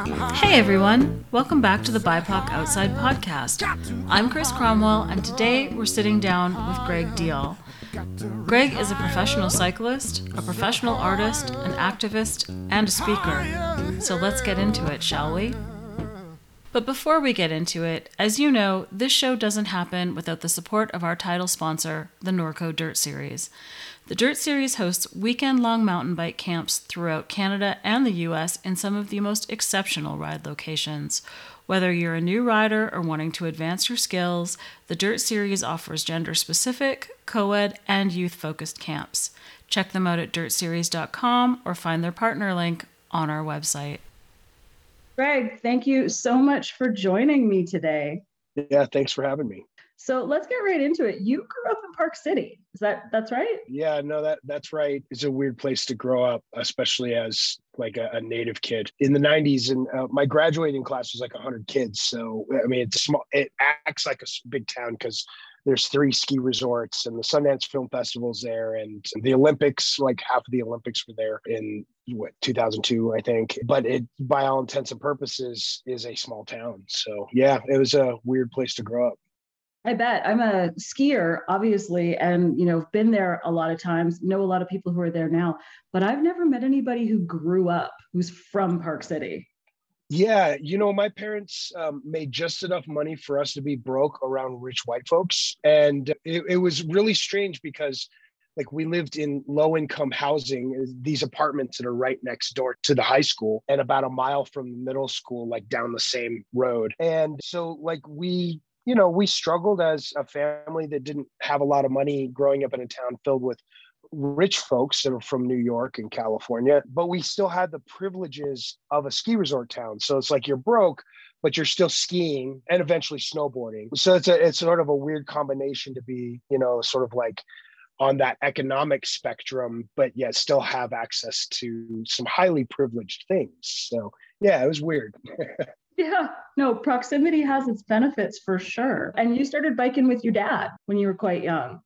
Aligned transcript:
Hey 0.00 0.58
everyone, 0.58 1.26
welcome 1.30 1.60
back 1.60 1.84
to 1.84 1.92
the 1.92 1.98
BIPOC 1.98 2.48
Outside 2.50 2.94
podcast. 2.94 3.62
I'm 4.08 4.30
Chris 4.30 4.50
Cromwell, 4.50 5.02
and 5.02 5.22
today 5.22 5.68
we're 5.68 5.84
sitting 5.84 6.20
down 6.20 6.54
with 6.68 6.78
Greg 6.86 7.14
Deal. 7.14 7.58
Greg 8.46 8.72
is 8.78 8.90
a 8.90 8.94
professional 8.94 9.50
cyclist, 9.50 10.26
a 10.38 10.40
professional 10.40 10.94
artist, 10.94 11.50
an 11.50 11.72
activist, 11.72 12.48
and 12.70 12.88
a 12.88 12.90
speaker. 12.90 14.00
So 14.00 14.16
let's 14.16 14.40
get 14.40 14.58
into 14.58 14.90
it, 14.90 15.02
shall 15.02 15.34
we? 15.34 15.52
But 16.72 16.86
before 16.86 17.20
we 17.20 17.34
get 17.34 17.52
into 17.52 17.84
it, 17.84 18.08
as 18.18 18.40
you 18.40 18.50
know, 18.50 18.86
this 18.90 19.12
show 19.12 19.36
doesn't 19.36 19.66
happen 19.66 20.14
without 20.14 20.40
the 20.40 20.48
support 20.48 20.90
of 20.92 21.04
our 21.04 21.16
title 21.16 21.48
sponsor, 21.48 22.10
the 22.22 22.30
Norco 22.30 22.74
Dirt 22.74 22.96
Series. 22.96 23.50
The 24.06 24.16
Dirt 24.16 24.36
Series 24.36 24.74
hosts 24.74 25.14
weekend 25.14 25.62
long 25.62 25.84
mountain 25.84 26.14
bike 26.14 26.36
camps 26.36 26.78
throughout 26.78 27.28
Canada 27.28 27.78
and 27.84 28.04
the 28.04 28.26
US 28.26 28.58
in 28.64 28.74
some 28.74 28.96
of 28.96 29.08
the 29.08 29.20
most 29.20 29.50
exceptional 29.50 30.18
ride 30.18 30.44
locations. 30.44 31.22
Whether 31.66 31.92
you're 31.92 32.16
a 32.16 32.20
new 32.20 32.42
rider 32.42 32.92
or 32.92 33.00
wanting 33.00 33.30
to 33.32 33.46
advance 33.46 33.88
your 33.88 33.96
skills, 33.96 34.58
the 34.88 34.96
Dirt 34.96 35.20
Series 35.20 35.62
offers 35.62 36.02
gender 36.02 36.34
specific, 36.34 37.10
co 37.26 37.52
ed, 37.52 37.78
and 37.86 38.10
youth 38.10 38.34
focused 38.34 38.80
camps. 38.80 39.30
Check 39.68 39.92
them 39.92 40.08
out 40.08 40.18
at 40.18 40.32
dirtseries.com 40.32 41.60
or 41.64 41.76
find 41.76 42.02
their 42.02 42.10
partner 42.10 42.52
link 42.52 42.86
on 43.12 43.30
our 43.30 43.44
website. 43.44 43.98
Greg, 45.16 45.60
thank 45.60 45.86
you 45.86 46.08
so 46.08 46.36
much 46.36 46.72
for 46.72 46.88
joining 46.88 47.48
me 47.48 47.64
today. 47.64 48.22
Yeah, 48.56 48.86
thanks 48.90 49.12
for 49.12 49.22
having 49.22 49.46
me. 49.46 49.64
So 50.02 50.24
let's 50.24 50.46
get 50.46 50.56
right 50.56 50.80
into 50.80 51.04
it. 51.04 51.20
You 51.20 51.46
grew 51.46 51.70
up 51.70 51.82
in 51.84 51.92
Park 51.92 52.16
City. 52.16 52.58
Is 52.72 52.80
that 52.80 53.10
that's 53.12 53.30
right? 53.30 53.58
Yeah, 53.68 54.00
no, 54.02 54.22
that 54.22 54.38
that's 54.44 54.72
right. 54.72 55.04
It's 55.10 55.24
a 55.24 55.30
weird 55.30 55.58
place 55.58 55.84
to 55.86 55.94
grow 55.94 56.24
up, 56.24 56.42
especially 56.54 57.14
as 57.14 57.58
like 57.76 57.98
a, 57.98 58.08
a 58.14 58.20
native 58.22 58.62
kid 58.62 58.90
in 59.00 59.12
the 59.12 59.20
90s. 59.20 59.70
And 59.70 59.86
uh, 59.94 60.08
my 60.10 60.24
graduating 60.24 60.84
class 60.84 61.12
was 61.12 61.20
like 61.20 61.34
100 61.34 61.66
kids. 61.66 62.00
So 62.00 62.46
I 62.50 62.66
mean, 62.66 62.80
it's 62.80 63.04
small. 63.04 63.24
It 63.32 63.52
acts 63.60 64.06
like 64.06 64.22
a 64.22 64.48
big 64.48 64.66
town 64.68 64.92
because 64.92 65.26
there's 65.66 65.88
three 65.88 66.12
ski 66.12 66.38
resorts 66.38 67.04
and 67.04 67.18
the 67.18 67.22
Sundance 67.22 67.66
Film 67.66 67.86
Festival's 67.90 68.40
there 68.40 68.76
and 68.76 69.04
the 69.20 69.34
Olympics, 69.34 69.98
like 69.98 70.22
half 70.26 70.38
of 70.38 70.50
the 70.50 70.62
Olympics 70.62 71.06
were 71.06 71.14
there 71.18 71.42
in 71.44 71.84
what 72.08 72.32
2002, 72.40 73.12
I 73.12 73.20
think. 73.20 73.58
But 73.66 73.84
it, 73.84 74.06
by 74.18 74.46
all 74.46 74.60
intents 74.60 74.92
and 74.92 75.00
purposes, 75.00 75.82
is 75.84 76.06
a 76.06 76.14
small 76.14 76.46
town. 76.46 76.84
So 76.88 77.28
yeah, 77.34 77.58
it 77.68 77.76
was 77.76 77.92
a 77.92 78.16
weird 78.24 78.50
place 78.50 78.74
to 78.76 78.82
grow 78.82 79.08
up. 79.08 79.18
I 79.84 79.94
bet. 79.94 80.26
I'm 80.26 80.40
a 80.40 80.70
skier, 80.78 81.38
obviously, 81.48 82.16
and 82.16 82.58
you 82.58 82.66
know, 82.66 82.86
been 82.92 83.10
there 83.10 83.40
a 83.44 83.50
lot 83.50 83.70
of 83.70 83.80
times, 83.80 84.20
know 84.22 84.42
a 84.42 84.44
lot 84.44 84.60
of 84.60 84.68
people 84.68 84.92
who 84.92 85.00
are 85.00 85.10
there 85.10 85.28
now, 85.28 85.56
but 85.92 86.02
I've 86.02 86.22
never 86.22 86.44
met 86.44 86.64
anybody 86.64 87.06
who 87.06 87.20
grew 87.20 87.70
up 87.70 87.92
who's 88.12 88.28
from 88.28 88.80
Park 88.80 89.02
City. 89.02 89.48
Yeah, 90.10 90.56
you 90.60 90.76
know, 90.76 90.92
my 90.92 91.08
parents 91.08 91.70
um, 91.76 92.02
made 92.04 92.32
just 92.32 92.64
enough 92.64 92.86
money 92.88 93.14
for 93.14 93.38
us 93.38 93.54
to 93.54 93.62
be 93.62 93.76
broke 93.76 94.20
around 94.24 94.60
rich 94.60 94.82
white 94.84 95.06
folks. 95.08 95.56
And 95.62 96.12
it, 96.24 96.42
it 96.48 96.56
was 96.56 96.82
really 96.82 97.14
strange 97.14 97.62
because 97.62 98.08
like 98.56 98.72
we 98.72 98.84
lived 98.84 99.16
in 99.16 99.44
low 99.46 99.76
income 99.76 100.10
housing 100.10 100.94
these 101.00 101.22
apartments 101.22 101.78
that 101.78 101.86
are 101.86 101.94
right 101.94 102.18
next 102.24 102.54
door 102.54 102.76
to 102.82 102.94
the 102.96 103.02
high 103.02 103.20
school 103.20 103.62
and 103.68 103.80
about 103.80 104.02
a 104.02 104.10
mile 104.10 104.44
from 104.44 104.72
the 104.72 104.76
middle 104.76 105.06
school 105.06 105.48
like 105.48 105.68
down 105.68 105.92
the 105.92 106.00
same 106.00 106.44
road 106.52 106.92
and 106.98 107.38
so 107.40 107.78
like 107.80 108.06
we 108.08 108.60
you 108.84 108.94
know, 108.94 109.08
we 109.08 109.26
struggled 109.26 109.80
as 109.80 110.12
a 110.16 110.24
family 110.24 110.86
that 110.86 111.04
didn't 111.04 111.28
have 111.40 111.60
a 111.60 111.64
lot 111.64 111.84
of 111.84 111.90
money 111.90 112.28
growing 112.28 112.64
up 112.64 112.74
in 112.74 112.80
a 112.80 112.86
town 112.86 113.16
filled 113.24 113.42
with 113.42 113.58
rich 114.12 114.58
folks 114.58 115.02
that 115.02 115.12
are 115.12 115.20
from 115.20 115.46
New 115.46 115.56
York 115.56 115.98
and 115.98 116.10
California, 116.10 116.82
but 116.92 117.08
we 117.08 117.22
still 117.22 117.48
had 117.48 117.70
the 117.70 117.78
privileges 117.80 118.78
of 118.90 119.06
a 119.06 119.10
ski 119.10 119.36
resort 119.36 119.70
town. 119.70 120.00
So 120.00 120.16
it's 120.16 120.30
like 120.30 120.48
you're 120.48 120.56
broke, 120.56 121.02
but 121.42 121.56
you're 121.56 121.66
still 121.66 121.88
skiing 121.88 122.62
and 122.68 122.80
eventually 122.80 123.20
snowboarding. 123.20 123.88
So 123.94 124.14
it's 124.14 124.28
a 124.28 124.46
it's 124.46 124.58
sort 124.58 124.80
of 124.80 124.88
a 124.88 124.94
weird 124.94 125.26
combination 125.26 125.94
to 125.94 126.02
be, 126.02 126.40
you 126.50 126.58
know, 126.58 126.80
sort 126.80 127.04
of 127.04 127.14
like 127.14 127.42
on 127.98 128.16
that 128.16 128.38
economic 128.42 129.06
spectrum, 129.06 129.88
but 129.94 130.16
yet 130.16 130.34
still 130.34 130.60
have 130.60 130.92
access 130.92 131.46
to 131.48 132.02
some 132.06 132.26
highly 132.26 132.64
privileged 132.64 133.26
things. 133.28 133.52
So 133.60 134.10
yeah, 134.40 134.64
it 134.64 134.68
was 134.68 134.80
weird. 134.80 135.14
Yeah, 136.00 136.28
no, 136.56 136.74
proximity 136.74 137.42
has 137.42 137.68
its 137.68 137.82
benefits 137.82 138.38
for 138.38 138.58
sure. 138.58 139.12
And 139.18 139.36
you 139.36 139.44
started 139.44 139.76
biking 139.76 140.08
with 140.08 140.24
your 140.24 140.32
dad 140.32 140.70
when 140.86 140.96
you 140.96 141.06
were 141.06 141.14
quite 141.14 141.42
young. 141.42 141.82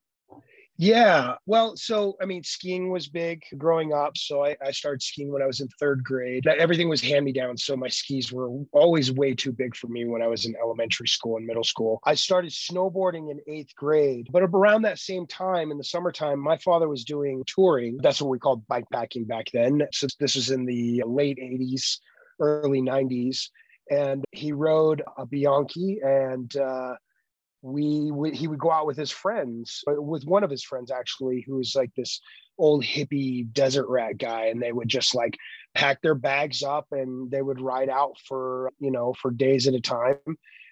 Yeah, 0.77 1.35
well, 1.47 1.77
so 1.77 2.17
I 2.23 2.25
mean, 2.25 2.45
skiing 2.45 2.91
was 2.91 3.09
big 3.09 3.43
growing 3.59 3.93
up. 3.93 4.17
So 4.17 4.45
I, 4.45 4.57
I 4.65 4.71
started 4.71 5.03
skiing 5.03 5.33
when 5.33 5.43
I 5.43 5.47
was 5.47 5.61
in 5.61 5.69
third 5.81 6.05
grade. 6.05 6.47
Everything 6.47 6.89
was 6.89 7.01
hand 7.01 7.25
me 7.25 7.33
down. 7.33 7.57
So 7.57 7.77
my 7.77 7.89
skis 7.89 8.33
were 8.33 8.49
always 8.73 9.11
way 9.11 9.35
too 9.35 9.51
big 9.51 9.75
for 9.75 9.89
me 9.89 10.05
when 10.05 10.23
I 10.23 10.29
was 10.29 10.47
in 10.47 10.55
elementary 10.63 11.09
school 11.09 11.37
and 11.37 11.47
middle 11.47 11.65
school. 11.65 11.99
I 12.05 12.15
started 12.15 12.53
snowboarding 12.53 13.33
in 13.33 13.41
eighth 13.53 13.75
grade. 13.75 14.29
But 14.31 14.45
around 14.45 14.83
that 14.83 15.01
same 15.01 15.27
time 15.27 15.73
in 15.73 15.79
the 15.79 15.85
summertime, 15.85 16.39
my 16.39 16.59
father 16.59 16.89
was 16.89 17.05
doing 17.05 17.43
touring. 17.49 17.99
That's 18.01 18.21
what 18.21 18.31
we 18.31 18.39
called 18.39 18.67
bike 18.69 18.87
packing 18.93 19.25
back 19.25 19.47
then. 19.53 19.83
So 19.93 20.07
this 20.21 20.37
was 20.37 20.51
in 20.51 20.67
the 20.67 21.03
late 21.05 21.39
80s, 21.39 21.99
early 22.41 22.81
90s 22.81 23.49
and 23.91 24.25
he 24.33 24.53
rode 24.53 25.03
a 25.19 25.27
Bianchi 25.27 26.01
and 26.03 26.55
uh, 26.57 26.95
we 27.63 28.13
he 28.35 28.47
would 28.47 28.59
go 28.59 28.71
out 28.71 28.87
with 28.87 28.97
his 28.97 29.11
friends 29.11 29.83
uh, 29.89 30.01
with 30.01 30.25
one 30.25 30.45
of 30.45 30.51
his 30.51 30.63
friends 30.63 30.91
actually 30.91 31.45
who 31.47 31.57
was 31.57 31.75
like 31.75 31.91
this 31.97 32.21
old 32.59 32.85
hippie 32.85 33.51
desert 33.53 33.89
rat 33.89 34.19
guy 34.19 34.47
and 34.47 34.63
they 34.63 34.71
would 34.71 34.89
just 34.89 35.15
like 35.15 35.37
pack 35.75 36.01
their 36.03 36.15
bags 36.15 36.63
up 36.63 36.87
and 36.93 37.31
they 37.31 37.43
would 37.43 37.61
ride 37.61 37.89
out 37.89 38.17
for 38.29 38.71
you 38.79 38.91
know 38.91 39.15
for 39.15 39.31
days 39.31 39.67
at 39.67 39.75
a 39.75 39.81
time 39.81 40.19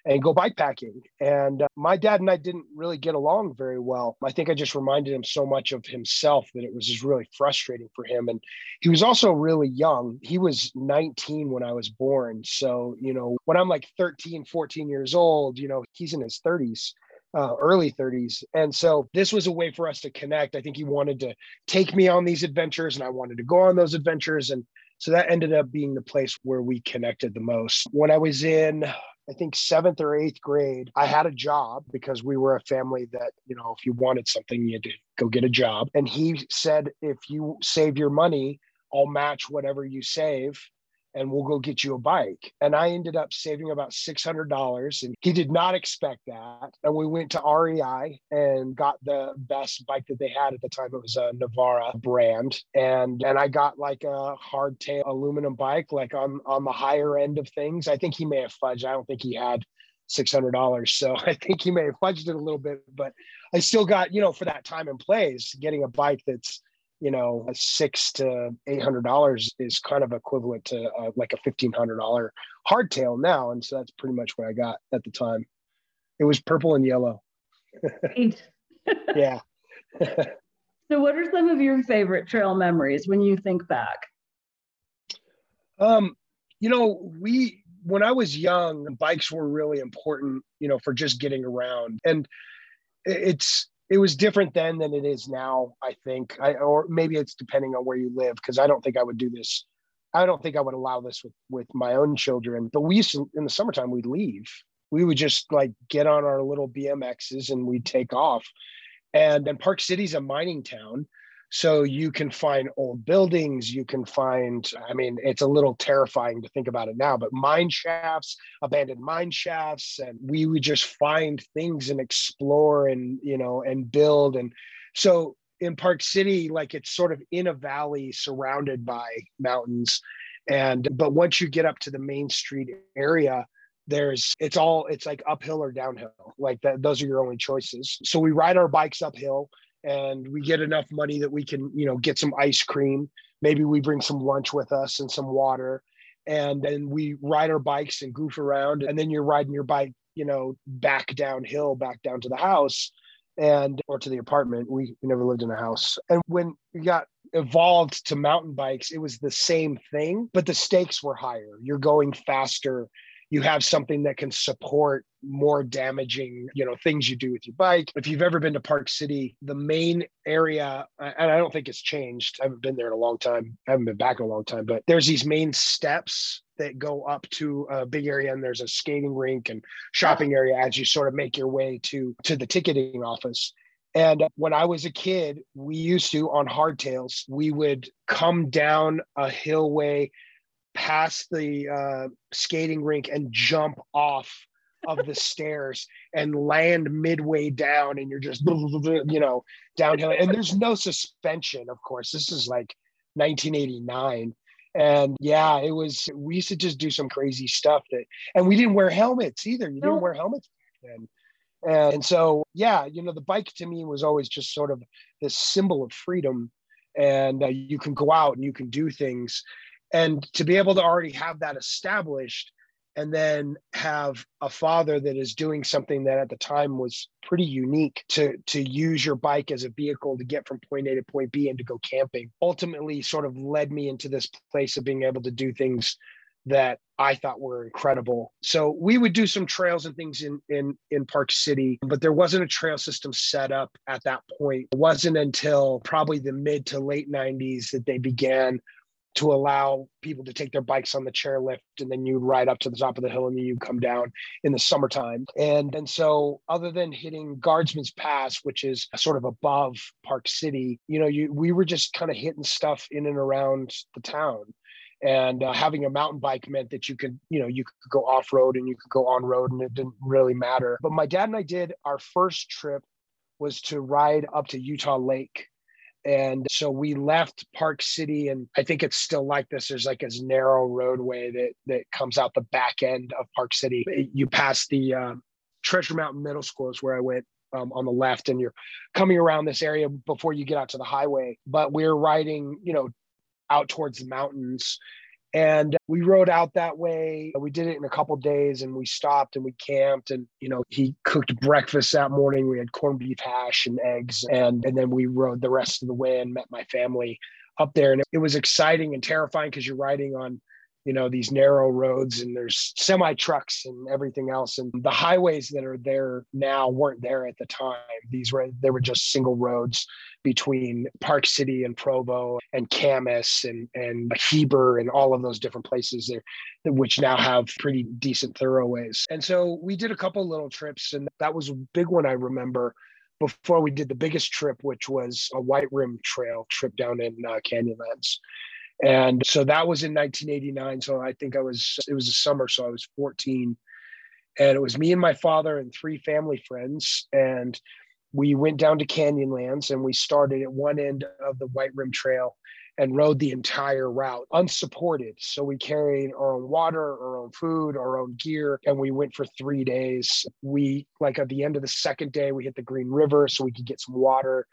and 0.05 0.21
go 0.21 0.33
bikepacking. 0.33 1.01
And 1.19 1.61
uh, 1.61 1.67
my 1.75 1.97
dad 1.97 2.19
and 2.19 2.29
I 2.29 2.37
didn't 2.37 2.65
really 2.75 2.97
get 2.97 3.15
along 3.15 3.55
very 3.55 3.79
well. 3.79 4.17
I 4.23 4.31
think 4.31 4.49
I 4.49 4.53
just 4.53 4.75
reminded 4.75 5.13
him 5.13 5.23
so 5.23 5.45
much 5.45 5.71
of 5.71 5.85
himself 5.85 6.49
that 6.53 6.63
it 6.63 6.73
was 6.73 6.87
just 6.87 7.03
really 7.03 7.27
frustrating 7.37 7.89
for 7.95 8.05
him. 8.05 8.27
And 8.27 8.41
he 8.81 8.89
was 8.89 9.03
also 9.03 9.31
really 9.31 9.69
young. 9.69 10.19
He 10.21 10.37
was 10.37 10.71
19 10.75 11.49
when 11.49 11.63
I 11.63 11.71
was 11.71 11.89
born. 11.89 12.41
So, 12.43 12.95
you 12.99 13.13
know, 13.13 13.37
when 13.45 13.57
I'm 13.57 13.69
like 13.69 13.87
13, 13.97 14.45
14 14.45 14.89
years 14.89 15.15
old, 15.15 15.57
you 15.57 15.67
know, 15.67 15.83
he's 15.93 16.13
in 16.13 16.21
his 16.21 16.39
30s. 16.45 16.91
Uh, 17.35 17.55
early 17.59 17.91
30s. 17.91 18.43
And 18.53 18.75
so 18.75 19.09
this 19.15 19.33
was 19.33 19.47
a 19.47 19.51
way 19.51 19.71
for 19.71 19.87
us 19.87 20.01
to 20.01 20.11
connect. 20.11 20.55
I 20.55 20.61
think 20.61 20.77
he 20.77 20.83
wanted 20.83 21.19
to 21.21 21.33
take 21.65 21.95
me 21.95 22.07
on 22.07 22.25
these 22.25 22.43
adventures 22.43 22.95
and 22.95 23.03
I 23.03 23.09
wanted 23.09 23.37
to 23.37 23.43
go 23.43 23.61
on 23.61 23.75
those 23.75 23.95
adventures. 23.95 24.51
And 24.51 24.63
so 24.99 25.09
that 25.09 25.31
ended 25.31 25.51
up 25.51 25.71
being 25.71 25.95
the 25.95 26.03
place 26.03 26.37
where 26.43 26.61
we 26.61 26.81
connected 26.81 27.33
the 27.33 27.39
most. 27.39 27.87
When 27.91 28.11
I 28.11 28.19
was 28.19 28.43
in 28.43 28.85
I 29.29 29.33
think 29.33 29.55
seventh 29.55 30.01
or 30.01 30.15
eighth 30.15 30.41
grade, 30.41 30.91
I 30.95 31.05
had 31.05 31.25
a 31.25 31.31
job 31.31 31.85
because 31.91 32.23
we 32.23 32.35
were 32.35 32.55
a 32.55 32.61
family 32.61 33.07
that, 33.13 33.31
you 33.45 33.55
know, 33.55 33.75
if 33.77 33.85
you 33.85 33.93
wanted 33.93 34.27
something, 34.27 34.67
you 34.67 34.75
had 34.75 34.83
to 34.83 34.91
go 35.17 35.27
get 35.27 35.45
a 35.45 35.49
job. 35.49 35.87
And 35.93 36.07
he 36.07 36.45
said, 36.49 36.89
if 37.01 37.17
you 37.29 37.57
save 37.61 37.97
your 37.97 38.09
money, 38.09 38.59
I'll 38.93 39.07
match 39.07 39.49
whatever 39.49 39.85
you 39.85 40.01
save 40.01 40.59
and 41.15 41.31
we'll 41.31 41.43
go 41.43 41.59
get 41.59 41.83
you 41.83 41.95
a 41.95 41.99
bike. 41.99 42.53
And 42.61 42.75
I 42.75 42.89
ended 42.89 43.15
up 43.15 43.33
saving 43.33 43.71
about 43.71 43.91
$600 43.91 45.03
and 45.03 45.15
he 45.21 45.33
did 45.33 45.51
not 45.51 45.75
expect 45.75 46.21
that. 46.27 46.71
And 46.83 46.95
we 46.95 47.05
went 47.05 47.31
to 47.31 47.41
REI 47.41 48.19
and 48.31 48.75
got 48.75 49.03
the 49.03 49.33
best 49.37 49.85
bike 49.85 50.05
that 50.07 50.19
they 50.19 50.29
had 50.29 50.53
at 50.53 50.61
the 50.61 50.69
time. 50.69 50.89
It 50.93 51.01
was 51.01 51.15
a 51.15 51.31
Novara 51.33 51.91
brand. 51.95 52.59
And 52.75 53.21
and 53.23 53.37
I 53.37 53.47
got 53.47 53.77
like 53.77 54.03
a 54.03 54.35
hardtail 54.35 55.03
aluminum 55.05 55.55
bike, 55.55 55.91
like 55.91 56.13
on, 56.13 56.39
on 56.45 56.63
the 56.63 56.71
higher 56.71 57.17
end 57.17 57.37
of 57.37 57.47
things. 57.49 57.87
I 57.87 57.97
think 57.97 58.15
he 58.15 58.25
may 58.25 58.41
have 58.41 58.55
fudged. 58.61 58.85
I 58.85 58.91
don't 58.91 59.05
think 59.05 59.21
he 59.21 59.35
had 59.35 59.63
$600. 60.09 60.89
So 60.89 61.15
I 61.25 61.35
think 61.35 61.61
he 61.61 61.71
may 61.71 61.85
have 61.85 61.99
fudged 62.01 62.27
it 62.27 62.35
a 62.35 62.39
little 62.39 62.59
bit, 62.59 62.83
but 62.93 63.13
I 63.53 63.59
still 63.59 63.85
got, 63.85 64.13
you 64.13 64.21
know, 64.21 64.33
for 64.33 64.45
that 64.45 64.65
time 64.65 64.87
and 64.87 64.99
place, 64.99 65.53
getting 65.55 65.83
a 65.83 65.87
bike 65.87 66.21
that's 66.25 66.61
you 67.03 67.11
know, 67.11 67.45
six 67.51 68.13
to 68.13 68.51
eight 68.65 68.81
hundred 68.81 69.03
dollars 69.03 69.53
is 69.59 69.77
kind 69.79 70.05
of 70.05 70.13
equivalent 70.13 70.63
to 70.63 70.89
uh, 70.91 71.11
like 71.17 71.33
a 71.33 71.37
fifteen 71.43 71.73
hundred 71.73 71.97
dollar 71.97 72.31
hardtail 72.65 73.19
now, 73.19 73.51
and 73.51 73.61
so 73.61 73.75
that's 73.75 73.91
pretty 73.97 74.15
much 74.15 74.31
what 74.37 74.47
I 74.47 74.53
got 74.53 74.77
at 74.93 75.03
the 75.03 75.11
time. 75.11 75.45
It 76.19 76.23
was 76.23 76.39
purple 76.39 76.75
and 76.75 76.85
yellow. 76.85 77.21
yeah. 79.17 79.41
so, 80.01 81.01
what 81.01 81.15
are 81.15 81.29
some 81.29 81.49
of 81.49 81.59
your 81.59 81.83
favorite 81.83 82.29
trail 82.29 82.55
memories 82.55 83.05
when 83.05 83.19
you 83.19 83.35
think 83.35 83.67
back? 83.67 83.99
Um, 85.77 86.15
you 86.61 86.69
know, 86.69 87.11
we 87.19 87.65
when 87.83 88.01
I 88.01 88.13
was 88.13 88.37
young, 88.37 88.95
bikes 88.97 89.29
were 89.29 89.45
really 89.45 89.79
important, 89.79 90.41
you 90.61 90.69
know, 90.69 90.79
for 90.79 90.93
just 90.93 91.19
getting 91.19 91.43
around, 91.43 91.99
and 92.05 92.25
it's 93.03 93.67
it 93.93 93.99
was 93.99 94.15
different 94.15 94.55
then 94.55 94.79
than 94.79 94.91
it 94.95 95.05
is 95.05 95.27
now 95.27 95.75
i 95.83 95.95
think. 96.03 96.35
I, 96.41 96.53
or 96.55 96.87
maybe 96.89 97.15
it's 97.15 97.35
depending 97.35 97.75
on 97.75 97.85
where 97.85 97.95
you 97.95 98.11
live 98.15 98.35
because 98.35 98.57
i 98.57 98.65
don't 98.65 98.83
think 98.83 98.97
i 98.97 99.03
would 99.03 99.19
do 99.19 99.29
this. 99.29 99.65
I 100.15 100.25
don't 100.25 100.41
think 100.41 100.55
i 100.55 100.61
would 100.61 100.73
allow 100.73 100.99
this 100.99 101.21
with 101.23 101.33
with 101.51 101.67
my 101.75 101.93
own 101.93 102.15
children. 102.15 102.71
But 102.73 102.81
we 102.81 102.95
used 102.95 103.11
to 103.11 103.29
in 103.35 103.43
the 103.43 103.51
summertime 103.51 103.91
we'd 103.91 104.07
leave. 104.07 104.45
We 104.89 105.05
would 105.05 105.17
just 105.17 105.51
like 105.51 105.73
get 105.89 106.07
on 106.07 106.23
our 106.23 106.41
little 106.41 106.67
bmxs 106.67 107.51
and 107.51 107.67
we'd 107.67 107.85
take 107.85 108.13
off. 108.13 108.43
And 109.13 109.45
then 109.45 109.57
park 109.57 109.79
city's 109.79 110.15
a 110.15 110.21
mining 110.21 110.63
town 110.63 111.07
So 111.55 111.83
you 111.83 112.11
can 112.11 112.31
find 112.31 112.69
old 112.77 113.05
buildings, 113.05 113.71
you 113.71 113.85
can 113.85 114.05
find, 114.05 114.67
I 114.89 114.95
mean, 114.95 115.19
it's 115.21 115.43
a 115.43 115.47
little 115.47 115.75
terrifying 115.75 116.41
to 116.41 116.49
think 116.49 116.67
about 116.67 116.87
it 116.87 116.97
now, 116.97 117.15
but 117.15 117.31
mine 117.31 117.69
shafts, 117.69 118.37
abandoned 118.63 118.99
mine 118.99 119.29
shafts, 119.29 119.99
and 119.99 120.17
we 120.19 120.47
would 120.47 120.63
just 120.63 120.85
find 120.85 121.39
things 121.53 121.91
and 121.91 121.99
explore 121.99 122.87
and, 122.87 123.19
you 123.21 123.37
know, 123.37 123.61
and 123.61 123.91
build. 123.91 124.35
And 124.35 124.51
so 124.95 125.35
in 125.59 125.75
Park 125.75 126.01
City, 126.01 126.49
like 126.49 126.73
it's 126.73 126.89
sort 126.89 127.11
of 127.11 127.21
in 127.29 127.45
a 127.45 127.53
valley 127.53 128.11
surrounded 128.11 128.83
by 128.83 129.07
mountains. 129.39 130.01
And, 130.49 130.87
but 130.91 131.13
once 131.13 131.39
you 131.39 131.49
get 131.49 131.67
up 131.67 131.77
to 131.81 131.91
the 131.91 131.99
main 131.99 132.31
street 132.31 132.71
area, 132.97 133.45
there's 133.85 134.33
it's 134.39 134.57
all 134.57 134.87
it's 134.87 135.05
like 135.05 135.21
uphill 135.29 135.61
or 135.61 135.69
downhill 135.69 136.33
like 136.37 136.61
that 136.61 136.81
those 136.81 137.03
are 137.03 137.05
your 137.05 137.19
only 137.19 137.35
choices 137.35 137.99
so 138.01 138.17
we 138.17 138.31
ride 138.31 138.55
our 138.55 138.69
bikes 138.69 139.01
uphill 139.01 139.49
and 139.83 140.27
we 140.27 140.41
get 140.41 140.61
enough 140.61 140.85
money 140.91 141.19
that 141.19 141.31
we 141.31 141.43
can 141.43 141.71
you 141.73 141.85
know 141.85 141.97
get 141.97 142.17
some 142.17 142.33
ice 142.39 142.63
cream. 142.63 143.09
Maybe 143.41 143.63
we 143.63 143.81
bring 143.81 144.01
some 144.01 144.19
lunch 144.19 144.53
with 144.53 144.71
us 144.71 144.99
and 144.99 145.11
some 145.11 145.27
water 145.27 145.83
and 146.25 146.61
then 146.61 146.89
we 146.89 147.15
ride 147.21 147.51
our 147.51 147.59
bikes 147.59 148.01
and 148.01 148.13
goof 148.13 148.37
around 148.37 148.83
and 148.83 148.97
then 148.97 149.09
you're 149.09 149.23
riding 149.23 149.53
your 149.53 149.63
bike 149.63 149.93
you 150.15 150.25
know 150.25 150.55
back 150.65 151.07
downhill 151.15 151.75
back 151.75 152.01
down 152.01 152.21
to 152.21 152.29
the 152.29 152.35
house 152.35 152.91
and 153.37 153.81
or 153.87 153.97
to 153.97 154.09
the 154.09 154.17
apartment. 154.17 154.69
We, 154.69 154.95
we 155.01 155.09
never 155.09 155.25
lived 155.25 155.41
in 155.41 155.49
a 155.49 155.55
house. 155.55 155.97
And 156.07 156.21
when 156.27 156.53
we 156.71 156.81
got 156.81 157.07
evolved 157.33 158.05
to 158.07 158.15
mountain 158.15 158.53
bikes 158.53 158.91
it 158.91 158.99
was 158.99 159.17
the 159.17 159.31
same 159.31 159.79
thing 159.89 160.29
but 160.33 160.45
the 160.45 160.53
stakes 160.53 161.01
were 161.01 161.15
higher. 161.15 161.57
You're 161.61 161.79
going 161.79 162.13
faster. 162.13 162.87
You 163.31 163.41
have 163.41 163.63
something 163.63 164.03
that 164.03 164.17
can 164.17 164.29
support 164.29 165.05
more 165.23 165.63
damaging 165.63 166.47
you 166.53 166.65
know 166.65 166.75
things 166.83 167.09
you 167.09 167.15
do 167.15 167.31
with 167.31 167.47
your 167.47 167.55
bike. 167.55 167.91
If 167.95 168.07
you've 168.07 168.21
ever 168.21 168.39
been 168.39 168.53
to 168.53 168.59
park 168.59 168.89
city 168.89 169.35
the 169.41 169.55
main 169.55 170.05
area 170.25 170.87
and 170.99 171.31
i 171.31 171.37
don't 171.37 171.51
think 171.51 171.67
it's 171.67 171.81
changed. 171.81 172.37
I 172.41 172.45
haven't 172.45 172.61
been 172.61 172.75
there 172.75 172.87
in 172.87 172.93
a 172.93 172.97
long 172.97 173.17
time. 173.17 173.57
I 173.67 173.71
haven't 173.71 173.85
been 173.85 173.97
back 173.97 174.19
in 174.19 174.25
a 174.25 174.29
long 174.29 174.45
time 174.45 174.65
but 174.65 174.83
there's 174.87 175.07
these 175.07 175.25
main 175.25 175.53
steps 175.53 176.41
that 176.57 176.77
go 176.77 177.03
up 177.03 177.27
to 177.31 177.67
a 177.69 177.85
big 177.85 178.05
area 178.05 178.31
and 178.31 178.43
there's 178.43 178.61
a 178.61 178.67
skating 178.67 179.13
rink 179.13 179.49
and 179.49 179.63
shopping 179.91 180.33
area 180.33 180.55
as 180.57 180.77
you 180.77 180.85
sort 180.85 181.07
of 181.07 181.13
make 181.13 181.37
your 181.37 181.47
way 181.47 181.79
to 181.83 182.15
to 182.23 182.35
the 182.35 182.47
ticketing 182.47 183.03
office. 183.03 183.53
And 183.95 184.23
when 184.35 184.53
I 184.53 184.65
was 184.65 184.85
a 184.85 184.91
kid, 184.91 185.41
we 185.53 185.75
used 185.75 186.11
to 186.13 186.31
on 186.31 186.47
hardtails, 186.47 187.23
we 187.29 187.51
would 187.51 187.87
come 188.07 188.49
down 188.49 189.01
a 189.15 189.29
hillway 189.29 190.11
past 190.73 191.27
the 191.29 191.69
uh, 191.69 192.07
skating 192.31 192.83
rink 192.83 193.07
and 193.07 193.31
jump 193.31 193.79
off 193.93 194.47
of 194.87 195.05
the 195.05 195.15
stairs 195.15 195.87
and 196.13 196.35
land 196.35 196.91
midway 196.91 197.49
down 197.49 197.97
and 197.97 198.09
you're 198.09 198.19
just 198.19 198.43
you 198.45 199.19
know 199.19 199.43
downhill. 199.77 200.13
And 200.17 200.33
there's 200.33 200.55
no 200.55 200.75
suspension 200.75 201.69
of 201.69 201.81
course. 201.81 202.11
This 202.11 202.31
is 202.31 202.47
like 202.47 202.75
1989 203.15 204.33
and 204.75 205.15
yeah 205.19 205.59
it 205.59 205.69
was 205.71 206.09
we 206.15 206.37
used 206.37 206.47
to 206.47 206.55
just 206.55 206.79
do 206.79 206.89
some 206.89 207.07
crazy 207.07 207.45
stuff 207.45 207.83
that 207.91 208.05
and 208.33 208.47
we 208.47 208.55
didn't 208.55 208.73
wear 208.73 208.89
helmets 208.89 209.45
either. 209.47 209.69
You 209.69 209.81
didn't 209.81 210.01
wear 210.01 210.13
helmets 210.13 210.49
then. 210.81 211.07
And 211.67 212.03
so 212.03 212.43
yeah 212.53 212.85
you 212.85 213.01
know 213.01 213.13
the 213.13 213.21
bike 213.21 213.51
to 213.57 213.65
me 213.65 213.85
was 213.85 214.03
always 214.03 214.27
just 214.29 214.53
sort 214.53 214.71
of 214.71 214.81
this 215.21 215.35
symbol 215.35 215.83
of 215.83 215.93
freedom. 215.93 216.51
And 216.95 217.41
uh, 217.41 217.47
you 217.47 217.79
can 217.79 217.95
go 217.95 218.11
out 218.11 218.35
and 218.35 218.43
you 218.43 218.53
can 218.53 218.69
do 218.69 218.91
things. 218.91 219.43
And 219.93 220.21
to 220.33 220.43
be 220.43 220.57
able 220.57 220.75
to 220.75 220.81
already 220.81 221.11
have 221.11 221.39
that 221.39 221.57
established 221.57 222.51
and 222.95 223.13
then 223.13 223.55
have 223.73 224.25
a 224.41 224.49
father 224.49 224.99
that 224.99 225.17
is 225.17 225.35
doing 225.35 225.63
something 225.63 226.03
that 226.03 226.19
at 226.19 226.29
the 226.29 226.37
time 226.37 226.77
was 226.77 227.09
pretty 227.23 227.45
unique 227.45 228.03
to 228.09 228.37
to 228.47 228.61
use 228.61 229.05
your 229.05 229.15
bike 229.15 229.51
as 229.51 229.63
a 229.63 229.69
vehicle 229.69 230.17
to 230.17 230.23
get 230.23 230.47
from 230.47 230.59
point 230.69 230.87
A 230.87 230.95
to 230.95 231.03
point 231.03 231.31
B 231.31 231.49
and 231.49 231.57
to 231.57 231.63
go 231.63 231.79
camping 231.79 232.31
ultimately 232.41 233.01
sort 233.01 233.25
of 233.25 233.37
led 233.37 233.71
me 233.71 233.89
into 233.89 234.09
this 234.09 234.27
place 234.51 234.77
of 234.77 234.83
being 234.83 235.03
able 235.03 235.21
to 235.23 235.31
do 235.31 235.53
things 235.53 235.97
that 236.45 236.79
I 236.99 237.15
thought 237.15 237.39
were 237.39 237.63
incredible. 237.63 238.33
So 238.43 238.75
we 238.77 238.97
would 238.97 239.13
do 239.13 239.25
some 239.25 239.45
trails 239.45 239.85
and 239.85 239.95
things 239.95 240.21
in 240.21 240.41
in 240.49 240.77
in 240.91 241.05
Park 241.05 241.31
City, 241.31 241.79
but 241.81 242.01
there 242.01 242.13
wasn't 242.13 242.43
a 242.43 242.47
trail 242.47 242.77
system 242.77 243.13
set 243.13 243.51
up 243.51 243.71
at 243.87 244.03
that 244.03 244.21
point. 244.37 244.67
It 244.71 244.77
wasn't 244.77 245.17
until 245.17 245.79
probably 245.83 246.19
the 246.19 246.33
mid 246.33 246.65
to 246.67 246.79
late 246.79 247.11
90s 247.11 247.71
that 247.71 247.85
they 247.85 247.97
began 247.97 248.59
to 249.15 249.31
allow 249.31 249.87
people 250.01 250.25
to 250.25 250.33
take 250.33 250.51
their 250.51 250.61
bikes 250.61 250.95
on 250.95 251.03
the 251.03 251.11
chairlift 251.11 251.59
and 251.79 251.91
then 251.91 252.05
you 252.05 252.17
ride 252.17 252.47
up 252.47 252.59
to 252.59 252.69
the 252.69 252.75
top 252.75 252.97
of 252.97 253.03
the 253.03 253.09
hill 253.09 253.27
and 253.27 253.37
then 253.37 253.45
you 253.45 253.57
come 253.57 253.79
down 253.79 254.11
in 254.43 254.51
the 254.51 254.59
summertime. 254.59 255.25
And 255.37 255.73
and 255.75 255.89
so 255.89 256.41
other 256.49 256.71
than 256.71 256.91
hitting 256.91 257.37
Guardsman's 257.39 257.91
Pass, 257.91 258.39
which 258.43 258.63
is 258.63 258.87
sort 258.95 259.17
of 259.17 259.23
above 259.23 259.75
Park 260.03 260.27
City, 260.27 260.79
you 260.87 260.99
know, 260.99 261.07
you 261.07 261.31
we 261.31 261.51
were 261.51 261.65
just 261.65 261.93
kind 261.93 262.09
of 262.09 262.17
hitting 262.17 262.43
stuff 262.43 262.87
in 262.91 263.05
and 263.05 263.17
around 263.17 263.73
the 263.95 264.01
town. 264.01 264.43
And 265.03 265.43
uh, 265.43 265.51
having 265.51 265.83
a 265.83 265.89
mountain 265.89 266.19
bike 266.19 266.47
meant 266.47 266.69
that 266.69 266.87
you 266.87 266.95
could, 266.95 267.19
you 267.29 267.41
know, 267.41 267.47
you 267.47 267.65
could 267.65 267.89
go 267.91 268.05
off 268.05 268.31
road 268.31 268.55
and 268.55 268.69
you 268.69 268.75
could 268.75 268.89
go 268.89 269.07
on 269.07 269.25
road, 269.25 269.51
and 269.51 269.61
it 269.61 269.73
didn't 269.73 269.95
really 270.01 270.33
matter. 270.33 270.79
But 270.81 270.93
my 270.93 271.05
dad 271.05 271.27
and 271.27 271.35
I 271.35 271.43
did 271.43 271.73
our 271.83 271.99
first 271.99 272.49
trip 272.49 272.83
was 273.37 273.59
to 273.59 273.81
ride 273.81 274.25
up 274.33 274.47
to 274.47 274.59
Utah 274.59 274.97
Lake 274.97 275.47
and 276.05 276.45
so 276.49 276.69
we 276.69 276.95
left 276.95 277.45
Park 277.55 277.81
City, 277.81 278.27
and 278.27 278.47
I 278.57 278.63
think 278.63 278.83
it's 278.83 278.97
still 278.97 279.25
like 279.25 279.47
this. 279.49 279.67
There's 279.67 279.85
like 279.85 279.99
this 279.99 280.21
narrow 280.21 280.65
roadway 280.65 281.31
that 281.31 281.53
that 281.67 281.83
comes 281.91 282.17
out 282.17 282.33
the 282.33 282.41
back 282.41 282.83
end 282.83 283.13
of 283.19 283.27
Park 283.35 283.53
City. 283.53 283.85
You 284.13 284.27
pass 284.27 284.67
the 284.67 284.93
uh, 284.93 285.13
Treasure 285.63 285.93
Mountain 285.93 286.23
Middle 286.23 286.43
School 286.43 286.69
is 286.69 286.83
where 286.83 286.95
I 286.95 286.99
went 286.99 287.25
um, 287.53 287.71
on 287.73 287.85
the 287.85 287.91
left, 287.91 288.29
and 288.29 288.39
you're 288.39 288.53
coming 288.93 289.17
around 289.17 289.45
this 289.45 289.61
area 289.61 289.87
before 289.87 290.33
you 290.33 290.45
get 290.45 290.57
out 290.57 290.69
to 290.69 290.77
the 290.77 290.83
highway. 290.83 291.37
But 291.47 291.71
we're 291.71 291.93
riding, 291.93 292.59
you 292.63 292.73
know, 292.73 292.89
out 293.49 293.69
towards 293.69 293.99
the 293.99 294.07
mountains, 294.07 294.79
and 295.33 295.75
we 295.87 296.01
rode 296.01 296.29
out 296.29 296.53
that 296.53 296.77
way. 296.77 297.33
We 297.37 297.49
did 297.49 297.67
it 297.67 297.77
in 297.77 297.83
a 297.83 297.89
couple 297.89 298.15
days 298.17 298.61
and 298.61 298.75
we 298.75 298.85
stopped 298.85 299.35
and 299.35 299.43
we 299.43 299.53
camped 299.53 300.11
and 300.11 300.27
you 300.39 300.49
know 300.49 300.63
he 300.69 300.95
cooked 301.03 301.35
breakfast 301.39 301.91
that 301.93 302.11
morning. 302.11 302.47
We 302.47 302.59
had 302.59 302.71
corned 302.71 302.99
beef 302.99 303.19
hash 303.19 303.65
and 303.65 303.79
eggs. 303.83 304.23
And 304.29 304.63
and 304.63 304.77
then 304.77 304.91
we 304.91 305.07
rode 305.07 305.41
the 305.41 305.49
rest 305.49 305.81
of 305.81 305.87
the 305.87 305.93
way 305.93 306.19
and 306.19 306.33
met 306.33 306.45
my 306.51 306.63
family 306.65 307.19
up 307.59 307.73
there. 307.73 307.93
And 307.93 308.03
it, 308.11 308.17
was 308.19 308.35
exciting 308.35 308.93
and 308.93 309.03
terrifying 309.03 309.49
because 309.49 309.65
you're 309.65 309.75
riding 309.75 310.15
on 310.15 310.39
you 310.85 310.93
know 310.93 311.09
these 311.09 311.31
narrow 311.31 311.69
roads 311.69 312.21
and 312.21 312.35
there's 312.35 312.73
semi 312.75 313.13
trucks 313.13 313.65
and 313.65 313.87
everything 313.89 314.29
else. 314.29 314.57
And 314.57 314.71
the 314.83 314.89
highways 314.89 315.49
that 315.49 315.63
are 315.63 315.77
there 315.77 316.25
now 316.33 316.69
weren't 316.69 317.01
there 317.01 317.27
at 317.27 317.37
the 317.37 317.45
time. 317.45 317.75
These 318.09 318.33
were 318.33 318.47
there 318.61 318.73
were 318.73 318.81
just 318.81 319.11
single 319.11 319.35
roads 319.35 319.87
between 320.23 320.87
park 321.01 321.25
city 321.25 321.63
and 321.63 321.75
provo 321.75 322.39
and 322.51 322.69
Kamas 322.69 323.45
and 323.47 323.69
and 323.73 324.11
heber 324.15 324.79
and 324.79 324.89
all 324.89 325.13
of 325.13 325.21
those 325.21 325.39
different 325.39 325.65
places 325.65 326.07
there 326.07 326.73
which 326.73 326.99
now 326.99 327.17
have 327.17 327.47
pretty 327.59 327.83
decent 327.83 328.37
thoroughways. 328.37 329.05
And 329.09 329.23
so 329.23 329.59
we 329.61 329.75
did 329.75 329.91
a 329.91 329.97
couple 329.97 330.27
little 330.27 330.49
trips 330.49 330.93
and 330.93 331.07
that 331.19 331.33
was 331.33 331.49
a 331.49 331.53
big 331.73 331.87
one 331.87 332.05
i 332.05 332.11
remember 332.11 332.73
before 333.19 333.61
we 333.61 333.71
did 333.71 333.89
the 333.89 333.95
biggest 333.95 334.31
trip 334.31 334.57
which 334.61 334.89
was 334.89 335.29
a 335.33 335.41
white 335.41 335.67
rim 335.71 335.99
trail 336.03 336.45
trip 336.49 336.75
down 336.75 336.99
in 337.01 337.15
uh, 337.27 337.39
canyonlands 337.45 338.17
and 338.83 339.25
so 339.25 339.43
that 339.45 339.67
was 339.67 339.83
in 339.83 339.93
1989. 339.93 340.81
So 340.81 341.01
I 341.01 341.13
think 341.13 341.37
I 341.37 341.41
was, 341.41 341.79
it 341.87 341.93
was 341.93 342.09
a 342.09 342.13
summer. 342.13 342.47
So 342.47 342.65
I 342.65 342.69
was 342.69 342.87
14. 342.97 343.55
And 344.39 344.55
it 344.55 344.61
was 344.61 344.77
me 344.77 344.91
and 344.91 344.99
my 344.99 345.13
father 345.13 345.57
and 345.59 345.73
three 345.73 345.99
family 345.99 346.43
friends. 346.47 347.07
And 347.13 347.59
we 348.11 348.35
went 348.35 348.57
down 348.57 348.79
to 348.79 348.85
Canyonlands 348.85 349.71
and 349.71 349.83
we 349.83 349.93
started 349.93 350.41
at 350.41 350.51
one 350.51 350.79
end 350.79 351.05
of 351.25 351.39
the 351.39 351.47
White 351.47 351.71
Rim 351.75 351.91
Trail 351.91 352.35
and 352.77 352.95
rode 352.95 353.19
the 353.19 353.31
entire 353.31 353.89
route 353.91 354.27
unsupported. 354.33 355.15
So 355.19 355.43
we 355.43 355.57
carried 355.57 356.11
our 356.11 356.33
own 356.33 356.49
water, 356.49 356.81
our 356.81 357.17
own 357.17 357.31
food, 357.31 357.77
our 357.77 357.99
own 357.99 358.15
gear, 358.19 358.59
and 358.65 358.79
we 358.79 358.91
went 358.91 359.13
for 359.13 359.25
three 359.37 359.63
days. 359.63 360.25
We, 360.41 360.87
like 360.99 361.19
at 361.19 361.29
the 361.29 361.43
end 361.43 361.55
of 361.55 361.61
the 361.61 361.67
second 361.67 362.11
day, 362.11 362.31
we 362.31 362.45
hit 362.45 362.55
the 362.55 362.63
Green 362.63 362.89
River 362.89 363.27
so 363.27 363.43
we 363.43 363.51
could 363.51 363.65
get 363.65 363.79
some 363.79 363.95
water. 363.95 364.47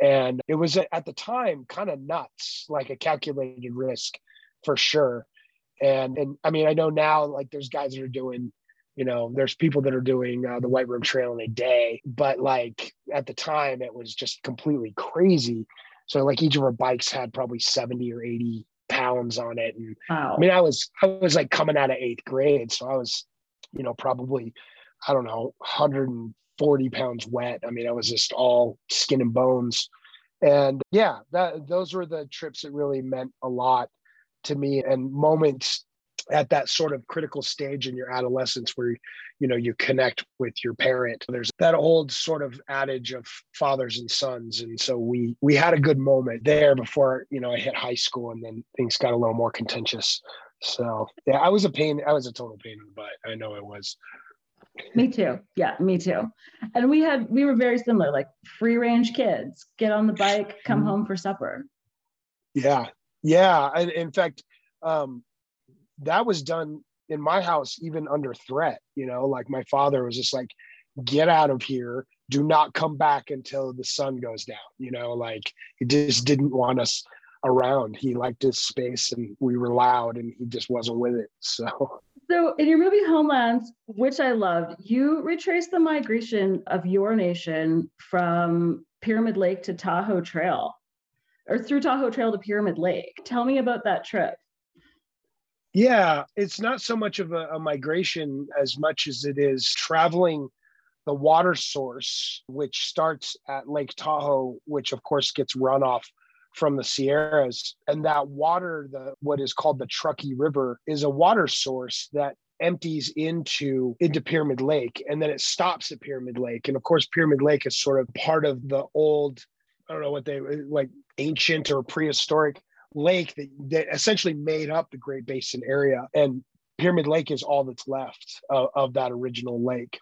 And 0.00 0.40
it 0.48 0.54
was 0.54 0.76
at 0.76 1.04
the 1.04 1.12
time 1.12 1.66
kind 1.68 1.88
of 1.88 2.00
nuts, 2.00 2.66
like 2.68 2.90
a 2.90 2.96
calculated 2.96 3.74
risk 3.74 4.18
for 4.64 4.76
sure. 4.76 5.26
And 5.80 6.18
and 6.18 6.38
I 6.44 6.50
mean, 6.50 6.66
I 6.66 6.74
know 6.74 6.90
now 6.90 7.24
like 7.24 7.50
there's 7.50 7.68
guys 7.68 7.94
that 7.94 8.02
are 8.02 8.08
doing, 8.08 8.52
you 8.96 9.04
know, 9.04 9.32
there's 9.34 9.54
people 9.54 9.82
that 9.82 9.94
are 9.94 10.00
doing 10.00 10.46
uh, 10.46 10.60
the 10.60 10.68
White 10.68 10.88
Rim 10.88 11.02
Trail 11.02 11.34
in 11.34 11.40
a 11.40 11.48
day, 11.48 12.00
but 12.04 12.38
like 12.38 12.92
at 13.12 13.26
the 13.26 13.34
time 13.34 13.82
it 13.82 13.94
was 13.94 14.14
just 14.14 14.42
completely 14.42 14.92
crazy. 14.96 15.66
So 16.06 16.24
like 16.24 16.42
each 16.42 16.56
of 16.56 16.62
our 16.62 16.72
bikes 16.72 17.10
had 17.10 17.32
probably 17.32 17.58
70 17.58 18.12
or 18.12 18.22
80 18.22 18.66
pounds 18.88 19.38
on 19.38 19.58
it. 19.58 19.76
And 19.76 19.96
wow. 20.08 20.34
I 20.36 20.40
mean, 20.40 20.50
I 20.50 20.60
was 20.60 20.90
I 21.02 21.06
was 21.06 21.34
like 21.34 21.50
coming 21.50 21.76
out 21.76 21.90
of 21.90 21.96
eighth 21.96 22.24
grade, 22.24 22.72
so 22.72 22.88
I 22.88 22.96
was, 22.96 23.24
you 23.72 23.82
know, 23.82 23.94
probably 23.94 24.52
I 25.06 25.12
don't 25.12 25.24
know, 25.24 25.54
100 25.58 26.34
40 26.58 26.90
pounds 26.90 27.26
wet. 27.26 27.60
I 27.66 27.70
mean, 27.70 27.88
I 27.88 27.92
was 27.92 28.08
just 28.08 28.32
all 28.32 28.78
skin 28.90 29.20
and 29.20 29.32
bones. 29.32 29.88
And 30.42 30.82
yeah, 30.90 31.20
that 31.32 31.66
those 31.68 31.94
were 31.94 32.06
the 32.06 32.26
trips 32.26 32.62
that 32.62 32.72
really 32.72 33.02
meant 33.02 33.32
a 33.42 33.48
lot 33.48 33.88
to 34.44 34.54
me 34.54 34.82
and 34.82 35.10
moments 35.12 35.84
at 36.30 36.50
that 36.50 36.68
sort 36.68 36.92
of 36.92 37.06
critical 37.06 37.42
stage 37.42 37.86
in 37.86 37.96
your 37.96 38.10
adolescence 38.10 38.76
where 38.76 38.96
you 39.40 39.48
know 39.48 39.56
you 39.56 39.74
connect 39.74 40.24
with 40.38 40.54
your 40.64 40.74
parent 40.74 41.24
there's 41.28 41.50
that 41.58 41.74
old 41.74 42.10
sort 42.10 42.42
of 42.42 42.58
adage 42.68 43.12
of 43.12 43.26
fathers 43.52 43.98
and 43.98 44.10
sons 44.10 44.60
and 44.60 44.78
so 44.80 44.96
we 44.96 45.36
we 45.42 45.54
had 45.54 45.74
a 45.74 45.80
good 45.80 45.98
moment 45.98 46.42
there 46.44 46.74
before 46.74 47.26
you 47.30 47.40
know 47.40 47.52
i 47.52 47.58
hit 47.58 47.74
high 47.74 47.94
school 47.94 48.30
and 48.30 48.42
then 48.42 48.64
things 48.76 48.96
got 48.96 49.12
a 49.12 49.16
little 49.16 49.34
more 49.34 49.50
contentious 49.50 50.22
so 50.62 51.06
yeah 51.26 51.38
i 51.38 51.48
was 51.48 51.64
a 51.64 51.70
pain 51.70 52.00
i 52.06 52.12
was 52.12 52.26
a 52.26 52.32
total 52.32 52.56
pain 52.62 52.74
in 52.74 52.86
the 52.86 52.92
butt 52.94 53.30
i 53.30 53.34
know 53.34 53.54
it 53.54 53.64
was 53.64 53.96
me 54.94 55.08
too. 55.08 55.38
Yeah 55.56 55.76
me 55.80 55.98
too. 55.98 56.30
And 56.74 56.90
we 56.90 57.00
had 57.00 57.28
we 57.28 57.44
were 57.44 57.54
very 57.54 57.78
similar 57.78 58.10
like 58.10 58.28
free 58.58 58.76
range 58.76 59.14
kids 59.14 59.66
get 59.78 59.92
on 59.92 60.06
the 60.06 60.12
bike 60.12 60.62
come 60.64 60.80
mm-hmm. 60.80 60.88
home 60.88 61.06
for 61.06 61.16
supper. 61.16 61.66
Yeah. 62.54 62.86
Yeah. 63.22 63.70
And 63.74 63.90
in 63.90 64.12
fact 64.12 64.42
um 64.82 65.22
that 66.02 66.26
was 66.26 66.42
done 66.42 66.80
in 67.08 67.20
my 67.20 67.40
house 67.40 67.78
even 67.80 68.08
under 68.08 68.34
threat 68.34 68.80
you 68.96 69.06
know 69.06 69.26
like 69.26 69.48
my 69.48 69.62
father 69.70 70.04
was 70.04 70.16
just 70.16 70.34
like 70.34 70.50
get 71.04 71.28
out 71.28 71.50
of 71.50 71.62
here. 71.62 72.06
Do 72.30 72.42
not 72.42 72.72
come 72.72 72.96
back 72.96 73.30
until 73.30 73.72
the 73.72 73.84
sun 73.84 74.16
goes 74.16 74.44
down. 74.44 74.56
You 74.78 74.90
know 74.90 75.12
like 75.12 75.52
he 75.76 75.84
just 75.84 76.24
didn't 76.24 76.54
want 76.54 76.80
us 76.80 77.04
around. 77.44 77.96
He 77.96 78.14
liked 78.14 78.42
his 78.42 78.58
space 78.58 79.12
and 79.12 79.36
we 79.40 79.56
were 79.56 79.72
loud 79.72 80.16
and 80.16 80.32
he 80.38 80.46
just 80.46 80.70
wasn't 80.70 80.98
with 80.98 81.14
it. 81.14 81.30
So 81.40 82.00
so 82.30 82.54
in 82.56 82.66
your 82.66 82.78
movie 82.78 83.04
homelands 83.04 83.70
which 83.84 84.18
i 84.18 84.32
loved 84.32 84.76
you 84.78 85.20
retrace 85.20 85.66
the 85.66 85.78
migration 85.78 86.62
of 86.68 86.86
your 86.86 87.14
nation 87.14 87.90
from 87.98 88.86
pyramid 89.02 89.36
lake 89.36 89.62
to 89.62 89.74
tahoe 89.74 90.22
trail 90.22 90.74
or 91.48 91.58
through 91.58 91.80
tahoe 91.80 92.10
trail 92.10 92.32
to 92.32 92.38
pyramid 92.38 92.78
lake. 92.78 93.20
Tell 93.24 93.44
me 93.44 93.58
about 93.58 93.84
that 93.84 94.04
trip. 94.04 94.34
Yeah, 95.72 96.24
it's 96.36 96.60
not 96.60 96.80
so 96.80 96.96
much 96.96 97.18
of 97.18 97.32
a, 97.32 97.48
a 97.48 97.58
migration 97.58 98.46
as 98.60 98.78
much 98.78 99.08
as 99.08 99.24
it 99.24 99.38
is 99.38 99.68
traveling 99.68 100.48
the 101.06 101.14
water 101.14 101.54
source, 101.54 102.42
which 102.46 102.86
starts 102.86 103.36
at 103.48 103.68
Lake 103.68 103.92
Tahoe, 103.96 104.56
which 104.66 104.92
of 104.92 105.02
course 105.02 105.32
gets 105.32 105.54
runoff 105.54 106.04
from 106.54 106.76
the 106.76 106.84
Sierras. 106.84 107.76
And 107.86 108.04
that 108.04 108.28
water, 108.28 108.88
the 108.90 109.14
what 109.20 109.40
is 109.40 109.52
called 109.52 109.78
the 109.78 109.86
Truckee 109.86 110.34
River, 110.34 110.80
is 110.86 111.02
a 111.02 111.10
water 111.10 111.46
source 111.46 112.08
that 112.12 112.36
empties 112.60 113.12
into 113.16 113.96
into 113.98 114.20
Pyramid 114.20 114.60
Lake 114.60 115.04
and 115.08 115.20
then 115.20 115.28
it 115.28 115.40
stops 115.40 115.90
at 115.90 116.00
Pyramid 116.00 116.38
Lake. 116.38 116.68
And 116.68 116.76
of 116.76 116.82
course, 116.82 117.06
Pyramid 117.06 117.42
Lake 117.42 117.66
is 117.66 117.80
sort 117.80 118.00
of 118.00 118.08
part 118.14 118.46
of 118.46 118.66
the 118.68 118.84
old, 118.94 119.44
I 119.88 119.92
don't 119.92 120.02
know 120.02 120.12
what 120.12 120.24
they 120.24 120.40
like 120.40 120.88
ancient 121.18 121.70
or 121.70 121.82
prehistoric 121.82 122.60
lake 122.94 123.34
that, 123.34 123.48
that 123.70 123.86
essentially 123.92 124.34
made 124.34 124.70
up 124.70 124.90
the 124.90 124.96
Great 124.96 125.26
Basin 125.26 125.62
area. 125.66 126.06
And 126.14 126.44
Pyramid 126.78 127.06
Lake 127.06 127.30
is 127.30 127.42
all 127.42 127.64
that's 127.64 127.88
left 127.88 128.40
of, 128.48 128.68
of 128.74 128.92
that 128.94 129.12
original 129.12 129.64
lake. 129.64 129.98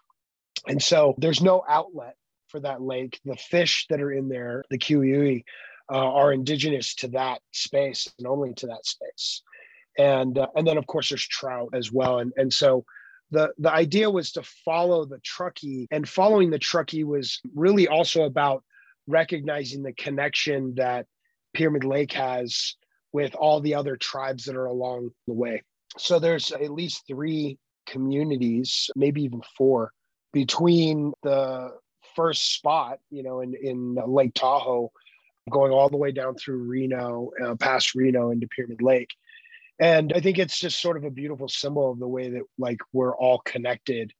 And 0.67 0.81
so 0.81 1.15
there's 1.17 1.41
no 1.41 1.63
outlet 1.67 2.15
for 2.47 2.59
that 2.59 2.81
lake. 2.81 3.19
The 3.25 3.35
fish 3.35 3.87
that 3.89 3.99
are 3.99 4.11
in 4.11 4.29
there, 4.29 4.63
the 4.69 4.77
cui-ui, 4.77 5.43
uh, 5.91 5.97
are 5.97 6.33
indigenous 6.33 6.95
to 6.95 7.07
that 7.09 7.41
space 7.51 8.11
and 8.17 8.27
only 8.27 8.53
to 8.55 8.67
that 8.67 8.85
space. 8.85 9.41
And 9.97 10.37
uh, 10.37 10.47
and 10.55 10.65
then 10.65 10.77
of 10.77 10.87
course 10.87 11.09
there's 11.09 11.27
trout 11.27 11.69
as 11.73 11.91
well. 11.91 12.19
And 12.19 12.33
and 12.35 12.51
so 12.51 12.85
the 13.31 13.53
the 13.57 13.71
idea 13.71 14.09
was 14.09 14.31
to 14.33 14.43
follow 14.65 15.05
the 15.05 15.19
Truckee, 15.19 15.87
and 15.91 16.07
following 16.07 16.49
the 16.49 16.59
Truckee 16.59 17.03
was 17.03 17.39
really 17.55 17.87
also 17.87 18.23
about 18.23 18.63
recognizing 19.07 19.83
the 19.83 19.93
connection 19.93 20.75
that 20.75 21.05
Pyramid 21.53 21.83
Lake 21.83 22.13
has 22.13 22.75
with 23.11 23.35
all 23.35 23.59
the 23.59 23.75
other 23.75 23.95
tribes 23.95 24.45
that 24.45 24.55
are 24.55 24.65
along 24.65 25.11
the 25.27 25.33
way. 25.33 25.61
So 25.97 26.19
there's 26.19 26.51
at 26.51 26.71
least 26.71 27.03
three 27.07 27.59
communities, 27.85 28.89
maybe 28.95 29.23
even 29.23 29.41
four, 29.55 29.91
between 30.31 31.13
the 31.21 31.71
first 32.15 32.55
spot, 32.55 32.99
you 33.11 33.23
know, 33.23 33.41
in, 33.41 33.53
in 33.61 33.95
Lake 34.07 34.33
Tahoe, 34.33 34.91
going 35.49 35.71
all 35.71 35.89
the 35.89 35.97
way 35.97 36.11
down 36.11 36.35
through 36.35 36.63
Reno, 36.63 37.31
uh, 37.43 37.55
past 37.55 37.95
Reno 37.95 38.31
into 38.31 38.47
Pyramid 38.47 38.81
Lake. 38.81 39.11
And 39.79 40.13
I 40.13 40.19
think 40.19 40.39
it's 40.39 40.59
just 40.59 40.81
sort 40.81 40.97
of 40.97 41.03
a 41.03 41.09
beautiful 41.09 41.47
symbol 41.47 41.91
of 41.91 41.99
the 41.99 42.07
way 42.07 42.29
that 42.29 42.43
like 42.57 42.79
we're 42.93 43.15
all 43.15 43.39
connected 43.39 44.13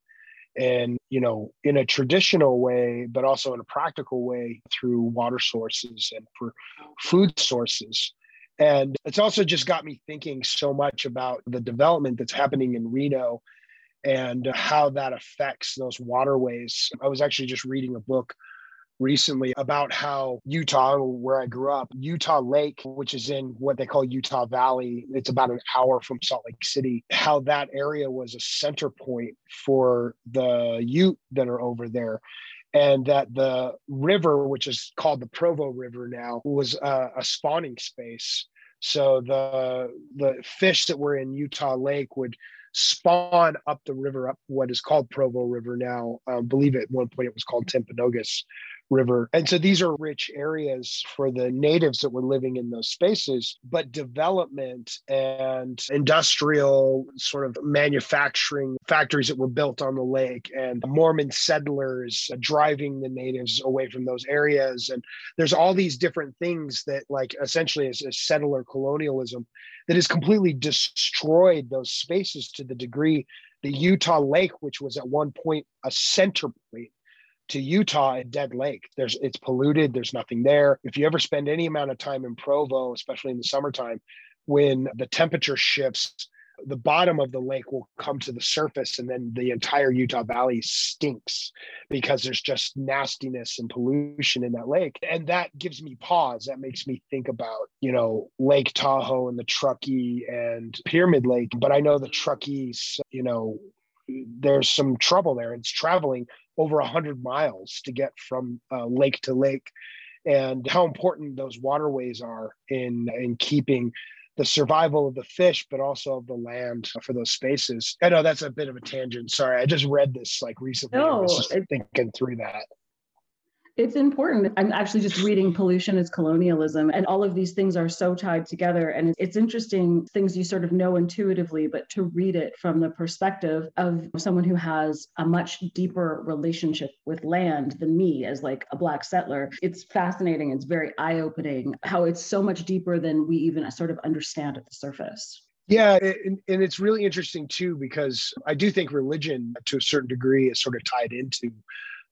and 0.56 0.98
you 1.10 1.20
know 1.20 1.52
in 1.64 1.78
a 1.78 1.86
traditional 1.86 2.60
way 2.60 3.08
but 3.10 3.24
also 3.24 3.56
in 3.56 3.60
a 3.60 3.64
practical 3.64 4.24
way 4.24 4.62
through 4.72 5.02
water 5.02 5.40
sources 5.40 6.14
and 6.16 6.28
for 6.38 6.54
food 7.02 7.40
sources 7.40 8.14
and 8.60 8.96
it's 9.06 9.20
also 9.20 9.44
just 9.44 9.66
got 9.66 9.84
me 9.84 10.00
thinking 10.06 10.44
so 10.44 10.74
much 10.74 11.06
about 11.06 11.42
the 11.48 11.60
development 11.60 12.18
that's 12.18 12.32
happening 12.32 12.76
in 12.76 12.92
Reno 12.92 13.42
and 14.04 14.48
how 14.54 14.90
that 14.92 15.14
affects 15.14 15.76
those 15.76 16.00
waterways. 16.00 16.92
I 17.02 17.08
was 17.08 17.22
actually 17.22 17.48
just 17.48 17.66
reading 17.66 17.96
a 17.96 18.00
book 18.00 18.34
recently 19.04 19.54
about 19.58 19.92
how 19.94 20.40
Utah, 20.46 20.98
where 20.98 21.42
I 21.42 21.46
grew 21.46 21.72
up, 21.72 21.90
Utah 21.94 22.40
Lake, 22.40 22.82
which 22.86 23.14
is 23.14 23.30
in 23.30 23.56
what 23.60 23.78
they 23.78 23.86
call 23.86 24.04
Utah 24.04 24.46
Valley, 24.46 25.06
it's 25.12 25.30
about 25.30 25.52
an 25.52 25.60
hour 25.76 26.02
from 26.02 26.20
Salt 26.24 26.44
Lake 26.46 26.64
City, 26.64 27.04
how 27.12 27.42
that 27.42 27.70
area 27.74 28.10
was 28.10 28.34
a 28.34 28.40
center 28.40 28.90
point 28.90 29.36
for 29.66 30.16
the 30.32 30.82
Ute 30.82 31.20
that 31.34 31.48
are 31.48 31.62
over 31.62 31.90
there 31.90 32.22
and 32.74 33.06
that 33.06 33.34
the 33.34 33.74
river, 33.88 34.48
which 34.48 34.68
is 34.68 34.92
called 34.98 35.20
the 35.20 35.28
Provo 35.28 35.68
River 35.68 36.08
now, 36.08 36.42
was 36.44 36.74
a, 36.76 37.10
a 37.18 37.24
spawning 37.24 37.78
space. 37.78 38.48
So 38.80 39.22
the 39.22 39.90
the 40.16 40.44
fish 40.44 40.88
that 40.88 41.00
were 41.00 41.16
in 41.16 41.34
Utah 41.34 41.76
Lake 41.76 42.18
would 42.18 42.36
spawn 42.74 43.56
up 43.68 43.80
the 43.86 43.94
river, 43.94 44.30
up 44.30 44.40
what 44.48 44.72
is 44.72 44.82
called 44.82 45.10
Provo 45.10 45.44
River 45.44 45.78
now. 45.78 46.20
I 46.28 46.42
believe 46.42 46.76
at 46.76 46.90
one 46.90 47.08
point 47.08 47.28
it 47.28 47.34
was 47.34 47.44
called 47.44 47.68
Timpanogos 47.68 48.44
river. 48.90 49.30
And 49.34 49.48
so 49.48 49.58
these 49.58 49.82
are 49.82 49.96
rich 49.96 50.30
areas 50.36 51.04
for 51.16 51.32
the 51.32 51.50
natives 51.50 52.00
that 52.00 52.12
were 52.12 52.22
living 52.22 52.58
in 52.58 52.70
those 52.70 52.90
spaces, 52.90 53.58
but 53.64 53.92
development 53.92 54.92
and 55.08 55.84
industrial 55.90 57.06
sort 57.16 57.46
of 57.46 57.58
manufacturing 57.64 58.78
factories 58.88 59.28
that 59.28 59.38
were 59.38 59.48
built 59.48 59.82
on 59.82 59.96
the 59.96 60.04
lake 60.04 60.52
and 60.56 60.84
Mormon 60.86 61.32
settlers 61.32 62.30
driving 62.40 63.02
the 63.02 63.10
natives 63.10 63.62
away 63.64 63.90
from 63.90 64.06
those 64.06 64.26
areas. 64.26 64.90
And 64.90 65.04
there's 65.38 65.54
all 65.54 65.74
these 65.74 65.98
different 65.98 66.36
things 66.38 66.84
that, 66.88 67.04
like, 67.10 67.36
essentially 67.42 67.88
is, 67.88 68.02
is 68.02 68.22
settler 68.22 68.64
colonialism 68.64 69.46
that 69.88 69.96
has 69.96 70.08
completely 70.08 70.54
destroyed 70.54 71.70
those 71.70 71.92
spaces 71.92 72.50
to 72.52 72.64
the 72.64 72.76
degree 72.76 73.26
the 73.64 73.72
Utah 73.72 74.20
Lake, 74.20 74.52
which 74.62 74.82
was 74.82 74.98
at 74.98 75.08
one 75.08 75.32
point 75.32 75.66
a 75.86 75.92
center 75.92 76.50
point 76.72 76.92
to 77.54 77.62
Utah 77.62 78.16
at 78.16 78.32
Dead 78.32 78.56
Lake. 78.56 78.90
There's 78.98 79.16
it's 79.22 79.38
polluted. 79.38 79.94
There's 79.94 80.14
nothing 80.14 80.42
there. 80.42 80.80
If 80.84 80.98
you 80.98 81.06
ever 81.06 81.20
spend 81.20 81.48
any 81.48 81.68
amount 81.68 81.92
of 81.92 82.00
time 82.00 82.26
in 82.26 82.36
Provo, 82.36 82.94
especially 82.94 83.30
in 83.30 83.38
the 83.38 83.44
summertime, 83.44 84.02
when 84.46 84.88
the 84.96 85.06
temperature 85.06 85.56
shifts, 85.56 86.30
the 86.66 86.76
bottom 86.78 87.20
of 87.20 87.32
the 87.32 87.40
lake 87.40 87.72
will 87.72 87.88
come 88.00 88.18
to 88.20 88.32
the 88.32 88.42
surface 88.42 88.98
and 88.98 89.08
then 89.08 89.32
the 89.36 89.52
entire 89.52 89.92
Utah 89.92 90.24
Valley 90.24 90.62
stinks 90.64 91.52
because 91.92 92.24
there's 92.24 92.42
just 92.42 92.76
nastiness 92.76 93.60
and 93.60 93.70
pollution 93.70 94.44
in 94.44 94.54
that 94.54 94.68
lake. 94.68 94.98
And 95.08 95.28
that 95.28 95.56
gives 95.56 95.82
me 95.84 95.96
pause. 96.00 96.46
That 96.46 96.60
makes 96.60 96.88
me 96.88 97.04
think 97.12 97.28
about, 97.28 97.70
you 97.82 97.92
know, 97.92 98.30
Lake 98.40 98.72
Tahoe 98.74 99.30
and 99.30 99.38
the 99.38 99.44
Truckee 99.44 100.26
and 100.28 100.76
Pyramid 100.86 101.28
Lake. 101.28 101.52
But 101.56 101.72
I 101.72 101.82
know 101.82 102.00
the 102.00 102.10
Truckees, 102.10 103.00
you 103.12 103.22
know, 103.22 103.60
there's 104.08 104.70
some 104.70 104.98
trouble 104.98 105.36
there. 105.36 105.54
It's 105.54 105.72
traveling 105.72 106.28
over 106.58 106.78
100 106.78 107.24
miles 107.24 107.82
to 107.86 107.92
get 107.92 108.14
from 108.18 108.60
uh, 108.72 108.86
lake 108.86 109.20
to 109.22 109.34
lake. 109.34 109.70
And 110.26 110.66
how 110.70 110.86
important 110.86 111.36
those 111.36 111.60
waterways 111.60 112.22
are 112.22 112.52
in 112.70 113.10
in 113.14 113.36
keeping 113.36 113.92
the 114.38 114.46
survival 114.46 115.08
of 115.08 115.16
the 115.16 115.24
fish 115.24 115.68
but 115.70 115.80
also 115.80 116.18
of 116.18 116.28
the 116.28 116.34
land 116.34 116.90
for 117.02 117.14
those 117.14 117.32
spaces. 117.32 117.98
I 118.02 118.10
know 118.10 118.24
that's 118.24 118.42
a 118.42 118.50
bit 118.50 118.70
of 118.70 118.76
a 118.76 118.82
tangent. 118.82 119.32
Sorry 119.32 119.62
i 119.62 119.66
just 119.66 119.86
read 119.86 120.14
this 120.14 120.42
like 120.42 120.62
recently. 120.62 121.00
No, 121.00 121.18
I 121.18 121.22
was 121.22 121.52
thinking 121.70 122.12
through 122.16 122.38
that 122.38 122.64
it's 123.76 123.96
important. 123.96 124.54
I'm 124.56 124.72
actually 124.72 125.02
just 125.02 125.24
reading 125.24 125.52
Pollution 125.52 125.98
is 125.98 126.10
Colonialism, 126.10 126.92
and 126.92 127.08
all 127.08 127.24
of 127.24 127.34
these 127.34 127.54
things 127.54 127.76
are 127.76 127.90
so 127.90 128.14
tied 128.14 128.46
together. 128.46 128.90
And 128.90 129.16
it's 129.18 129.36
interesting 129.36 130.06
things 130.14 130.38
you 130.38 130.44
sort 130.44 130.64
of 130.64 130.72
know 130.72 130.96
intuitively, 130.96 131.66
but 131.68 131.90
to 131.90 132.04
read 132.04 132.36
it 132.36 132.54
from 132.60 132.80
the 132.80 132.92
perspective 132.92 133.70
of 133.78 134.08
someone 134.18 134.44
who 134.44 134.56
has 134.56 135.08
a 135.18 135.26
much 135.26 135.60
deeper 135.74 136.22
relationship 136.26 136.92
with 137.06 137.24
land 137.24 137.78
than 137.80 137.98
me 137.98 138.26
as 138.26 138.44
like 138.44 138.64
a 138.72 138.78
Black 138.78 139.04
settler, 139.04 139.50
it's 139.64 139.84
fascinating. 139.86 140.52
It's 140.52 140.66
very 140.66 140.92
eye 141.00 141.22
opening 141.22 141.74
how 141.84 142.04
it's 142.04 142.24
so 142.24 142.44
much 142.44 142.66
deeper 142.66 143.00
than 143.00 143.28
we 143.28 143.38
even 143.38 143.70
sort 143.72 143.90
of 143.90 144.00
understand 144.04 144.58
at 144.58 144.66
the 144.66 144.76
surface. 144.76 145.42
Yeah, 145.68 145.98
and, 146.02 146.40
and, 146.50 146.62
it's 146.62 146.80
really 146.80 147.06
interesting 147.06 147.48
too 147.48 147.78
because 147.78 148.34
I 148.46 148.54
do 148.54 148.70
think 148.70 148.92
religion, 148.92 149.54
to 149.66 149.78
a 149.78 149.82
certain 149.82 150.10
degree, 150.10 150.50
is 150.50 150.62
sort 150.62 150.76
of 150.76 150.84
tied 150.84 151.14
into 151.14 151.52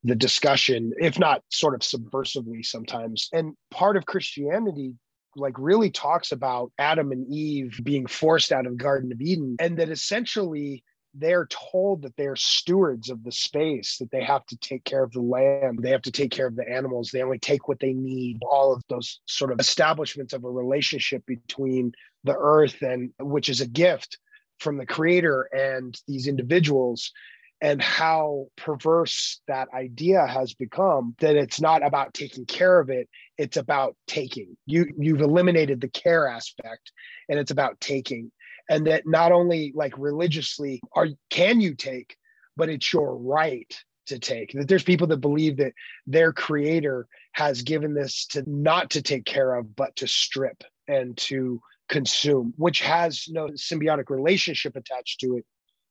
the 0.04 0.16
discussion, 0.16 0.94
if 0.98 1.20
not 1.20 1.44
sort 1.50 1.76
of 1.76 1.82
subversively 1.82 2.66
sometimes. 2.66 3.30
And 3.34 3.56
part 3.70 3.98
of 3.98 4.06
Christianity 4.06 4.96
like 5.36 5.58
really 5.58 5.90
talks 5.90 6.32
about 6.32 6.72
Adam 6.78 7.12
and 7.12 7.26
Eve 7.32 7.80
being 7.84 8.06
forced 8.06 8.52
out 8.52 8.66
of 8.66 8.78
Garden 8.78 9.12
of 9.12 9.22
Eden 9.22 9.56
and 9.60 9.78
that 9.78 9.90
essentially 9.90 10.84
they're 11.14 11.48
told 11.48 12.04
that 12.04 12.16
they're 12.16 12.38
stewards 12.38 13.10
of 13.10 13.24
the 13.24 13.32
space, 13.32 13.98
that 13.98 14.12
they 14.12 14.24
have 14.24 14.46
to 14.46 14.58
take 14.58 14.84
care 14.86 15.04
of 15.04 15.12
the 15.12 15.22
land, 15.22 15.80
they 15.82 15.90
have 15.90 16.02
to 16.04 16.12
take 16.12 16.32
care 16.32 16.48
of 16.48 16.56
the 16.56 16.68
animals, 16.70 17.12
they 17.12 17.22
only 17.22 17.40
take 17.40 17.68
what 17.68 17.80
they 17.80 17.94
need. 17.94 18.40
All 18.50 18.74
of 18.74 18.82
those 18.88 19.20
sort 19.26 19.52
of 19.52 19.60
establishments 19.60 20.34
of 20.34 20.44
a 20.44 20.50
relationship 20.50 21.26
between 21.26 21.92
the 22.24 22.36
earth 22.38 22.82
and 22.82 23.12
which 23.20 23.50
is 23.50 23.62
a 23.62 23.68
gift 23.68 24.18
from 24.60 24.78
the 24.78 24.86
creator 24.86 25.50
and 25.52 26.00
these 26.08 26.28
individuals 26.28 27.12
and 27.62 27.82
how 27.82 28.48
perverse 28.58 29.40
that 29.48 29.68
idea 29.74 30.26
has 30.26 30.54
become 30.54 31.16
that 31.20 31.36
it's 31.36 31.62
not 31.62 31.86
about 31.86 32.14
taking 32.14 32.46
care 32.46 32.80
of 32.80 32.90
it 32.90 33.08
it's 33.42 33.58
about 33.58 33.96
taking. 34.06 34.56
You 34.68 34.94
you've 35.00 35.22
eliminated 35.22 35.82
the 35.82 35.88
care 35.90 36.28
aspect 36.28 36.92
and 37.28 37.40
it's 37.40 37.50
about 37.50 37.80
taking. 37.82 38.32
And 38.70 38.86
that 38.86 39.08
not 39.08 39.32
only 39.32 39.72
like 39.74 39.98
religiously 39.98 40.80
are 40.96 41.08
can 41.32 41.60
you 41.60 41.74
take 41.74 42.16
but 42.56 42.70
it's 42.70 42.94
your 42.94 43.16
right 43.18 43.74
to 44.08 44.20
take. 44.20 44.52
That 44.54 44.68
there's 44.68 44.84
people 44.84 45.08
that 45.08 45.18
believe 45.18 45.58
that 45.58 45.74
their 46.06 46.34
creator 46.34 47.08
has 47.32 47.64
given 47.64 47.96
this 47.96 48.28
to 48.28 48.44
not 48.46 48.92
to 48.92 49.02
take 49.02 49.26
care 49.26 49.56
of 49.56 49.76
but 49.76 49.96
to 49.96 50.08
strip 50.08 50.64
and 50.88 51.18
to 51.18 51.60
consume 51.90 52.54
which 52.58 52.82
has 52.82 53.26
no 53.28 53.48
symbiotic 53.48 54.10
relationship 54.10 54.76
attached 54.76 55.20
to 55.20 55.38
it 55.38 55.46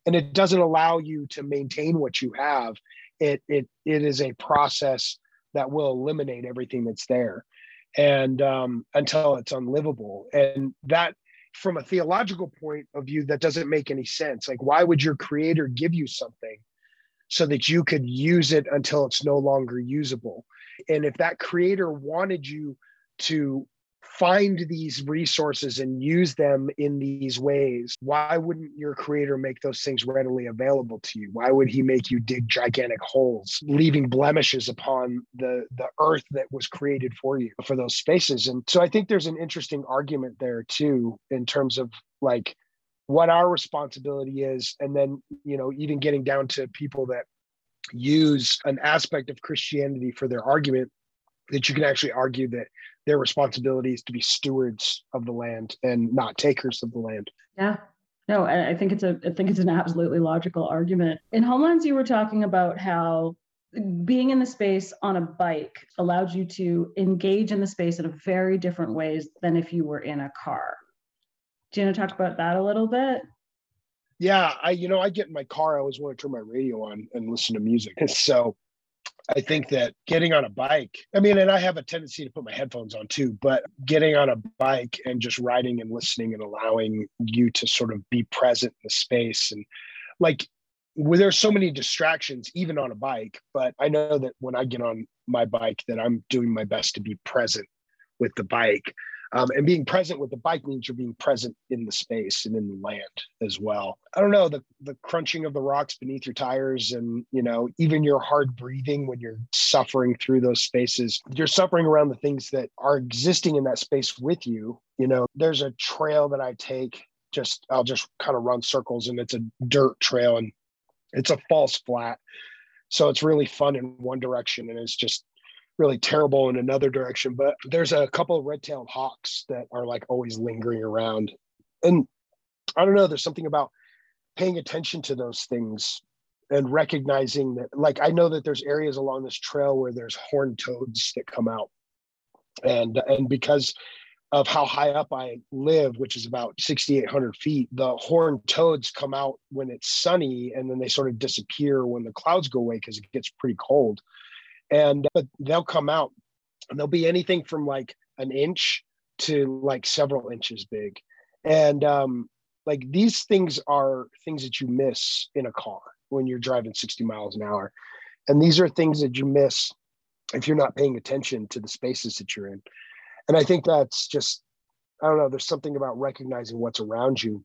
and 0.07 0.14
it 0.14 0.33
doesn't 0.33 0.61
allow 0.61 0.99
you 0.99 1.26
to 1.30 1.42
maintain 1.42 1.99
what 1.99 2.21
you 2.21 2.33
have. 2.37 2.76
It 3.19 3.42
it 3.49 3.69
it 3.85 4.02
is 4.02 4.21
a 4.21 4.33
process 4.35 5.19
that 5.54 5.71
will 5.71 5.90
eliminate 5.90 6.45
everything 6.45 6.85
that's 6.85 7.07
there 7.07 7.45
and 7.97 8.40
um, 8.40 8.87
until 8.95 9.37
it's 9.37 9.52
unlivable. 9.52 10.26
And 10.33 10.75
that 10.85 11.14
from 11.52 11.76
a 11.76 11.83
theological 11.83 12.52
point 12.61 12.87
of 12.95 13.07
view 13.07 13.25
that 13.26 13.40
doesn't 13.40 13.69
make 13.69 13.90
any 13.90 14.04
sense. 14.04 14.49
Like 14.49 14.62
why 14.62 14.85
would 14.85 15.02
your 15.02 15.16
creator 15.16 15.66
give 15.66 15.92
you 15.92 16.07
something 16.07 16.59
so 17.28 17.47
that 17.47 17.69
you 17.69 17.85
could 17.85 18.09
use 18.09 18.52
it 18.52 18.66
until 18.71 19.07
it's 19.07 19.25
no 19.25 19.38
longer 19.38 19.78
usable? 19.78 20.45
And 20.88 21.04
if 21.04 21.14
that 21.14 21.38
creator 21.38 21.92
wanted 21.92 22.47
you 22.47 22.76
to 23.21 23.66
find 24.02 24.66
these 24.69 25.02
resources 25.07 25.78
and 25.78 26.02
use 26.02 26.35
them 26.35 26.69
in 26.78 26.99
these 26.99 27.38
ways 27.38 27.95
why 28.00 28.37
wouldn't 28.37 28.71
your 28.76 28.95
creator 28.95 29.37
make 29.37 29.61
those 29.61 29.83
things 29.83 30.04
readily 30.04 30.47
available 30.47 31.00
to 31.00 31.21
you? 31.21 31.30
Why 31.33 31.50
would 31.50 31.69
he 31.69 31.83
make 31.83 32.11
you 32.11 32.21
dig 32.21 32.49
gigantic 32.49 33.00
holes 33.00 33.59
leaving 33.62 34.09
blemishes 34.09 34.69
upon 34.69 35.26
the 35.35 35.66
the 35.76 35.88
earth 36.00 36.25
that 36.33 36.47
was 36.50 36.66
created 36.66 37.12
for 37.21 37.38
you 37.38 37.50
for 37.64 37.76
those 37.76 37.97
spaces? 37.97 38.47
And 38.47 38.62
so 38.69 38.80
i 38.80 38.88
think 38.88 39.09
there's 39.09 39.26
an 39.26 39.38
interesting 39.38 39.85
argument 39.88 40.37
there 40.38 40.64
too 40.64 41.19
in 41.30 41.47
terms 41.47 41.78
of 41.78 41.90
like 42.21 42.54
what 43.07 43.28
our 43.28 43.49
responsibility 43.49 44.42
is 44.42 44.76
and 44.80 44.95
then 44.95 45.23
you 45.45 45.57
know 45.57 45.73
even 45.76 45.99
getting 45.99 46.23
down 46.23 46.47
to 46.49 46.69
people 46.69 47.07
that 47.07 47.25
use 47.92 48.59
an 48.64 48.78
aspect 48.83 49.30
of 49.30 49.40
christianity 49.42 50.12
for 50.12 50.28
their 50.28 50.45
argument 50.45 50.90
that 51.50 51.69
you 51.69 51.75
can 51.75 51.85
actually 51.85 52.12
argue 52.12 52.49
that 52.49 52.66
their 53.07 53.19
responsibility 53.19 53.95
is 53.95 54.02
to 54.04 54.12
be 54.12 54.21
stewards 54.21 55.04
of 55.12 55.25
the 55.25 55.33
land 55.33 55.76
and 55.83 56.12
not 56.12 56.37
takers 56.37 56.83
of 56.83 56.92
the 56.92 56.99
land. 56.99 57.30
Yeah. 57.57 57.78
No, 58.28 58.45
I 58.45 58.76
think 58.76 58.92
it's 58.92 59.02
a 59.02 59.19
I 59.26 59.30
think 59.30 59.50
it's 59.50 59.59
an 59.59 59.69
absolutely 59.69 60.21
logical 60.21 60.69
argument. 60.69 61.19
In 61.33 61.42
Homelands, 61.42 61.85
you 61.85 61.97
were 61.97 62.04
talking 62.04 62.45
about 62.45 62.78
how 62.78 63.35
being 64.04 64.30
in 64.30 64.38
the 64.38 64.47
space 64.47 64.92
on 65.02 65.16
a 65.16 65.21
bike 65.21 65.87
allowed 65.99 66.33
you 66.33 66.45
to 66.45 66.92
engage 66.97 67.50
in 67.50 67.61
the 67.61 67.66
space 67.66 67.99
in 67.99 68.07
a 68.07 68.14
very 68.25 68.57
different 68.57 68.95
ways 68.95 69.28
than 69.42 69.57
if 69.57 69.73
you 69.73 69.85
were 69.85 70.00
in 70.00 70.21
a 70.21 70.30
car. 70.42 70.76
Do 71.73 71.80
you 71.80 71.87
want 71.87 71.97
to 71.97 72.00
talk 72.00 72.14
about 72.14 72.37
that 72.37 72.57
a 72.57 72.62
little 72.62 72.87
bit? 72.87 73.23
Yeah, 74.21 74.54
I 74.62 74.73
you 74.73 74.88
know 74.88 75.00
I 75.00 75.11
get 75.11 75.26
in 75.26 75.33
my 75.33 75.45
car. 75.45 75.76
I 75.76 75.80
always 75.80 75.99
want 75.99 76.16
to 76.16 76.23
turn 76.23 76.30
my 76.33 76.38
radio 76.38 76.85
on 76.85 77.09
and 77.14 77.30
listen 77.30 77.54
to 77.54 77.61
music. 77.61 77.95
So 78.09 78.54
I 79.29 79.41
think 79.41 79.69
that 79.69 79.95
getting 80.07 80.33
on 80.33 80.45
a 80.45 80.49
bike, 80.49 80.97
I 81.15 81.21
mean, 81.21 81.39
and 81.39 81.50
I 81.50 81.59
have 81.61 81.77
a 81.77 81.83
tendency 81.83 82.25
to 82.25 82.31
put 82.31 82.45
my 82.45 82.53
headphones 82.53 82.95
on 82.95 83.07
too, 83.09 83.37
but 83.41 83.65
getting 83.85 84.17
on 84.17 84.29
a 84.29 84.37
bike 84.59 84.99
and 85.04 85.21
just 85.21 85.39
riding 85.39 85.80
and 85.80 85.91
listening 85.91 86.35
and 86.35 86.43
allowing 86.43 87.06
you 87.19 87.50
to 87.52 87.67
sort 87.67 87.93
of 87.93 88.09
be 88.11 88.25
present 88.25 88.73
in 88.73 88.80
the 88.85 88.91
space 88.91 89.52
and 89.52 89.65
like 90.19 90.47
where 90.95 91.19
there's 91.19 91.39
so 91.39 91.50
many 91.50 91.71
distractions 91.71 92.50
even 92.54 92.78
on 92.78 92.91
a 92.91 92.95
bike 92.95 93.41
but 93.54 93.75
i 93.80 93.89
know 93.89 94.19
that 94.19 94.33
when 94.41 94.54
i 94.54 94.65
get 94.65 94.83
on 94.83 95.06
my 95.26 95.45
bike 95.45 95.83
that 95.89 95.99
i'm 95.99 96.23
doing 96.28 96.52
my 96.52 96.65
best 96.65 96.95
to 96.95 97.00
be 97.00 97.17
present 97.25 97.67
with 98.19 98.33
the 98.37 98.45
bike 98.45 98.95
um, 99.32 99.49
and 99.54 99.64
being 99.64 99.84
present 99.84 100.19
with 100.19 100.30
the 100.30 100.36
bike 100.36 100.66
means 100.66 100.88
you're 100.88 100.97
being 100.97 101.14
present 101.14 101.56
in 101.71 101.84
the 101.84 101.93
space 101.93 102.47
and 102.47 102.56
in 102.56 102.66
the 102.66 102.78
land 102.82 103.02
as 103.43 103.60
well. 103.60 103.99
I 104.14 104.21
don't 104.21 104.32
know 104.32 104.49
the 104.49 104.62
the 104.80 104.97
crunching 105.02 105.45
of 105.45 105.52
the 105.52 105.60
rocks 105.60 105.97
beneath 105.97 106.26
your 106.26 106.34
tires, 106.34 106.93
and 106.93 107.25
you 107.30 107.43
know 107.43 107.69
even 107.78 108.02
your 108.02 108.19
hard 108.19 108.56
breathing 108.56 109.06
when 109.06 109.21
you're 109.21 109.38
suffering 109.54 110.16
through 110.21 110.40
those 110.40 110.62
spaces. 110.62 111.21
You're 111.32 111.47
suffering 111.47 111.86
around 111.86 112.08
the 112.08 112.16
things 112.16 112.50
that 112.50 112.71
are 112.78 112.97
existing 112.97 113.56
in 113.56 113.64
that 113.64 113.78
space 113.78 114.19
with 114.19 114.47
you. 114.47 114.80
You 114.99 115.06
know, 115.06 115.26
there's 115.34 115.62
a 115.62 115.71
trail 115.73 116.28
that 116.30 116.40
I 116.40 116.54
take. 116.54 117.04
Just 117.32 117.66
I'll 117.71 117.84
just 117.84 118.08
kind 118.19 118.36
of 118.36 118.43
run 118.43 118.62
circles, 118.62 119.06
and 119.06 119.21
it's 119.21 119.34
a 119.34 119.40
dirt 119.69 120.00
trail, 120.00 120.38
and 120.38 120.50
it's 121.12 121.30
a 121.30 121.38
false 121.49 121.76
flat. 121.78 122.19
So 122.88 123.08
it's 123.08 123.23
really 123.23 123.47
fun 123.47 123.76
in 123.76 123.95
one 123.99 124.19
direction, 124.19 124.69
and 124.69 124.78
it's 124.78 124.97
just 124.97 125.25
really 125.80 125.99
terrible 125.99 126.50
in 126.50 126.56
another 126.56 126.90
direction. 126.90 127.34
But 127.34 127.54
there's 127.64 127.93
a 127.93 128.06
couple 128.08 128.38
of 128.38 128.45
red-tailed 128.45 128.88
hawks 128.88 129.47
that 129.49 129.66
are 129.73 129.86
like 129.86 130.04
always 130.08 130.38
lingering 130.38 130.84
around, 130.84 131.32
and 131.82 132.06
I 132.76 132.84
don't 132.84 132.95
know. 132.95 133.08
There's 133.08 133.25
something 133.25 133.47
about 133.47 133.71
paying 134.36 134.58
attention 134.58 135.02
to 135.02 135.16
those 135.16 135.45
things 135.45 136.02
and 136.50 136.71
recognizing 136.71 137.54
that. 137.56 137.69
Like 137.73 137.99
I 138.00 138.08
know 138.08 138.28
that 138.28 138.45
there's 138.45 138.62
areas 138.62 138.99
along 138.99 139.25
this 139.25 139.38
trail 139.38 139.76
where 139.76 139.93
there's 139.93 140.16
horned 140.30 140.58
toads 140.58 141.12
that 141.16 141.26
come 141.26 141.49
out, 141.49 141.71
and 142.62 143.00
and 143.08 143.28
because 143.28 143.75
of 144.32 144.47
how 144.47 144.64
high 144.64 144.90
up 144.90 145.08
I 145.12 145.38
live, 145.50 145.97
which 145.97 146.14
is 146.14 146.25
about 146.25 146.54
6,800 146.60 147.34
feet, 147.34 147.69
the 147.73 147.97
horned 147.97 148.47
toads 148.47 148.93
come 148.93 149.12
out 149.12 149.40
when 149.50 149.71
it's 149.71 149.88
sunny 149.88 150.52
and 150.54 150.71
then 150.71 150.78
they 150.78 150.86
sort 150.86 151.08
of 151.08 151.19
disappear 151.19 151.84
when 151.84 152.04
the 152.04 152.12
clouds 152.12 152.47
go 152.47 152.60
away 152.60 152.76
because 152.76 152.99
it 152.99 153.10
gets 153.12 153.28
pretty 153.40 153.56
cold 153.58 154.00
and 154.71 155.06
but 155.15 155.26
they'll 155.39 155.65
come 155.65 155.89
out 155.89 156.13
and 156.69 156.78
they'll 156.78 156.87
be 156.87 157.06
anything 157.06 157.45
from 157.45 157.67
like 157.67 157.95
an 158.19 158.30
inch 158.30 158.85
to 159.19 159.61
like 159.63 159.85
several 159.87 160.30
inches 160.30 160.67
big. 160.71 160.99
And 161.45 161.85
um 161.85 162.28
like 162.67 162.83
these 162.91 163.25
things 163.25 163.61
are 163.67 164.06
things 164.25 164.43
that 164.45 164.61
you 164.61 164.69
miss 164.69 165.28
in 165.35 165.47
a 165.47 165.52
car 165.52 165.80
when 166.11 166.26
you're 166.26 166.39
driving 166.39 166.75
60 166.75 167.04
miles 167.04 167.37
an 167.37 167.43
hour. 167.43 167.73
And 168.28 168.41
these 168.41 168.61
are 168.61 168.69
things 168.69 169.00
that 169.00 169.17
you 169.17 169.25
miss 169.25 169.73
if 170.35 170.47
you're 170.47 170.56
not 170.56 170.76
paying 170.76 170.97
attention 170.97 171.49
to 171.49 171.61
the 171.61 171.69
spaces 171.69 172.17
that 172.17 172.37
you're 172.37 172.49
in. 172.49 172.63
And 173.28 173.37
i 173.37 173.43
think 173.43 173.65
that's 173.65 174.06
just 174.06 174.43
i 175.02 175.06
don't 175.06 175.19
know 175.19 175.28
there's 175.28 175.47
something 175.47 175.76
about 175.76 175.99
recognizing 175.99 176.59
what's 176.59 176.80
around 176.80 177.23
you. 177.23 177.45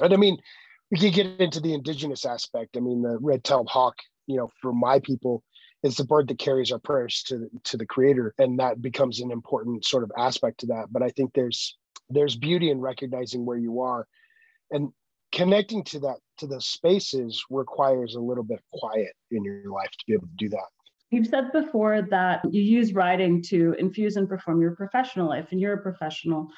And 0.00 0.12
i 0.12 0.16
mean 0.16 0.38
we 0.90 0.98
can 0.98 1.12
get 1.12 1.40
into 1.40 1.58
the 1.58 1.72
indigenous 1.72 2.26
aspect. 2.26 2.76
I 2.76 2.80
mean 2.80 3.02
the 3.02 3.18
red-tailed 3.18 3.68
hawk 3.68 3.96
you 4.26 4.36
know 4.36 4.50
for 4.60 4.72
my 4.72 5.00
people 5.00 5.42
it's 5.82 5.96
the 5.96 6.04
bird 6.04 6.28
that 6.28 6.38
carries 6.38 6.72
our 6.72 6.78
prayers 6.78 7.22
to 7.24 7.48
to 7.64 7.76
the 7.76 7.86
creator 7.86 8.34
and 8.38 8.58
that 8.58 8.80
becomes 8.80 9.20
an 9.20 9.30
important 9.30 9.84
sort 9.84 10.02
of 10.02 10.12
aspect 10.16 10.60
to 10.60 10.66
that 10.66 10.86
but 10.90 11.02
i 11.02 11.08
think 11.10 11.32
there's 11.34 11.76
there's 12.10 12.36
beauty 12.36 12.70
in 12.70 12.80
recognizing 12.80 13.44
where 13.44 13.58
you 13.58 13.80
are 13.80 14.06
and 14.70 14.90
connecting 15.32 15.82
to 15.82 15.98
that 16.00 16.16
to 16.38 16.46
those 16.46 16.66
spaces 16.66 17.42
requires 17.50 18.14
a 18.14 18.20
little 18.20 18.44
bit 18.44 18.58
of 18.58 18.78
quiet 18.78 19.12
in 19.30 19.42
your 19.44 19.70
life 19.72 19.90
to 19.90 20.04
be 20.06 20.12
able 20.12 20.26
to 20.26 20.36
do 20.36 20.48
that 20.48 20.68
You've 21.12 21.26
said 21.26 21.52
before 21.52 22.00
that 22.00 22.40
you 22.50 22.62
use 22.62 22.94
writing 22.94 23.42
to 23.42 23.76
infuse 23.78 24.16
and 24.16 24.26
perform 24.26 24.62
your 24.62 24.74
professional 24.74 25.28
life, 25.28 25.48
and 25.50 25.60
you're 25.60 25.74
a 25.74 25.82
professional 25.82 26.48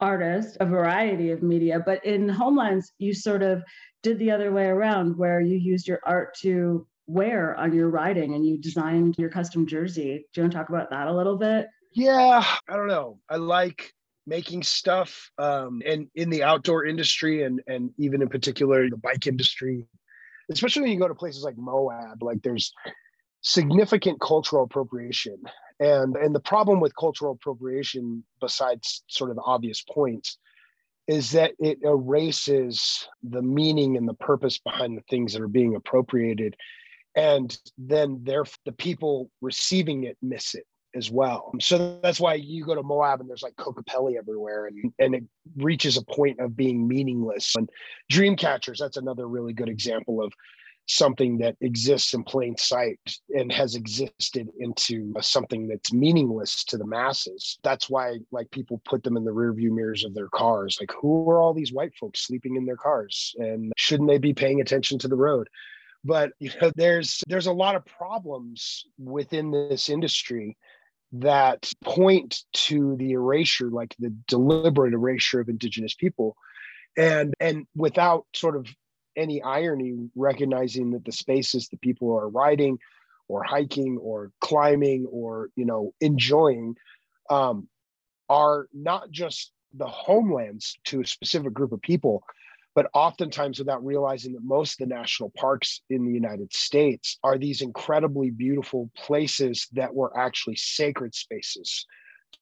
artist, 0.00 0.56
a 0.58 0.66
variety 0.66 1.30
of 1.30 1.44
media. 1.44 1.78
But 1.78 2.04
in 2.04 2.28
Homelands, 2.28 2.92
you 2.98 3.14
sort 3.14 3.44
of 3.44 3.62
did 4.02 4.18
the 4.18 4.32
other 4.32 4.50
way 4.50 4.64
around, 4.64 5.16
where 5.16 5.40
you 5.40 5.56
used 5.56 5.86
your 5.86 6.00
art 6.04 6.34
to 6.40 6.88
wear 7.10 7.56
on 7.56 7.72
your 7.72 7.88
riding 7.88 8.34
and 8.34 8.46
you 8.46 8.56
designed 8.58 9.16
your 9.18 9.30
custom 9.30 9.66
jersey. 9.66 10.26
Do 10.32 10.40
you 10.40 10.42
want 10.44 10.52
to 10.52 10.58
talk 10.58 10.68
about 10.68 10.90
that 10.90 11.08
a 11.08 11.14
little 11.14 11.36
bit? 11.36 11.66
Yeah, 11.92 12.44
I 12.68 12.76
don't 12.76 12.86
know. 12.86 13.18
I 13.28 13.36
like 13.36 13.92
making 14.26 14.62
stuff 14.62 15.30
um, 15.38 15.82
and 15.84 16.06
in 16.14 16.30
the 16.30 16.44
outdoor 16.44 16.84
industry 16.84 17.42
and 17.42 17.60
and 17.66 17.90
even 17.98 18.22
in 18.22 18.28
particular 18.28 18.88
the 18.88 18.96
bike 18.96 19.26
industry, 19.26 19.86
especially 20.50 20.82
when 20.82 20.92
you 20.92 21.00
go 21.00 21.08
to 21.08 21.14
places 21.14 21.42
like 21.42 21.58
Moab, 21.58 22.22
like 22.22 22.42
there's 22.42 22.72
significant 23.42 24.20
cultural 24.20 24.64
appropriation. 24.64 25.36
And 25.80 26.16
and 26.16 26.34
the 26.34 26.40
problem 26.40 26.78
with 26.80 26.94
cultural 26.94 27.32
appropriation, 27.32 28.24
besides 28.40 29.02
sort 29.08 29.30
of 29.30 29.36
the 29.36 29.42
obvious 29.42 29.82
points, 29.82 30.38
is 31.08 31.32
that 31.32 31.52
it 31.58 31.78
erases 31.82 33.08
the 33.22 33.42
meaning 33.42 33.96
and 33.96 34.08
the 34.08 34.14
purpose 34.14 34.58
behind 34.58 34.96
the 34.96 35.02
things 35.10 35.32
that 35.32 35.42
are 35.42 35.48
being 35.48 35.74
appropriated 35.74 36.54
and 37.14 37.56
then 37.78 38.20
they're 38.22 38.44
the 38.64 38.72
people 38.72 39.30
receiving 39.40 40.04
it 40.04 40.16
miss 40.22 40.54
it 40.54 40.66
as 40.94 41.10
well. 41.10 41.52
So 41.60 41.98
that's 42.02 42.20
why 42.20 42.34
you 42.34 42.64
go 42.64 42.74
to 42.74 42.82
Moab 42.82 43.20
and 43.20 43.28
there's 43.28 43.42
like 43.42 43.54
Kokopelli 43.56 44.16
everywhere 44.16 44.66
and, 44.66 44.92
and 44.98 45.14
it 45.14 45.24
reaches 45.56 45.96
a 45.96 46.02
point 46.02 46.40
of 46.40 46.56
being 46.56 46.86
meaningless. 46.86 47.54
And 47.56 47.68
dream 48.08 48.36
catchers, 48.36 48.78
that's 48.80 48.96
another 48.96 49.28
really 49.28 49.52
good 49.52 49.68
example 49.68 50.22
of 50.22 50.32
something 50.86 51.38
that 51.38 51.56
exists 51.60 52.14
in 52.14 52.24
plain 52.24 52.56
sight 52.56 52.98
and 53.28 53.52
has 53.52 53.76
existed 53.76 54.48
into 54.58 55.14
something 55.20 55.68
that's 55.68 55.92
meaningless 55.92 56.64
to 56.64 56.76
the 56.76 56.86
masses. 56.86 57.58
That's 57.62 57.88
why 57.88 58.18
like 58.32 58.50
people 58.50 58.82
put 58.84 59.04
them 59.04 59.16
in 59.16 59.24
the 59.24 59.30
rearview 59.30 59.70
mirrors 59.70 60.04
of 60.04 60.14
their 60.14 60.28
cars. 60.28 60.78
Like 60.80 60.90
who 61.00 61.30
are 61.30 61.40
all 61.40 61.54
these 61.54 61.72
white 61.72 61.94
folks 61.94 62.26
sleeping 62.26 62.56
in 62.56 62.66
their 62.66 62.76
cars 62.76 63.34
and 63.38 63.72
shouldn't 63.76 64.08
they 64.08 64.18
be 64.18 64.34
paying 64.34 64.60
attention 64.60 64.98
to 64.98 65.08
the 65.08 65.16
road? 65.16 65.48
But 66.04 66.32
you 66.38 66.50
know 66.60 66.72
there's 66.74 67.22
there's 67.26 67.46
a 67.46 67.52
lot 67.52 67.76
of 67.76 67.84
problems 67.84 68.84
within 68.98 69.50
this 69.50 69.88
industry 69.88 70.56
that 71.12 71.70
point 71.82 72.44
to 72.52 72.96
the 72.96 73.12
erasure 73.12 73.68
like 73.68 73.94
the 73.98 74.14
deliberate 74.28 74.94
erasure 74.94 75.40
of 75.40 75.48
indigenous 75.48 75.94
people. 75.94 76.36
And 76.96 77.34
and 77.40 77.66
without 77.74 78.26
sort 78.34 78.56
of 78.56 78.66
any 79.16 79.42
irony 79.42 80.08
recognizing 80.14 80.92
that 80.92 81.04
the 81.04 81.12
spaces 81.12 81.68
that 81.68 81.80
people 81.80 82.16
are 82.16 82.28
riding 82.28 82.78
or 83.28 83.44
hiking 83.44 83.98
or 83.98 84.32
climbing 84.40 85.06
or 85.10 85.50
you 85.56 85.64
know 85.64 85.92
enjoying 86.00 86.76
um, 87.28 87.68
are 88.28 88.66
not 88.72 89.10
just 89.10 89.52
the 89.74 89.86
homelands 89.86 90.78
to 90.84 91.00
a 91.00 91.06
specific 91.06 91.52
group 91.52 91.72
of 91.72 91.80
people 91.80 92.24
but 92.74 92.90
oftentimes 92.94 93.58
without 93.58 93.84
realizing 93.84 94.32
that 94.32 94.44
most 94.44 94.80
of 94.80 94.88
the 94.88 94.94
national 94.94 95.30
parks 95.36 95.80
in 95.90 96.04
the 96.04 96.12
United 96.12 96.52
States 96.52 97.18
are 97.22 97.38
these 97.38 97.62
incredibly 97.62 98.30
beautiful 98.30 98.90
places 98.96 99.66
that 99.72 99.94
were 99.94 100.16
actually 100.16 100.56
sacred 100.56 101.14
spaces 101.14 101.86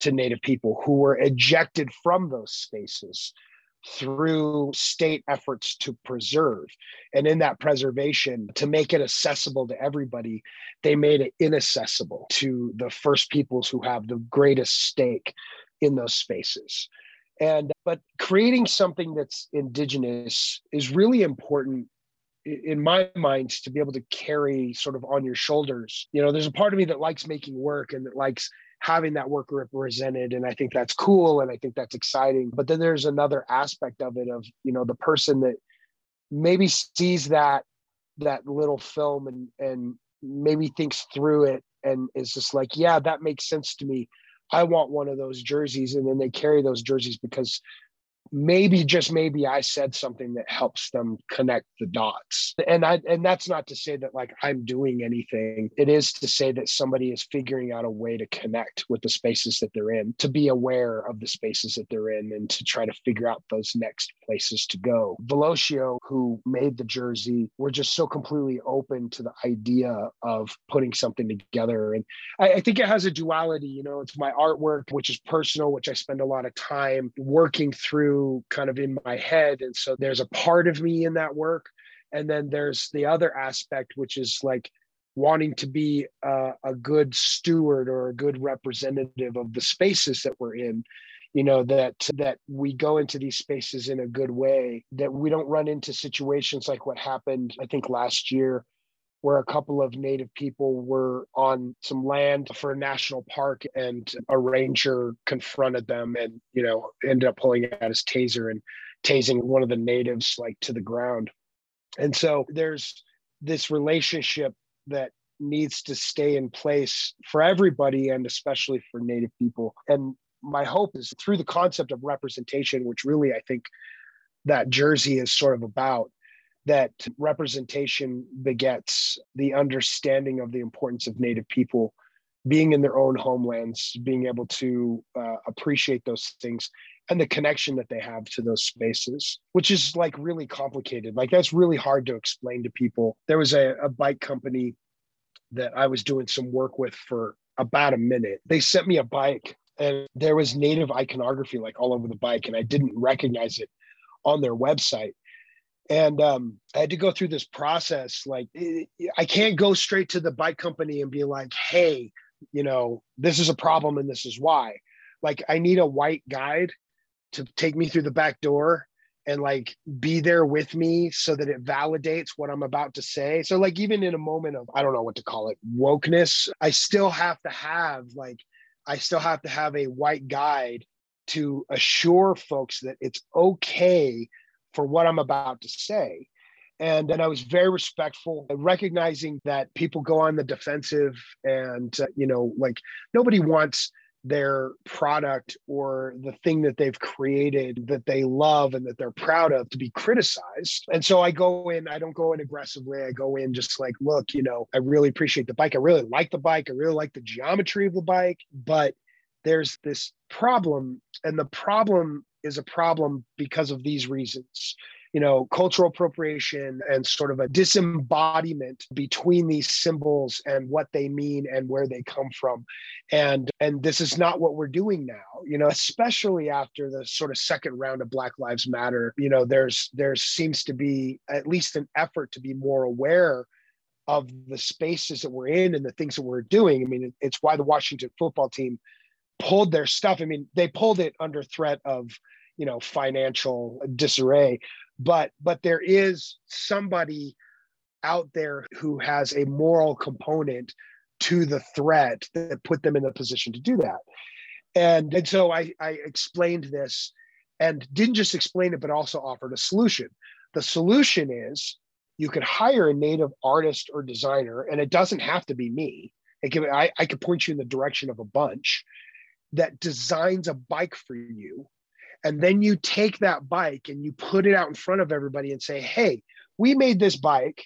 to 0.01 0.13
Native 0.13 0.41
people 0.43 0.81
who 0.85 0.95
were 0.95 1.17
ejected 1.19 1.91
from 2.03 2.31
those 2.31 2.53
spaces 2.53 3.33
through 3.87 4.73
state 4.75 5.25
efforts 5.29 5.77
to 5.77 5.97
preserve. 6.05 6.67
And 7.15 7.27
in 7.27 7.39
that 7.39 7.61
preservation, 7.61 8.49
to 8.57 8.67
make 8.67 8.93
it 8.93 9.01
accessible 9.01 9.67
to 9.69 9.81
everybody, 9.81 10.43
they 10.83 10.97
made 10.97 11.21
it 11.21 11.35
inaccessible 11.39 12.27
to 12.31 12.73
the 12.77 12.91
first 12.91 13.31
peoples 13.31 13.69
who 13.69 13.81
have 13.83 14.07
the 14.07 14.17
greatest 14.31 14.87
stake 14.87 15.33
in 15.81 15.95
those 15.95 16.15
spaces. 16.15 16.89
And 17.41 17.73
but 17.85 18.01
creating 18.19 18.67
something 18.67 19.15
that's 19.15 19.49
indigenous 19.53 20.61
is 20.73 20.91
really 20.91 21.23
important 21.23 21.87
in 22.45 22.83
my 22.83 23.11
mind 23.15 23.51
to 23.51 23.71
be 23.71 23.79
able 23.79 23.93
to 23.93 24.03
carry 24.11 24.73
sort 24.73 24.97
of 24.97 25.05
on 25.05 25.25
your 25.25 25.35
shoulders. 25.35 26.09
You 26.13 26.23
know, 26.23 26.33
there's 26.33 26.47
a 26.47 26.53
part 26.53 26.73
of 26.73 26.79
me 26.79 26.87
that 26.87 27.01
likes 27.01 27.27
making 27.27 27.59
work 27.59 27.93
and 27.93 28.07
that 28.07 28.17
likes 28.17 28.51
having 28.81 29.15
that 29.15 29.29
work 29.29 29.49
represented 29.51 30.33
and 30.33 30.47
i 30.47 30.55
think 30.55 30.73
that's 30.73 30.95
cool 30.95 31.41
and 31.41 31.51
i 31.51 31.57
think 31.57 31.75
that's 31.75 31.95
exciting 31.95 32.51
but 32.55 32.67
then 32.67 32.79
there's 32.79 33.05
another 33.05 33.45
aspect 33.49 34.01
of 34.01 34.17
it 34.17 34.29
of 34.29 34.45
you 34.65 34.73
know 34.73 34.85
the 34.85 34.95
person 34.95 35.41
that 35.41 35.57
maybe 36.31 36.69
sees 36.69 37.29
that 37.29 37.65
that 38.19 38.47
little 38.47 38.79
film 38.79 39.27
and 39.27 39.49
and 39.59 39.95
maybe 40.23 40.69
thinks 40.77 41.07
through 41.13 41.45
it 41.45 41.63
and 41.83 42.09
is 42.15 42.33
just 42.33 42.55
like 42.55 42.77
yeah 42.77 42.99
that 42.99 43.23
makes 43.23 43.49
sense 43.49 43.75
to 43.75 43.85
me 43.85 44.09
i 44.53 44.63
want 44.63 44.91
one 44.91 45.09
of 45.09 45.17
those 45.17 45.43
jerseys 45.43 45.95
and 45.95 46.07
then 46.07 46.19
they 46.19 46.31
carry 46.31 46.63
those 46.63 46.83
jerseys 46.83 47.19
because 47.19 47.61
maybe 48.33 48.85
just 48.85 49.13
maybe 49.13 49.47
I 49.47 49.61
said 49.61 49.95
something 49.95 50.35
that 50.35 50.51
helps 50.51 50.91
them 50.91 51.19
connect 51.31 51.67
the 51.81 51.87
dots. 51.87 52.55
And 52.67 52.85
I 52.85 53.01
and 53.09 53.25
that's 53.25 53.49
not 53.49 53.67
to 53.69 53.77
say 53.77 53.97
that 53.97 54.15
like 54.15 54.33
I'm 54.43 54.65
doing 54.65 55.03
anything. 55.05 55.71
It 55.77 55.89
is 55.89 56.13
to 56.15 56.29
say 56.29 56.53
that 56.53 56.69
somebody 56.69 57.11
is 57.13 57.27
figuring 57.31 57.73
out 57.73 57.85
a 57.85 57.91
way 57.91 58.17
to 58.17 58.27
connect 58.27 58.85
with 58.89 59.03
the 59.03 59.09
spaces 59.09 59.59
that 59.61 59.71
they're 59.75 59.91
in, 59.91 60.15
to 60.19 60.29
be 60.29 60.49
aware 60.49 61.01
of 61.09 61.21
the 61.21 61.27
spaces 61.27 61.75
that 61.75 61.89
they're 61.91 62.11
in 62.11 62.33
and 62.33 62.49
to 62.51 62.65
try 62.65 62.87
to 62.87 62.93
figure 63.05 63.29
out 63.29 63.43
those 63.51 63.73
next 63.75 64.13
places 64.25 64.67
to 64.67 64.79
go. 64.79 65.17
Velocio, 65.25 65.99
who 66.03 66.41
made 66.45 66.77
the 66.77 66.85
jersey, 66.85 67.51
were 67.59 67.71
just 67.71 67.95
so 67.95 68.07
completely 68.07 68.61
open 68.67 69.11
to 69.11 69.23
the 69.23 69.33
idea 69.45 70.09
of 70.23 70.51
putting 70.69 70.93
something 70.93 71.29
together. 71.29 71.95
And 71.95 72.05
I, 72.39 72.55
I 72.55 72.61
think 72.61 72.79
it 72.79 72.87
has 72.87 73.05
a 73.05 73.11
duality, 73.11 73.69
you 73.69 73.83
know, 73.83 74.01
it's 74.01 74.19
my 74.19 74.33
artwork, 74.33 74.93
which 74.93 75.11
is 75.11 75.19
personal, 75.21 75.73
which 75.73 75.89
I 75.89 75.95
spend 75.95 76.21
a 76.21 76.27
lot 76.27 76.47
of 76.47 76.55
time 76.55 77.13
working 77.17 77.73
through 77.73 78.18
kind 78.51 78.71
of 78.71 78.79
in 78.79 78.99
my 79.05 79.17
head. 79.17 79.61
And 79.61 79.75
so 79.75 79.97
there's 79.99 80.21
a 80.21 80.29
part 80.29 80.69
of 80.69 80.81
me 80.81 81.05
in 81.05 81.15
that 81.15 81.35
work. 81.35 81.67
And 82.13 82.29
then 82.29 82.49
there's 82.49 82.89
the 82.93 83.07
other 83.07 83.37
aspect, 83.37 83.93
which 83.97 84.17
is 84.17 84.41
like 84.43 84.71
wanting 85.15 85.55
to 85.57 85.67
be 85.67 86.07
a, 86.23 86.53
a 86.65 86.75
good 86.75 87.15
steward 87.15 87.89
or 87.89 88.09
a 88.09 88.15
good 88.15 88.41
representative 88.41 89.37
of 89.37 89.53
the 89.53 89.61
spaces 89.61 90.23
that 90.23 90.35
we're 90.39 90.55
in 90.55 90.85
you 91.35 91.45
know 91.45 91.63
that 91.63 91.95
that 92.15 92.39
we 92.49 92.73
go 92.73 92.99
into 92.99 93.19
these 93.19 93.37
spaces 93.37 93.89
in 93.89 94.01
a 94.01 94.07
good 94.07 94.31
way 94.31 94.85
that 94.93 95.13
we 95.13 95.29
don't 95.29 95.47
run 95.47 95.69
into 95.69 95.93
situations 95.93 96.69
like 96.69 96.87
what 96.87 96.99
happened 96.99 97.55
i 97.61 97.67
think 97.67 97.89
last 97.89 98.33
year 98.33 98.65
where 99.21 99.39
a 99.39 99.45
couple 99.45 99.83
of 99.83 99.95
native 99.95 100.33
people 100.35 100.81
were 100.81 101.27
on 101.35 101.75
some 101.81 102.05
land 102.05 102.49
for 102.55 102.73
a 102.73 102.77
national 102.77 103.25
park 103.29 103.63
and 103.75 104.13
a 104.29 104.39
ranger 104.39 105.15
confronted 105.27 105.87
them 105.87 106.17
and 106.19 106.41
you 106.53 106.63
know 106.63 106.91
ended 107.05 107.29
up 107.29 107.37
pulling 107.37 107.67
out 107.67 107.89
his 107.89 108.03
taser 108.03 108.51
and 108.51 108.63
tasing 109.05 109.43
one 109.43 109.63
of 109.63 109.69
the 109.69 109.77
natives 109.77 110.37
like 110.39 110.57
to 110.61 110.73
the 110.73 110.81
ground. 110.81 111.31
And 111.99 112.15
so 112.15 112.47
there's 112.49 113.03
this 113.41 113.71
relationship 113.71 114.55
that 114.89 115.13
needs 115.41 115.83
to 115.83 115.95
stay 115.95 116.37
in 116.37 116.51
place 116.51 117.15
for 117.31 117.43
everybody 117.43 118.09
and 118.09 118.27
especially 118.27 118.83
for 118.91 119.01
native 119.01 119.31
people. 119.39 119.75
And 119.89 120.17
my 120.43 120.65
hope 120.65 120.91
is 120.95 121.13
through 121.21 121.37
the 121.37 121.45
concept 121.45 121.93
of 121.93 122.01
representation 122.03 122.85
which 122.85 123.05
really 123.05 123.33
i 123.33 123.41
think 123.47 123.65
that 124.45 124.71
jersey 124.71 125.19
is 125.19 125.31
sort 125.31 125.55
of 125.55 125.63
about 125.63 126.11
that 126.69 126.93
representation 127.17 128.27
begets 128.43 129.19
the 129.35 129.55
understanding 129.55 130.41
of 130.41 130.53
the 130.53 130.61
importance 130.61 131.07
of 131.07 131.19
Native 131.19 131.49
people 131.49 131.95
being 132.47 132.73
in 132.73 132.83
their 132.83 132.99
own 132.99 133.17
homelands, 133.17 133.97
being 134.03 134.27
able 134.27 134.47
to 134.47 135.03
uh, 135.19 135.37
appreciate 135.47 136.05
those 136.05 136.35
things 136.41 136.71
and 137.11 137.21
the 137.21 137.27
connection 137.27 137.77
that 137.77 137.89
they 137.89 138.01
have 138.01 138.25
to 138.27 138.43
those 138.43 138.65
spaces, 138.65 139.39
which 139.53 139.71
is 139.71 139.97
like 139.97 140.15
really 140.19 140.47
complicated. 140.47 141.17
Like 141.17 141.31
that's 141.31 141.53
really 141.53 141.77
hard 141.77 142.05
to 142.07 142.15
explain 142.15 142.63
to 142.63 142.71
people. 142.71 143.17
There 143.29 143.39
was 143.39 143.55
a, 143.55 143.75
a 143.83 143.89
bike 143.89 144.21
company 144.21 144.75
that 145.53 145.77
I 145.77 145.87
was 145.87 146.05
doing 146.05 146.29
some 146.29 146.53
work 146.53 146.79
with 146.79 146.95
for 146.95 147.35
about 147.57 147.95
a 147.95 147.99
minute. 147.99 148.41
They 148.47 148.61
sent 148.61 148.87
me 148.87 148.99
a 148.99 149.05
bike 149.05 149.57
and 149.79 150.07
there 150.15 150.37
was 150.37 150.55
native 150.55 150.91
iconography 150.91 151.59
like 151.59 151.81
all 151.81 151.95
over 151.95 152.09
the 152.09 152.17
bike, 152.17 152.47
and 152.47 152.57
I 152.57 152.63
didn't 152.63 152.93
recognize 152.95 153.59
it 153.59 153.71
on 154.25 154.41
their 154.41 154.55
website 154.55 155.13
and 155.91 156.21
um, 156.21 156.59
i 156.75 156.79
had 156.81 156.91
to 156.91 156.97
go 156.97 157.11
through 157.11 157.29
this 157.29 157.45
process 157.45 158.23
like 158.27 158.49
i 159.17 159.25
can't 159.25 159.57
go 159.57 159.75
straight 159.75 160.11
to 160.11 160.21
the 160.21 160.31
bike 160.31 160.59
company 160.59 161.03
and 161.03 161.11
be 161.11 161.25
like 161.25 161.53
hey 161.71 162.13
you 162.53 162.63
know 162.63 163.03
this 163.17 163.39
is 163.39 163.49
a 163.49 163.55
problem 163.55 163.99
and 163.99 164.09
this 164.09 164.27
is 164.27 164.39
why. 164.39 164.79
Like 165.23 165.43
i 165.49 165.59
need 165.59 165.79
a 165.79 165.87
white 165.87 166.23
guide 166.29 166.73
to 167.33 167.45
take 167.57 167.77
me 167.77 167.89
through 167.89 168.03
the 168.03 168.11
back 168.11 168.41
door 168.41 168.87
and 169.27 169.43
like 169.43 169.77
be 169.99 170.21
there 170.21 170.47
with 170.47 170.75
me 170.75 171.11
so 171.11 171.37
that 171.37 171.49
it 171.49 171.65
validates 171.65 172.31
what 172.37 172.51
i'm 172.51 172.63
about 172.63 172.95
to 172.95 173.03
say. 173.03 173.43
So 173.43 173.59
like 173.59 173.79
even 173.79 174.03
in 174.03 174.15
a 174.15 174.19
moment 174.19 174.57
of 174.57 174.71
i 174.75 174.83
don't 174.83 174.95
know 174.95 175.03
what 175.03 175.17
to 175.17 175.25
call 175.25 175.49
it 175.49 175.59
wokeness 175.77 176.49
i 176.61 176.71
still 176.71 177.11
have 177.11 177.41
to 177.43 177.51
have 177.51 178.07
like 178.15 178.39
i 178.87 178.97
still 178.97 179.19
have 179.19 179.43
to 179.43 179.49
have 179.49 179.75
a 179.75 179.87
white 179.87 180.29
guide 180.29 180.85
to 181.29 181.67
assure 181.69 182.37
folks 182.37 182.81
that 182.81 182.97
it's 183.01 183.21
okay 183.35 184.29
for 184.75 184.87
what 184.87 185.07
I'm 185.07 185.19
about 185.19 185.61
to 185.63 185.69
say. 185.69 186.29
And 186.81 187.09
then 187.09 187.21
I 187.21 187.27
was 187.27 187.43
very 187.43 187.69
respectful, 187.69 188.47
recognizing 188.51 189.41
that 189.45 189.75
people 189.75 190.01
go 190.01 190.21
on 190.21 190.37
the 190.37 190.45
defensive 190.45 191.17
and, 191.43 191.99
uh, 192.01 192.07
you 192.15 192.27
know, 192.27 192.53
like 192.57 192.81
nobody 193.13 193.41
wants 193.41 193.91
their 194.25 194.73
product 194.85 195.57
or 195.67 196.15
the 196.21 196.33
thing 196.45 196.63
that 196.63 196.77
they've 196.77 196.99
created 196.99 197.87
that 197.89 198.05
they 198.07 198.25
love 198.25 198.75
and 198.75 198.87
that 198.87 198.99
they're 198.99 199.11
proud 199.11 199.53
of 199.53 199.69
to 199.71 199.79
be 199.79 199.91
criticized. 199.91 200.85
And 200.93 201.05
so 201.05 201.21
I 201.21 201.31
go 201.31 201.71
in, 201.71 201.89
I 201.89 201.99
don't 201.99 202.15
go 202.15 202.33
in 202.33 202.41
aggressively. 202.41 203.03
I 203.03 203.13
go 203.13 203.37
in 203.37 203.55
just 203.55 203.81
like, 203.81 203.95
look, 204.01 204.35
you 204.35 204.43
know, 204.43 204.69
I 204.75 204.79
really 204.79 205.09
appreciate 205.09 205.47
the 205.47 205.55
bike. 205.55 205.75
I 205.75 205.79
really 205.79 206.03
like 206.03 206.31
the 206.31 206.39
bike. 206.39 206.69
I 206.69 206.75
really 206.75 206.95
like 206.95 207.13
the 207.13 207.21
geometry 207.21 207.87
of 207.87 207.95
the 207.95 208.03
bike, 208.03 208.39
but 208.53 208.95
there's 209.45 209.79
this 209.83 210.13
problem. 210.29 211.01
And 211.25 211.39
the 211.39 211.47
problem 211.47 212.25
is 212.43 212.59
a 212.59 212.63
problem 212.63 213.25
because 213.37 213.71
of 213.71 213.83
these 213.83 214.07
reasons. 214.07 214.77
You 215.15 215.21
know 215.21 215.47
cultural 215.47 215.89
appropriation 215.89 216.81
and 216.91 217.07
sort 217.07 217.31
of 217.31 217.41
a 217.41 217.49
disembodiment 217.49 218.85
between 218.93 219.47
these 219.47 219.71
symbols 219.71 220.43
and 220.45 220.69
what 220.69 220.89
they 220.93 221.09
mean 221.09 221.47
and 221.51 221.67
where 221.67 221.87
they 221.89 222.03
come 222.03 222.29
from. 222.39 222.67
And 223.11 223.51
and 223.59 223.83
this 223.83 224.03
is 224.03 224.19
not 224.19 224.39
what 224.39 224.55
we're 224.55 224.69
doing 224.69 225.07
now 225.07 225.29
you 225.47 225.57
know 225.57 225.69
especially 225.69 226.51
after 226.51 226.91
the 226.91 227.05
sort 227.07 227.31
of 227.31 227.39
second 227.39 227.79
round 227.79 228.03
of 228.03 228.11
black 228.11 228.33
lives 228.39 228.69
matter. 228.69 229.15
You 229.17 229.31
know 229.31 229.45
there's 229.45 229.89
there 229.95 230.15
seems 230.15 230.63
to 230.65 230.75
be 230.75 231.21
at 231.29 231.47
least 231.47 231.77
an 231.77 231.89
effort 231.97 232.33
to 232.33 232.41
be 232.41 232.53
more 232.53 232.85
aware 232.85 233.47
of 234.07 234.29
the 234.49 234.59
spaces 234.59 235.21
that 235.23 235.31
we're 235.31 235.49
in 235.49 235.75
and 235.75 235.85
the 235.85 235.93
things 235.93 236.17
that 236.17 236.23
we're 236.23 236.41
doing. 236.43 236.83
I 236.83 236.87
mean, 236.87 237.13
it's 237.21 237.43
why 237.43 237.57
the 237.57 237.63
Washington 237.63 238.11
football 238.19 238.49
team 238.49 238.79
pulled 239.39 239.73
their 239.73 239.87
stuff. 239.87 240.21
I 240.21 240.25
mean, 240.25 240.49
they 240.55 240.69
pulled 240.69 241.01
it 241.01 241.15
under 241.21 241.43
threat 241.43 241.81
of, 241.85 242.11
you 242.57 242.67
know, 242.67 242.81
financial 242.81 243.81
disarray, 243.95 244.61
but 244.99 245.33
but 245.41 245.63
there 245.63 245.81
is 245.81 246.37
somebody 246.47 247.37
out 248.03 248.29
there 248.35 248.67
who 248.79 248.99
has 248.99 249.35
a 249.35 249.45
moral 249.45 249.95
component 249.95 250.73
to 251.21 251.45
the 251.45 251.61
threat 251.75 252.29
that 252.35 252.63
put 252.63 252.83
them 252.83 252.97
in 252.97 253.05
a 253.05 253.13
position 253.13 253.53
to 253.53 253.61
do 253.61 253.77
that. 253.79 253.99
And, 254.75 255.13
and 255.15 255.27
so 255.27 255.51
I, 255.51 255.73
I 255.81 255.91
explained 256.05 256.65
this 256.65 257.13
and 257.59 257.87
didn't 257.93 258.15
just 258.15 258.35
explain 258.35 258.75
it, 258.75 258.81
but 258.81 258.91
also 258.91 259.19
offered 259.19 259.53
a 259.53 259.57
solution. 259.57 260.09
The 260.55 260.63
solution 260.63 261.31
is 261.33 261.77
you 262.17 262.29
could 262.29 262.45
hire 262.45 262.89
a 262.89 262.95
native 262.95 263.31
artist 263.43 263.91
or 263.93 264.03
designer, 264.03 264.63
and 264.63 264.81
it 264.81 264.91
doesn't 264.91 265.21
have 265.21 265.45
to 265.47 265.55
be 265.55 265.71
me. 265.71 266.13
It 266.43 266.53
can, 266.53 266.65
I, 266.67 266.93
I 266.99 267.07
could 267.07 267.21
point 267.21 267.49
you 267.49 267.53
in 267.53 267.59
the 267.59 267.65
direction 267.65 268.11
of 268.11 268.21
a 268.21 268.25
bunch 268.25 268.85
that 269.53 269.81
designs 269.81 270.49
a 270.49 270.55
bike 270.55 270.95
for 270.95 271.15
you. 271.17 271.67
And 272.25 272.41
then 272.41 272.63
you 272.63 272.77
take 272.77 273.19
that 273.19 273.49
bike 273.49 273.89
and 273.89 274.05
you 274.05 274.13
put 274.13 274.47
it 274.47 274.55
out 274.55 274.69
in 274.69 274.75
front 274.75 275.01
of 275.01 275.13
everybody 275.13 275.53
and 275.53 275.63
say, 275.63 275.81
hey, 275.81 276.23
we 276.57 276.75
made 276.75 276.99
this 276.99 277.17
bike 277.17 277.65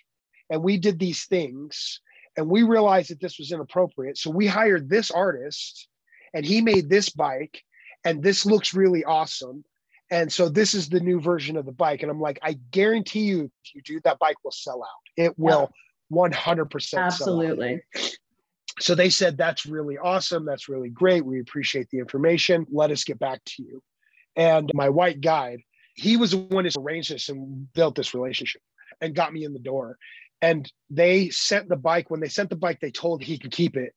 and 0.50 0.62
we 0.62 0.76
did 0.76 0.98
these 0.98 1.24
things 1.24 2.00
and 2.36 2.48
we 2.48 2.62
realized 2.62 3.10
that 3.10 3.20
this 3.20 3.38
was 3.38 3.52
inappropriate. 3.52 4.18
So 4.18 4.30
we 4.30 4.46
hired 4.46 4.88
this 4.88 5.10
artist 5.10 5.88
and 6.34 6.44
he 6.44 6.60
made 6.60 6.88
this 6.88 7.08
bike 7.08 7.62
and 8.04 8.22
this 8.22 8.44
looks 8.44 8.74
really 8.74 9.04
awesome. 9.04 9.64
And 10.10 10.30
so 10.30 10.50
this 10.50 10.74
is 10.74 10.90
the 10.90 11.00
new 11.00 11.20
version 11.20 11.56
of 11.56 11.64
the 11.64 11.72
bike. 11.72 12.02
And 12.02 12.10
I'm 12.10 12.20
like, 12.20 12.38
I 12.42 12.58
guarantee 12.70 13.22
you, 13.22 13.50
if 13.64 13.74
you 13.74 13.82
do, 13.82 14.00
that 14.04 14.18
bike 14.18 14.36
will 14.44 14.50
sell 14.50 14.82
out. 14.82 14.88
It 15.16 15.38
will 15.38 15.70
yeah. 16.10 16.28
100% 16.28 16.98
Absolutely. 16.98 17.80
So 18.80 18.94
they 18.94 19.10
said, 19.10 19.36
that's 19.36 19.66
really 19.66 19.98
awesome. 19.98 20.44
That's 20.44 20.68
really 20.68 20.88
great. 20.88 21.24
We 21.24 21.40
appreciate 21.40 21.88
the 21.90 21.98
information. 21.98 22.66
Let 22.70 22.90
us 22.90 23.04
get 23.04 23.18
back 23.18 23.40
to 23.44 23.62
you. 23.62 23.82
And 24.34 24.70
my 24.74 24.88
white 24.88 25.20
guide, 25.20 25.60
he 25.94 26.16
was 26.16 26.30
the 26.30 26.38
one 26.38 26.64
who 26.64 26.70
arranged 26.80 27.10
this 27.10 27.28
and 27.28 27.70
built 27.74 27.94
this 27.94 28.14
relationship 28.14 28.62
and 29.00 29.14
got 29.14 29.32
me 29.32 29.44
in 29.44 29.52
the 29.52 29.58
door 29.58 29.98
and 30.42 30.70
they 30.90 31.30
sent 31.30 31.68
the 31.68 31.76
bike 31.76 32.10
when 32.10 32.20
they 32.20 32.28
sent 32.28 32.50
the 32.50 32.56
bike 32.56 32.80
they 32.80 32.90
told 32.90 33.22
he 33.22 33.38
could 33.38 33.52
keep 33.52 33.76
it 33.76 33.94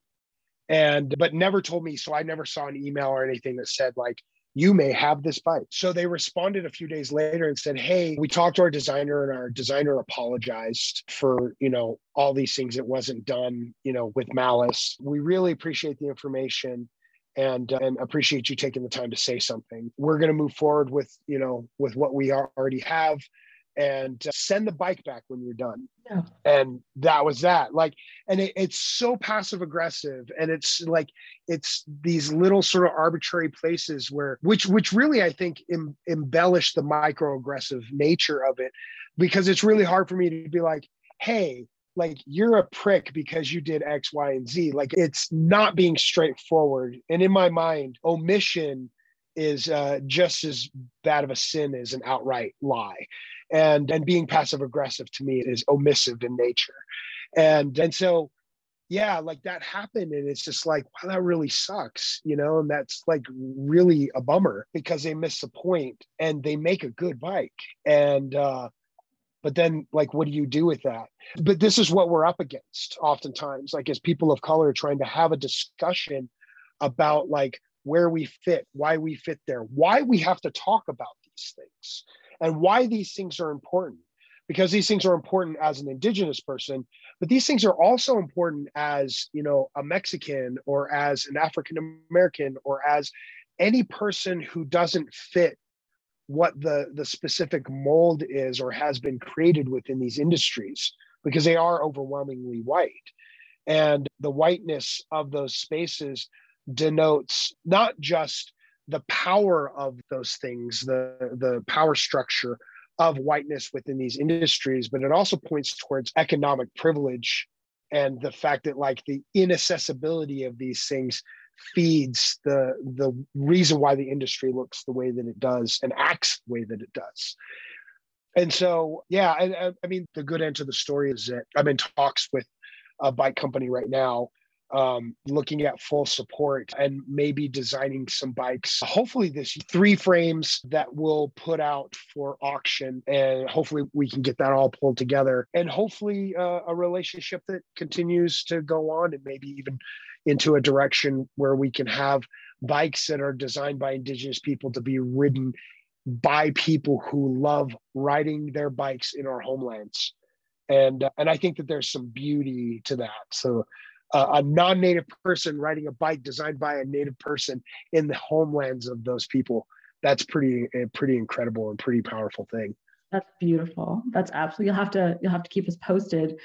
and 0.69 1.13
but 1.17 1.33
never 1.33 1.61
told 1.61 1.83
me 1.83 1.97
so 1.97 2.13
i 2.13 2.23
never 2.23 2.45
saw 2.45 2.67
an 2.67 2.77
email 2.77 3.07
or 3.07 3.25
anything 3.25 3.57
that 3.57 3.67
said 3.67 3.93
like 3.97 4.21
you 4.55 4.73
may 4.73 4.91
have 4.91 5.21
this 5.21 5.39
bike 5.39 5.67
so 5.69 5.93
they 5.93 6.07
responded 6.07 6.65
a 6.65 6.69
few 6.69 6.87
days 6.87 7.11
later 7.11 7.47
and 7.47 7.59
said 7.59 7.77
hey 7.77 8.15
we 8.17 8.27
talked 8.27 8.55
to 8.55 8.61
our 8.63 8.71
designer 8.71 9.29
and 9.29 9.37
our 9.37 9.49
designer 9.49 9.99
apologized 9.99 11.03
for 11.09 11.53
you 11.59 11.69
know 11.69 11.99
all 12.15 12.33
these 12.33 12.55
things. 12.55 12.77
It 12.77 12.85
wasn't 12.85 13.25
done 13.25 13.73
you 13.83 13.93
know 13.93 14.11
with 14.15 14.33
malice. 14.33 14.97
We 15.01 15.19
really 15.19 15.51
appreciate 15.51 15.99
the 15.99 16.07
information 16.07 16.89
and 17.35 17.71
uh, 17.71 17.79
and 17.81 17.97
appreciate 17.99 18.49
you 18.49 18.55
taking 18.55 18.83
the 18.83 18.89
time 18.89 19.11
to 19.11 19.17
say 19.17 19.39
something. 19.39 19.91
We're 19.97 20.17
going 20.17 20.29
to 20.29 20.33
move 20.33 20.53
forward 20.53 20.89
with 20.89 21.11
you 21.27 21.39
know 21.39 21.67
with 21.77 21.95
what 21.95 22.13
we 22.13 22.31
already 22.31 22.79
have 22.81 23.19
and 23.77 24.25
uh, 24.27 24.31
send 24.33 24.67
the 24.67 24.71
bike 24.71 25.03
back 25.03 25.23
when 25.27 25.41
you're 25.41 25.53
done. 25.53 25.87
Yeah. 26.09 26.21
And 26.45 26.81
that 26.97 27.25
was 27.25 27.41
that. 27.41 27.73
Like, 27.73 27.93
and 28.27 28.39
it, 28.39 28.53
it's 28.55 28.79
so 28.79 29.17
passive 29.17 29.61
aggressive, 29.61 30.29
and 30.39 30.51
it's 30.51 30.81
like 30.81 31.09
it's 31.47 31.83
these 32.01 32.31
little 32.31 32.61
sort 32.61 32.87
of 32.87 32.93
arbitrary 32.97 33.49
places 33.49 34.09
where, 34.11 34.39
which, 34.41 34.65
which 34.65 34.93
really 34.93 35.21
I 35.21 35.31
think 35.31 35.61
Im- 35.69 35.97
embellish 36.07 36.73
the 36.73 36.83
microaggressive 36.83 37.83
nature 37.91 38.45
of 38.45 38.59
it, 38.59 38.71
because 39.17 39.47
it's 39.47 39.63
really 39.63 39.83
hard 39.83 40.09
for 40.09 40.15
me 40.15 40.43
to 40.43 40.49
be 40.49 40.61
like, 40.61 40.87
hey, 41.19 41.65
like 41.95 42.17
you're 42.25 42.57
a 42.57 42.67
prick 42.67 43.13
because 43.13 43.51
you 43.51 43.61
did 43.61 43.81
X, 43.81 44.11
Y, 44.11 44.31
and 44.31 44.49
Z. 44.49 44.71
Like 44.73 44.93
it's 44.93 45.31
not 45.31 45.75
being 45.75 45.97
straightforward. 45.97 46.97
And 47.09 47.21
in 47.21 47.31
my 47.31 47.49
mind, 47.49 47.97
omission 48.03 48.89
is 49.35 49.69
uh, 49.69 49.99
just 50.05 50.43
as 50.43 50.69
bad 51.03 51.23
of 51.23 51.31
a 51.31 51.35
sin 51.35 51.75
as 51.75 51.93
an 51.93 52.01
outright 52.05 52.55
lie. 52.61 53.07
And 53.51 53.91
and 53.91 54.05
being 54.05 54.27
passive 54.27 54.61
aggressive 54.61 55.09
to 55.11 55.23
me 55.23 55.43
is 55.45 55.63
omissive 55.65 56.23
in 56.23 56.35
nature. 56.35 56.73
And 57.35 57.77
and 57.77 57.93
so 57.93 58.31
yeah 58.89 59.19
like 59.19 59.41
that 59.43 59.63
happened 59.63 60.11
and 60.11 60.29
it's 60.29 60.43
just 60.43 60.65
like 60.65 60.85
wow 60.85 61.09
that 61.09 61.23
really 61.23 61.49
sucks 61.49 62.21
you 62.23 62.35
know 62.35 62.59
and 62.59 62.69
that's 62.69 63.01
like 63.07 63.23
really 63.31 64.11
a 64.13 64.21
bummer 64.21 64.67
because 64.75 65.01
they 65.01 65.15
miss 65.15 65.41
the 65.41 65.47
point 65.47 66.05
and 66.19 66.43
they 66.43 66.55
make 66.55 66.83
a 66.83 66.89
good 66.89 67.19
bike. 67.19 67.53
And 67.85 68.33
uh 68.35 68.69
but 69.43 69.53
then 69.53 69.85
like 69.91 70.13
what 70.13 70.25
do 70.25 70.33
you 70.33 70.47
do 70.47 70.65
with 70.65 70.81
that? 70.83 71.05
But 71.39 71.59
this 71.59 71.77
is 71.77 71.91
what 71.91 72.09
we're 72.09 72.25
up 72.25 72.39
against 72.39 72.97
oftentimes 72.99 73.73
like 73.73 73.89
as 73.89 73.99
people 73.99 74.31
of 74.31 74.41
color 74.41 74.73
trying 74.73 74.99
to 74.99 75.05
have 75.05 75.31
a 75.31 75.37
discussion 75.37 76.29
about 76.81 77.29
like 77.29 77.59
where 77.85 78.09
we 78.09 78.25
fit 78.25 78.67
why 78.73 78.97
we 78.97 79.15
fit 79.15 79.39
there 79.47 79.61
why 79.61 80.01
we 80.01 80.17
have 80.17 80.41
to 80.41 80.51
talk 80.51 80.83
about 80.87 81.07
these 81.23 81.53
things 81.55 82.03
and 82.41 82.59
why 82.59 82.85
these 82.85 83.13
things 83.13 83.39
are 83.39 83.51
important. 83.51 84.01
Because 84.47 84.71
these 84.71 84.87
things 84.87 85.05
are 85.05 85.15
important 85.15 85.57
as 85.59 85.81
an 85.81 85.89
indigenous 85.89 86.39
person 86.39 86.85
but 87.19 87.29
these 87.29 87.47
things 87.47 87.65
are 87.65 87.73
also 87.73 88.19
important 88.19 88.67
as 88.75 89.27
you 89.33 89.41
know 89.41 89.71
a 89.75 89.81
mexican 89.81 90.57
or 90.67 90.93
as 90.93 91.25
an 91.25 91.35
african 91.35 91.99
american 92.11 92.55
or 92.63 92.87
as 92.87 93.11
any 93.57 93.81
person 93.81 94.41
who 94.41 94.63
doesn't 94.65 95.11
fit 95.13 95.57
what 96.27 96.59
the 96.59 96.91
the 96.93 97.05
specific 97.05 97.69
mold 97.69 98.23
is 98.27 98.59
or 98.59 98.71
has 98.71 98.99
been 98.99 99.19
created 99.19 99.69
within 99.69 99.99
these 99.99 100.19
industries 100.19 100.93
because 101.23 101.43
they 101.43 101.55
are 101.55 101.83
overwhelmingly 101.83 102.61
white. 102.61 102.91
And 103.67 104.07
the 104.19 104.29
whiteness 104.29 105.01
of 105.11 105.31
those 105.31 105.55
spaces 105.55 106.29
denotes 106.73 107.53
not 107.63 107.99
just 107.99 108.51
the 108.87 109.03
power 109.07 109.71
of 109.75 109.99
those 110.09 110.37
things, 110.41 110.81
the, 110.81 111.17
the 111.37 111.63
power 111.67 111.95
structure 111.95 112.57
of 112.99 113.17
whiteness 113.17 113.71
within 113.73 113.97
these 113.97 114.17
industries, 114.17 114.89
but 114.89 115.01
it 115.01 115.11
also 115.11 115.37
points 115.37 115.75
towards 115.77 116.11
economic 116.17 116.73
privilege 116.75 117.47
and 117.91 118.19
the 118.21 118.31
fact 118.31 118.65
that 118.65 118.77
like 118.77 119.03
the 119.05 119.21
inaccessibility 119.33 120.43
of 120.43 120.57
these 120.57 120.85
things 120.87 121.21
feeds 121.73 122.39
the 122.43 122.73
the 122.95 123.13
reason 123.33 123.79
why 123.79 123.95
the 123.95 124.09
industry 124.09 124.51
looks 124.51 124.83
the 124.83 124.91
way 124.91 125.11
that 125.11 125.25
it 125.25 125.39
does 125.39 125.79
and 125.83 125.93
acts 125.95 126.41
the 126.45 126.53
way 126.53 126.63
that 126.65 126.81
it 126.81 126.91
does. 126.93 127.35
And 128.35 128.51
so, 128.51 129.05
yeah, 129.07 129.31
I, 129.31 129.71
I 129.81 129.87
mean, 129.87 130.05
the 130.13 130.23
good 130.23 130.41
end 130.41 130.57
to 130.57 130.65
the 130.65 130.73
story 130.73 131.11
is 131.11 131.27
that 131.27 131.43
I'm 131.55 131.69
in 131.69 131.77
talks 131.77 132.27
with 132.33 132.45
a 132.99 133.11
bike 133.11 133.37
company 133.37 133.69
right 133.69 133.89
now 133.89 134.29
um, 134.71 135.15
looking 135.27 135.61
at 135.61 135.79
full 135.79 136.05
support 136.05 136.71
and 136.77 137.01
maybe 137.07 137.47
designing 137.47 138.07
some 138.07 138.31
bikes. 138.31 138.79
Hopefully, 138.83 139.29
this 139.29 139.57
three 139.69 139.95
frames 139.95 140.59
that 140.65 140.93
we'll 140.93 141.31
put 141.35 141.59
out 141.59 141.93
for 142.13 142.37
auction, 142.41 143.03
and 143.07 143.49
hopefully, 143.49 143.83
we 143.93 144.09
can 144.09 144.21
get 144.21 144.37
that 144.37 144.51
all 144.51 144.69
pulled 144.69 144.97
together. 144.97 145.47
And 145.53 145.69
hopefully, 145.69 146.35
uh, 146.37 146.61
a 146.67 146.75
relationship 146.75 147.43
that 147.47 147.61
continues 147.75 148.43
to 148.45 148.61
go 148.61 148.91
on 148.91 149.13
and 149.13 149.23
maybe 149.23 149.49
even 149.49 149.77
into 150.25 150.55
a 150.55 150.61
direction 150.61 151.29
where 151.35 151.55
we 151.55 151.69
can 151.69 151.87
have 151.87 152.23
bikes 152.61 153.07
that 153.07 153.21
are 153.21 153.33
designed 153.33 153.79
by 153.79 153.91
Indigenous 153.91 154.39
people 154.39 154.71
to 154.71 154.81
be 154.81 154.99
ridden 154.99 155.53
by 156.07 156.51
people 156.51 157.03
who 157.09 157.39
love 157.39 157.75
riding 157.93 158.51
their 158.51 158.69
bikes 158.69 159.13
in 159.13 159.27
our 159.27 159.39
homelands. 159.39 160.13
And, 160.69 161.03
uh, 161.03 161.09
and 161.17 161.29
I 161.29 161.37
think 161.37 161.57
that 161.57 161.67
there's 161.67 161.91
some 161.91 162.07
beauty 162.07 162.81
to 162.85 162.95
that. 162.97 163.09
So 163.31 163.65
uh, 164.13 164.27
a 164.33 164.41
non-native 164.41 165.05
person 165.23 165.59
riding 165.59 165.87
a 165.87 165.91
bike 165.91 166.23
designed 166.23 166.59
by 166.59 166.79
a 166.79 166.85
native 166.85 167.17
person 167.19 167.63
in 167.93 168.07
the 168.07 168.15
homelands 168.15 168.87
of 168.87 169.03
those 169.03 169.27
people. 169.27 169.67
That's 170.03 170.23
pretty 170.23 170.67
a 170.75 170.87
pretty 170.93 171.17
incredible 171.17 171.69
and 171.69 171.79
pretty 171.79 172.01
powerful 172.01 172.47
thing. 172.51 172.75
That's 173.11 173.29
beautiful. 173.39 174.03
That's 174.11 174.31
absolutely 174.31 174.67
you'll 174.67 174.75
have 174.75 174.91
to 174.91 175.17
you'll 175.21 175.31
have 175.31 175.43
to 175.43 175.49
keep 175.49 175.67
us 175.67 175.77
posted 175.77 176.37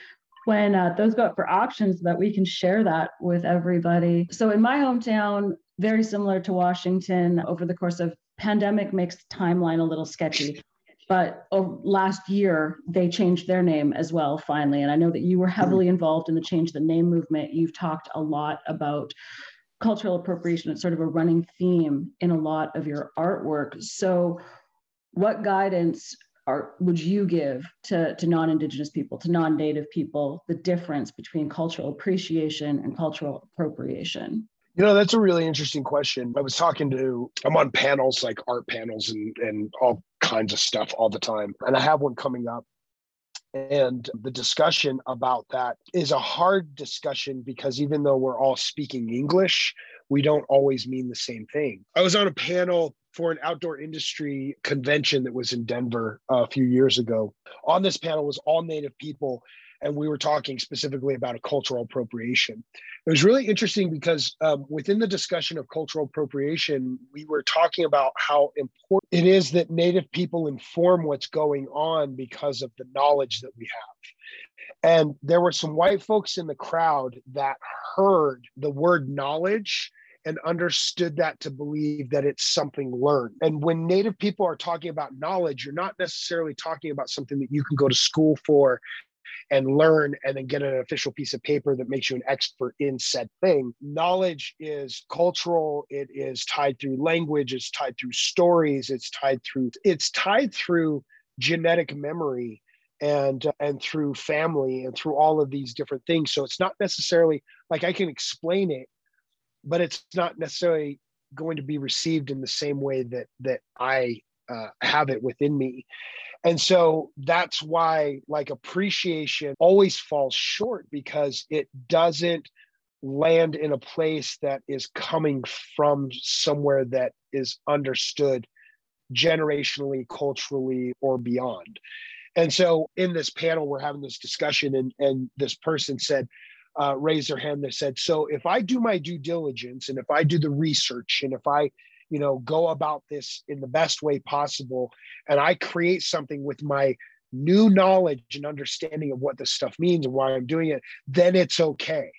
when 0.46 0.74
uh, 0.74 0.94
those 0.96 1.14
go 1.14 1.24
up 1.24 1.36
for 1.36 1.48
auctions 1.48 1.98
so 1.98 2.04
that 2.04 2.18
we 2.18 2.32
can 2.32 2.44
share 2.44 2.82
that 2.84 3.10
with 3.20 3.44
everybody. 3.44 4.28
So 4.30 4.50
in 4.50 4.60
my 4.60 4.78
hometown 4.78 5.52
very 5.80 6.02
similar 6.02 6.38
to 6.38 6.52
washington 6.52 7.40
over 7.48 7.64
the 7.64 7.74
course 7.74 8.00
of 8.00 8.14
pandemic 8.38 8.92
makes 8.92 9.16
timeline 9.32 9.80
a 9.80 9.82
little 9.82 10.04
sketchy 10.04 10.60
but 11.10 11.46
oh, 11.50 11.80
last 11.82 12.28
year 12.30 12.78
they 12.88 13.08
changed 13.08 13.46
their 13.46 13.62
name 13.62 13.92
as 13.92 14.12
well 14.12 14.38
finally 14.38 14.80
and 14.82 14.90
i 14.90 14.96
know 14.96 15.10
that 15.10 15.20
you 15.20 15.38
were 15.38 15.48
heavily 15.48 15.86
hmm. 15.86 15.90
involved 15.90 16.28
in 16.30 16.34
the 16.34 16.40
change 16.40 16.72
the 16.72 16.80
name 16.80 17.10
movement. 17.10 17.52
You've 17.52 17.76
talked 17.76 18.08
a 18.14 18.20
lot 18.20 18.60
about 18.66 19.12
cultural 19.80 20.16
appropriation. 20.16 20.70
It's 20.70 20.82
sort 20.82 20.94
of 20.94 21.00
a 21.00 21.06
running 21.06 21.46
theme 21.58 22.10
in 22.20 22.30
a 22.30 22.38
lot 22.38 22.76
of 22.76 22.86
your 22.86 23.10
artwork. 23.18 23.82
So 23.82 24.40
what 25.12 25.42
guidance 25.42 26.14
are, 26.46 26.72
would 26.80 27.00
you 27.00 27.26
give 27.26 27.64
to, 27.84 28.14
to 28.16 28.26
non-indigenous 28.26 28.90
people 28.90 29.18
to 29.18 29.30
non-native 29.30 29.90
people 29.90 30.44
the 30.48 30.54
difference 30.54 31.10
between 31.10 31.48
cultural 31.48 31.88
appreciation 31.88 32.80
and 32.80 32.96
cultural 32.96 33.48
appropriation? 33.52 34.48
You 34.76 34.84
know, 34.84 34.94
that's 34.94 35.14
a 35.14 35.20
really 35.20 35.46
interesting 35.46 35.82
question. 35.82 36.32
I 36.36 36.40
was 36.42 36.56
talking 36.56 36.90
to, 36.90 37.30
I'm 37.44 37.56
on 37.56 37.70
panels 37.70 38.22
like 38.22 38.38
art 38.46 38.66
panels 38.68 39.10
and, 39.10 39.36
and 39.38 39.72
all 39.80 40.02
kinds 40.30 40.52
of 40.54 40.60
stuff 40.60 40.94
all 40.98 41.10
the 41.10 41.18
time. 41.20 41.54
And 41.66 41.76
I 41.76 41.80
have 41.80 42.00
one 42.02 42.14
coming 42.14 42.46
up 42.48 42.64
And 43.52 44.08
the 44.22 44.30
discussion 44.30 45.00
about 45.06 45.46
that 45.50 45.76
is 45.92 46.12
a 46.12 46.18
hard 46.18 46.76
discussion 46.76 47.42
because 47.44 47.80
even 47.80 48.04
though 48.04 48.16
we're 48.16 48.38
all 48.38 48.56
speaking 48.56 49.12
English, 49.12 49.74
we 50.08 50.22
don't 50.22 50.44
always 50.48 50.86
mean 50.86 51.08
the 51.08 51.16
same 51.16 51.46
thing. 51.52 51.84
I 51.96 52.02
was 52.02 52.14
on 52.14 52.28
a 52.28 52.32
panel 52.32 52.94
for 53.12 53.32
an 53.32 53.38
outdoor 53.42 53.80
industry 53.80 54.56
convention 54.62 55.24
that 55.24 55.34
was 55.34 55.52
in 55.52 55.64
Denver 55.64 56.20
uh, 56.32 56.44
a 56.44 56.46
few 56.48 56.64
years 56.64 56.98
ago. 56.98 57.34
On 57.64 57.82
this 57.82 57.96
panel 57.96 58.24
was 58.24 58.38
all 58.46 58.62
Native 58.62 58.96
people, 58.98 59.42
and 59.82 59.94
we 59.94 60.08
were 60.08 60.18
talking 60.18 60.58
specifically 60.58 61.14
about 61.14 61.36
a 61.36 61.40
cultural 61.40 61.82
appropriation. 61.82 62.62
It 63.06 63.10
was 63.10 63.24
really 63.24 63.46
interesting 63.46 63.90
because 63.90 64.36
um, 64.40 64.66
within 64.68 64.98
the 64.98 65.06
discussion 65.06 65.58
of 65.58 65.68
cultural 65.68 66.04
appropriation, 66.04 66.98
we 67.12 67.24
were 67.24 67.42
talking 67.42 67.84
about 67.84 68.12
how 68.16 68.52
important 68.56 69.08
it 69.10 69.26
is 69.26 69.50
that 69.52 69.70
Native 69.70 70.10
people 70.12 70.46
inform 70.46 71.04
what's 71.04 71.26
going 71.26 71.66
on 71.68 72.14
because 72.14 72.62
of 72.62 72.70
the 72.78 72.84
knowledge 72.94 73.40
that 73.40 73.52
we 73.56 73.64
have. 73.64 74.92
And 74.92 75.14
there 75.22 75.40
were 75.40 75.52
some 75.52 75.74
white 75.74 76.02
folks 76.02 76.38
in 76.38 76.46
the 76.46 76.54
crowd 76.54 77.16
that 77.32 77.56
heard 77.96 78.46
the 78.56 78.70
word 78.70 79.08
knowledge 79.08 79.92
and 80.26 80.38
understood 80.44 81.16
that 81.16 81.40
to 81.40 81.50
believe 81.50 82.10
that 82.10 82.24
it's 82.24 82.52
something 82.52 82.92
learned. 82.92 83.34
And 83.40 83.62
when 83.62 83.86
Native 83.86 84.18
people 84.18 84.46
are 84.46 84.56
talking 84.56 84.90
about 84.90 85.18
knowledge, 85.18 85.64
you're 85.64 85.74
not 85.74 85.98
necessarily 85.98 86.54
talking 86.54 86.90
about 86.90 87.08
something 87.08 87.38
that 87.38 87.50
you 87.50 87.64
can 87.64 87.76
go 87.76 87.88
to 87.88 87.94
school 87.94 88.38
for 88.44 88.80
and 89.50 89.76
learn 89.76 90.14
and 90.24 90.36
then 90.36 90.46
get 90.46 90.62
an 90.62 90.78
official 90.78 91.12
piece 91.12 91.34
of 91.34 91.42
paper 91.42 91.76
that 91.76 91.88
makes 91.88 92.10
you 92.10 92.16
an 92.16 92.22
expert 92.26 92.74
in 92.78 92.98
said 92.98 93.28
thing. 93.40 93.74
Knowledge 93.80 94.54
is 94.60 95.04
cultural, 95.10 95.86
it 95.90 96.08
is 96.12 96.44
tied 96.44 96.78
through 96.78 97.02
language, 97.02 97.52
it's 97.52 97.70
tied 97.70 97.96
through 97.98 98.12
stories, 98.12 98.90
it's 98.90 99.10
tied 99.10 99.40
through 99.44 99.70
it's 99.84 100.10
tied 100.10 100.54
through 100.54 101.04
genetic 101.38 101.94
memory 101.94 102.62
and 103.00 103.46
uh, 103.46 103.52
and 103.60 103.80
through 103.80 104.14
family 104.14 104.84
and 104.84 104.94
through 104.94 105.16
all 105.16 105.40
of 105.40 105.50
these 105.50 105.74
different 105.74 106.04
things. 106.06 106.32
So 106.32 106.44
it's 106.44 106.60
not 106.60 106.74
necessarily 106.80 107.42
like 107.68 107.84
I 107.84 107.92
can 107.92 108.08
explain 108.08 108.70
it, 108.70 108.88
but 109.64 109.80
it's 109.80 110.04
not 110.14 110.38
necessarily 110.38 111.00
going 111.34 111.56
to 111.56 111.62
be 111.62 111.78
received 111.78 112.30
in 112.30 112.40
the 112.40 112.46
same 112.46 112.80
way 112.80 113.02
that 113.04 113.26
that 113.40 113.60
I 113.78 114.20
uh, 114.50 114.68
have 114.82 115.10
it 115.10 115.22
within 115.22 115.56
me. 115.56 115.86
And 116.42 116.60
so 116.60 117.10
that's 117.18 117.62
why 117.62 118.20
like 118.26 118.50
appreciation 118.50 119.54
always 119.58 119.98
falls 119.98 120.34
short 120.34 120.86
because 120.90 121.44
it 121.50 121.68
doesn't 121.88 122.48
land 123.02 123.54
in 123.54 123.72
a 123.72 123.78
place 123.78 124.38
that 124.42 124.62
is 124.68 124.86
coming 124.88 125.44
from 125.76 126.08
somewhere 126.12 126.84
that 126.86 127.12
is 127.32 127.58
understood 127.68 128.46
generationally, 129.12 130.06
culturally, 130.08 130.92
or 131.00 131.18
beyond. 131.18 131.80
And 132.36 132.52
so 132.52 132.88
in 132.96 133.12
this 133.12 133.30
panel, 133.30 133.66
we're 133.66 133.80
having 133.80 134.02
this 134.02 134.18
discussion, 134.18 134.74
and, 134.74 134.94
and 134.98 135.30
this 135.36 135.56
person 135.56 135.98
said, 135.98 136.28
uh, 136.80 136.96
raised 136.96 137.28
their 137.28 137.36
hand, 137.36 137.64
they 137.64 137.70
said, 137.70 137.98
So 137.98 138.26
if 138.26 138.46
I 138.46 138.60
do 138.60 138.80
my 138.80 138.98
due 138.98 139.18
diligence 139.18 139.88
and 139.88 139.98
if 139.98 140.08
I 140.10 140.22
do 140.22 140.38
the 140.38 140.50
research 140.50 141.22
and 141.24 141.32
if 141.32 141.46
I 141.46 141.70
you 142.10 142.18
know 142.18 142.38
go 142.38 142.68
about 142.68 143.02
this 143.10 143.42
in 143.48 143.60
the 143.60 143.66
best 143.66 144.02
way 144.02 144.18
possible. 144.18 144.92
And 145.28 145.40
i 145.40 145.54
create 145.54 146.02
something 146.02 146.42
with 146.42 146.62
my 146.62 146.96
new 147.32 147.70
knowledge 147.70 148.22
and 148.34 148.44
understanding 148.44 149.12
of 149.12 149.20
what 149.20 149.38
this 149.38 149.52
stuff 149.52 149.76
means 149.78 150.04
and 150.04 150.12
why 150.12 150.32
i'm 150.32 150.46
doing 150.46 150.70
it 150.70 150.82
then 151.06 151.36
it's 151.36 151.60
okay. 151.60 152.10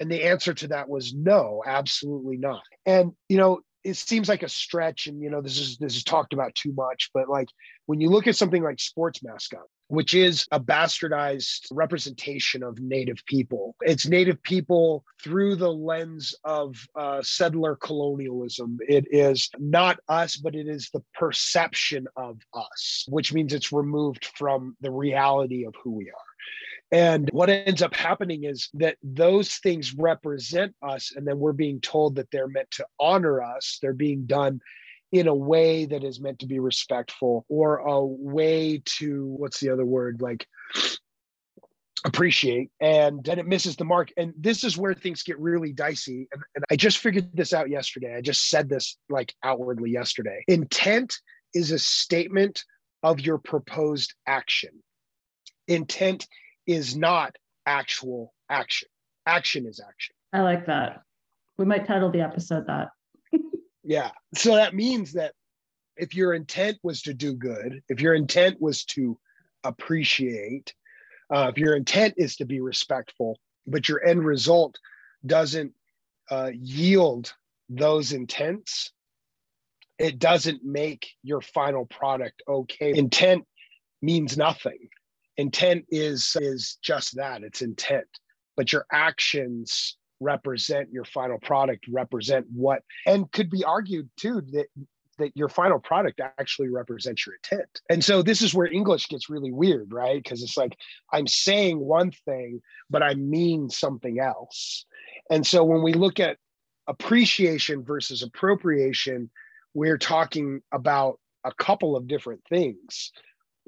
And 0.00 0.10
the 0.10 0.24
answer 0.24 0.54
to 0.54 0.68
that 0.68 0.88
was 0.88 1.12
no 1.12 1.62
absolutely 1.66 2.36
not. 2.36 2.62
And 2.86 3.12
you 3.28 3.36
know 3.36 3.60
it 3.84 3.96
seems 3.96 4.28
like 4.28 4.42
a 4.42 4.48
stretch 4.48 5.06
and 5.06 5.22
you 5.22 5.30
know 5.30 5.40
this 5.40 5.58
is 5.58 5.78
this 5.78 5.96
is 5.96 6.04
talked 6.04 6.32
about 6.32 6.54
too 6.54 6.72
much 6.72 7.10
but 7.14 7.28
like 7.28 7.48
when 7.86 8.00
you 8.00 8.10
look 8.10 8.26
at 8.26 8.36
something 8.36 8.62
like 8.62 8.80
sports 8.80 9.22
mascot 9.22 9.66
which 9.88 10.14
is 10.14 10.46
a 10.52 10.60
bastardized 10.60 11.66
representation 11.72 12.62
of 12.62 12.78
Native 12.78 13.24
people. 13.26 13.74
It's 13.82 14.06
Native 14.06 14.42
people 14.42 15.04
through 15.22 15.56
the 15.56 15.72
lens 15.72 16.34
of 16.44 16.76
uh, 16.94 17.22
settler 17.22 17.76
colonialism. 17.76 18.78
It 18.86 19.06
is 19.10 19.50
not 19.58 19.98
us, 20.08 20.36
but 20.36 20.54
it 20.54 20.68
is 20.68 20.90
the 20.92 21.02
perception 21.14 22.06
of 22.16 22.38
us, 22.54 23.06
which 23.08 23.32
means 23.32 23.52
it's 23.52 23.72
removed 23.72 24.26
from 24.36 24.76
the 24.80 24.90
reality 24.90 25.66
of 25.66 25.74
who 25.82 25.92
we 25.92 26.10
are. 26.10 26.28
And 26.90 27.28
what 27.32 27.50
ends 27.50 27.82
up 27.82 27.94
happening 27.94 28.44
is 28.44 28.70
that 28.74 28.96
those 29.02 29.56
things 29.56 29.94
represent 29.94 30.74
us, 30.82 31.12
and 31.14 31.26
then 31.26 31.38
we're 31.38 31.52
being 31.52 31.80
told 31.80 32.14
that 32.16 32.30
they're 32.30 32.48
meant 32.48 32.70
to 32.72 32.86
honor 32.98 33.42
us. 33.42 33.78
They're 33.82 33.92
being 33.92 34.24
done 34.24 34.60
in 35.12 35.26
a 35.26 35.34
way 35.34 35.86
that 35.86 36.04
is 36.04 36.20
meant 36.20 36.40
to 36.40 36.46
be 36.46 36.58
respectful 36.58 37.46
or 37.48 37.78
a 37.78 38.04
way 38.04 38.82
to 38.84 39.26
what's 39.38 39.60
the 39.60 39.70
other 39.70 39.86
word 39.86 40.20
like 40.20 40.46
appreciate 42.04 42.70
and 42.80 43.24
then 43.24 43.38
it 43.38 43.46
misses 43.46 43.76
the 43.76 43.84
mark. 43.84 44.10
And 44.16 44.32
this 44.36 44.64
is 44.64 44.76
where 44.76 44.94
things 44.94 45.22
get 45.22 45.38
really 45.38 45.72
dicey. 45.72 46.28
And, 46.32 46.42
and 46.54 46.64
i 46.70 46.76
just 46.76 46.98
figured 46.98 47.30
this 47.34 47.52
out 47.52 47.70
yesterday. 47.70 48.14
I 48.16 48.20
just 48.20 48.48
said 48.48 48.68
this 48.68 48.96
like 49.08 49.34
outwardly 49.42 49.90
yesterday. 49.90 50.44
Intent 50.46 51.16
is 51.54 51.70
a 51.70 51.78
statement 51.78 52.64
of 53.02 53.20
your 53.20 53.38
proposed 53.38 54.14
action. 54.26 54.70
Intent 55.66 56.26
is 56.66 56.96
not 56.96 57.36
actual 57.66 58.32
action. 58.50 58.88
Action 59.26 59.66
is 59.66 59.80
action. 59.80 60.14
I 60.32 60.40
like 60.40 60.66
that. 60.66 61.02
We 61.58 61.64
might 61.64 61.86
title 61.86 62.10
the 62.10 62.20
episode 62.20 62.66
that 62.66 62.88
yeah. 63.88 64.10
So 64.34 64.54
that 64.54 64.74
means 64.74 65.14
that 65.14 65.32
if 65.96 66.14
your 66.14 66.34
intent 66.34 66.76
was 66.82 67.00
to 67.02 67.14
do 67.14 67.32
good, 67.32 67.82
if 67.88 68.02
your 68.02 68.14
intent 68.14 68.60
was 68.60 68.84
to 68.84 69.18
appreciate, 69.64 70.74
uh, 71.34 71.50
if 71.50 71.56
your 71.56 71.74
intent 71.74 72.14
is 72.18 72.36
to 72.36 72.44
be 72.44 72.60
respectful, 72.60 73.38
but 73.66 73.88
your 73.88 74.04
end 74.06 74.22
result 74.22 74.78
doesn't 75.24 75.72
uh, 76.30 76.50
yield 76.52 77.32
those 77.70 78.12
intents, 78.12 78.92
it 79.98 80.18
doesn't 80.18 80.62
make 80.62 81.08
your 81.22 81.40
final 81.40 81.86
product 81.86 82.42
okay. 82.46 82.92
Intent 82.94 83.46
means 84.02 84.36
nothing. 84.36 84.90
Intent 85.38 85.86
is 85.88 86.36
is 86.38 86.76
just 86.82 87.16
that. 87.16 87.42
It's 87.42 87.62
intent. 87.62 88.06
But 88.54 88.70
your 88.70 88.84
actions 88.92 89.96
represent 90.20 90.90
your 90.90 91.04
final 91.04 91.38
product 91.38 91.86
represent 91.88 92.46
what 92.52 92.82
and 93.06 93.30
could 93.32 93.48
be 93.50 93.62
argued 93.64 94.08
too 94.16 94.40
that 94.52 94.66
that 95.18 95.36
your 95.36 95.48
final 95.48 95.78
product 95.78 96.20
actually 96.38 96.68
represents 96.68 97.26
your 97.26 97.34
intent. 97.36 97.80
And 97.90 98.02
so 98.04 98.22
this 98.22 98.40
is 98.40 98.54
where 98.54 98.72
English 98.72 99.08
gets 99.08 99.28
really 99.28 99.52
weird, 99.52 99.92
right? 99.92 100.22
Because 100.22 100.42
it's 100.42 100.56
like 100.56 100.76
I'm 101.12 101.26
saying 101.26 101.78
one 101.78 102.12
thing, 102.24 102.62
but 102.88 103.02
I 103.02 103.14
mean 103.14 103.68
something 103.68 104.20
else. 104.20 104.86
And 105.30 105.46
so 105.46 105.64
when 105.64 105.82
we 105.82 105.92
look 105.92 106.20
at 106.20 106.38
appreciation 106.86 107.84
versus 107.84 108.22
appropriation, 108.22 109.30
we're 109.74 109.98
talking 109.98 110.62
about 110.72 111.18
a 111.44 111.52
couple 111.52 111.96
of 111.96 112.08
different 112.08 112.42
things. 112.48 113.12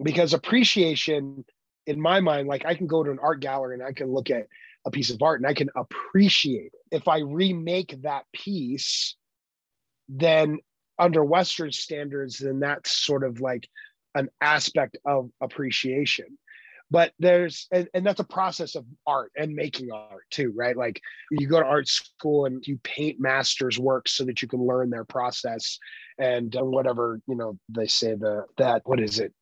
Because 0.03 0.33
appreciation, 0.33 1.45
in 1.87 2.01
my 2.01 2.21
mind, 2.21 2.49
like 2.49 2.65
I 2.65 2.75
can 2.75 2.87
go 2.87 3.03
to 3.03 3.11
an 3.11 3.19
art 3.21 3.41
gallery 3.41 3.75
and 3.75 3.83
I 3.83 3.93
can 3.93 4.11
look 4.11 4.31
at 4.31 4.47
a 4.87 4.91
piece 4.91 5.11
of 5.11 5.23
art 5.23 5.41
and 5.41 5.47
I 5.47 5.55
can 5.55 5.71
appreciate 5.77 6.73
it. 6.73 6.97
If 6.97 7.09
I 7.09 7.19
remake 7.21 8.03
that 8.03 8.25
piece, 8.33 9.17
then 10.09 10.59
under 10.99 11.25
Western 11.25 11.73
standards, 11.73 12.39
then 12.39 12.61
that's 12.61 12.91
sort 12.91 13.25
of 13.25 13.41
like 13.41 13.69
an 14.15 14.29
aspect 14.41 14.97
of 15.05 15.31
appreciation. 15.41 16.39
But 16.91 17.13
there's, 17.21 17.69
and, 17.71 17.89
and 17.95 18.05
that's 18.05 18.19
a 18.19 18.25
process 18.25 18.75
of 18.75 18.85
art 19.07 19.31
and 19.37 19.55
making 19.55 19.93
art 19.93 20.25
too, 20.31 20.53
right? 20.57 20.77
Like 20.77 21.01
you 21.31 21.47
go 21.47 21.61
to 21.61 21.67
art 21.67 21.87
school 21.87 22.47
and 22.47 22.67
you 22.67 22.81
paint 22.83 23.21
masters' 23.21 23.79
works 23.79 24.11
so 24.13 24.25
that 24.25 24.43
you 24.43 24.49
can 24.49 24.67
learn 24.67 24.91
their 24.91 25.05
process 25.05 25.79
and 26.19 26.55
uh, 26.57 26.65
whatever, 26.65 27.21
you 27.29 27.37
know, 27.37 27.57
they 27.69 27.87
say 27.87 28.15
the, 28.15 28.45
that, 28.59 28.83
what 28.87 29.01
is 29.01 29.21
it? 29.21 29.33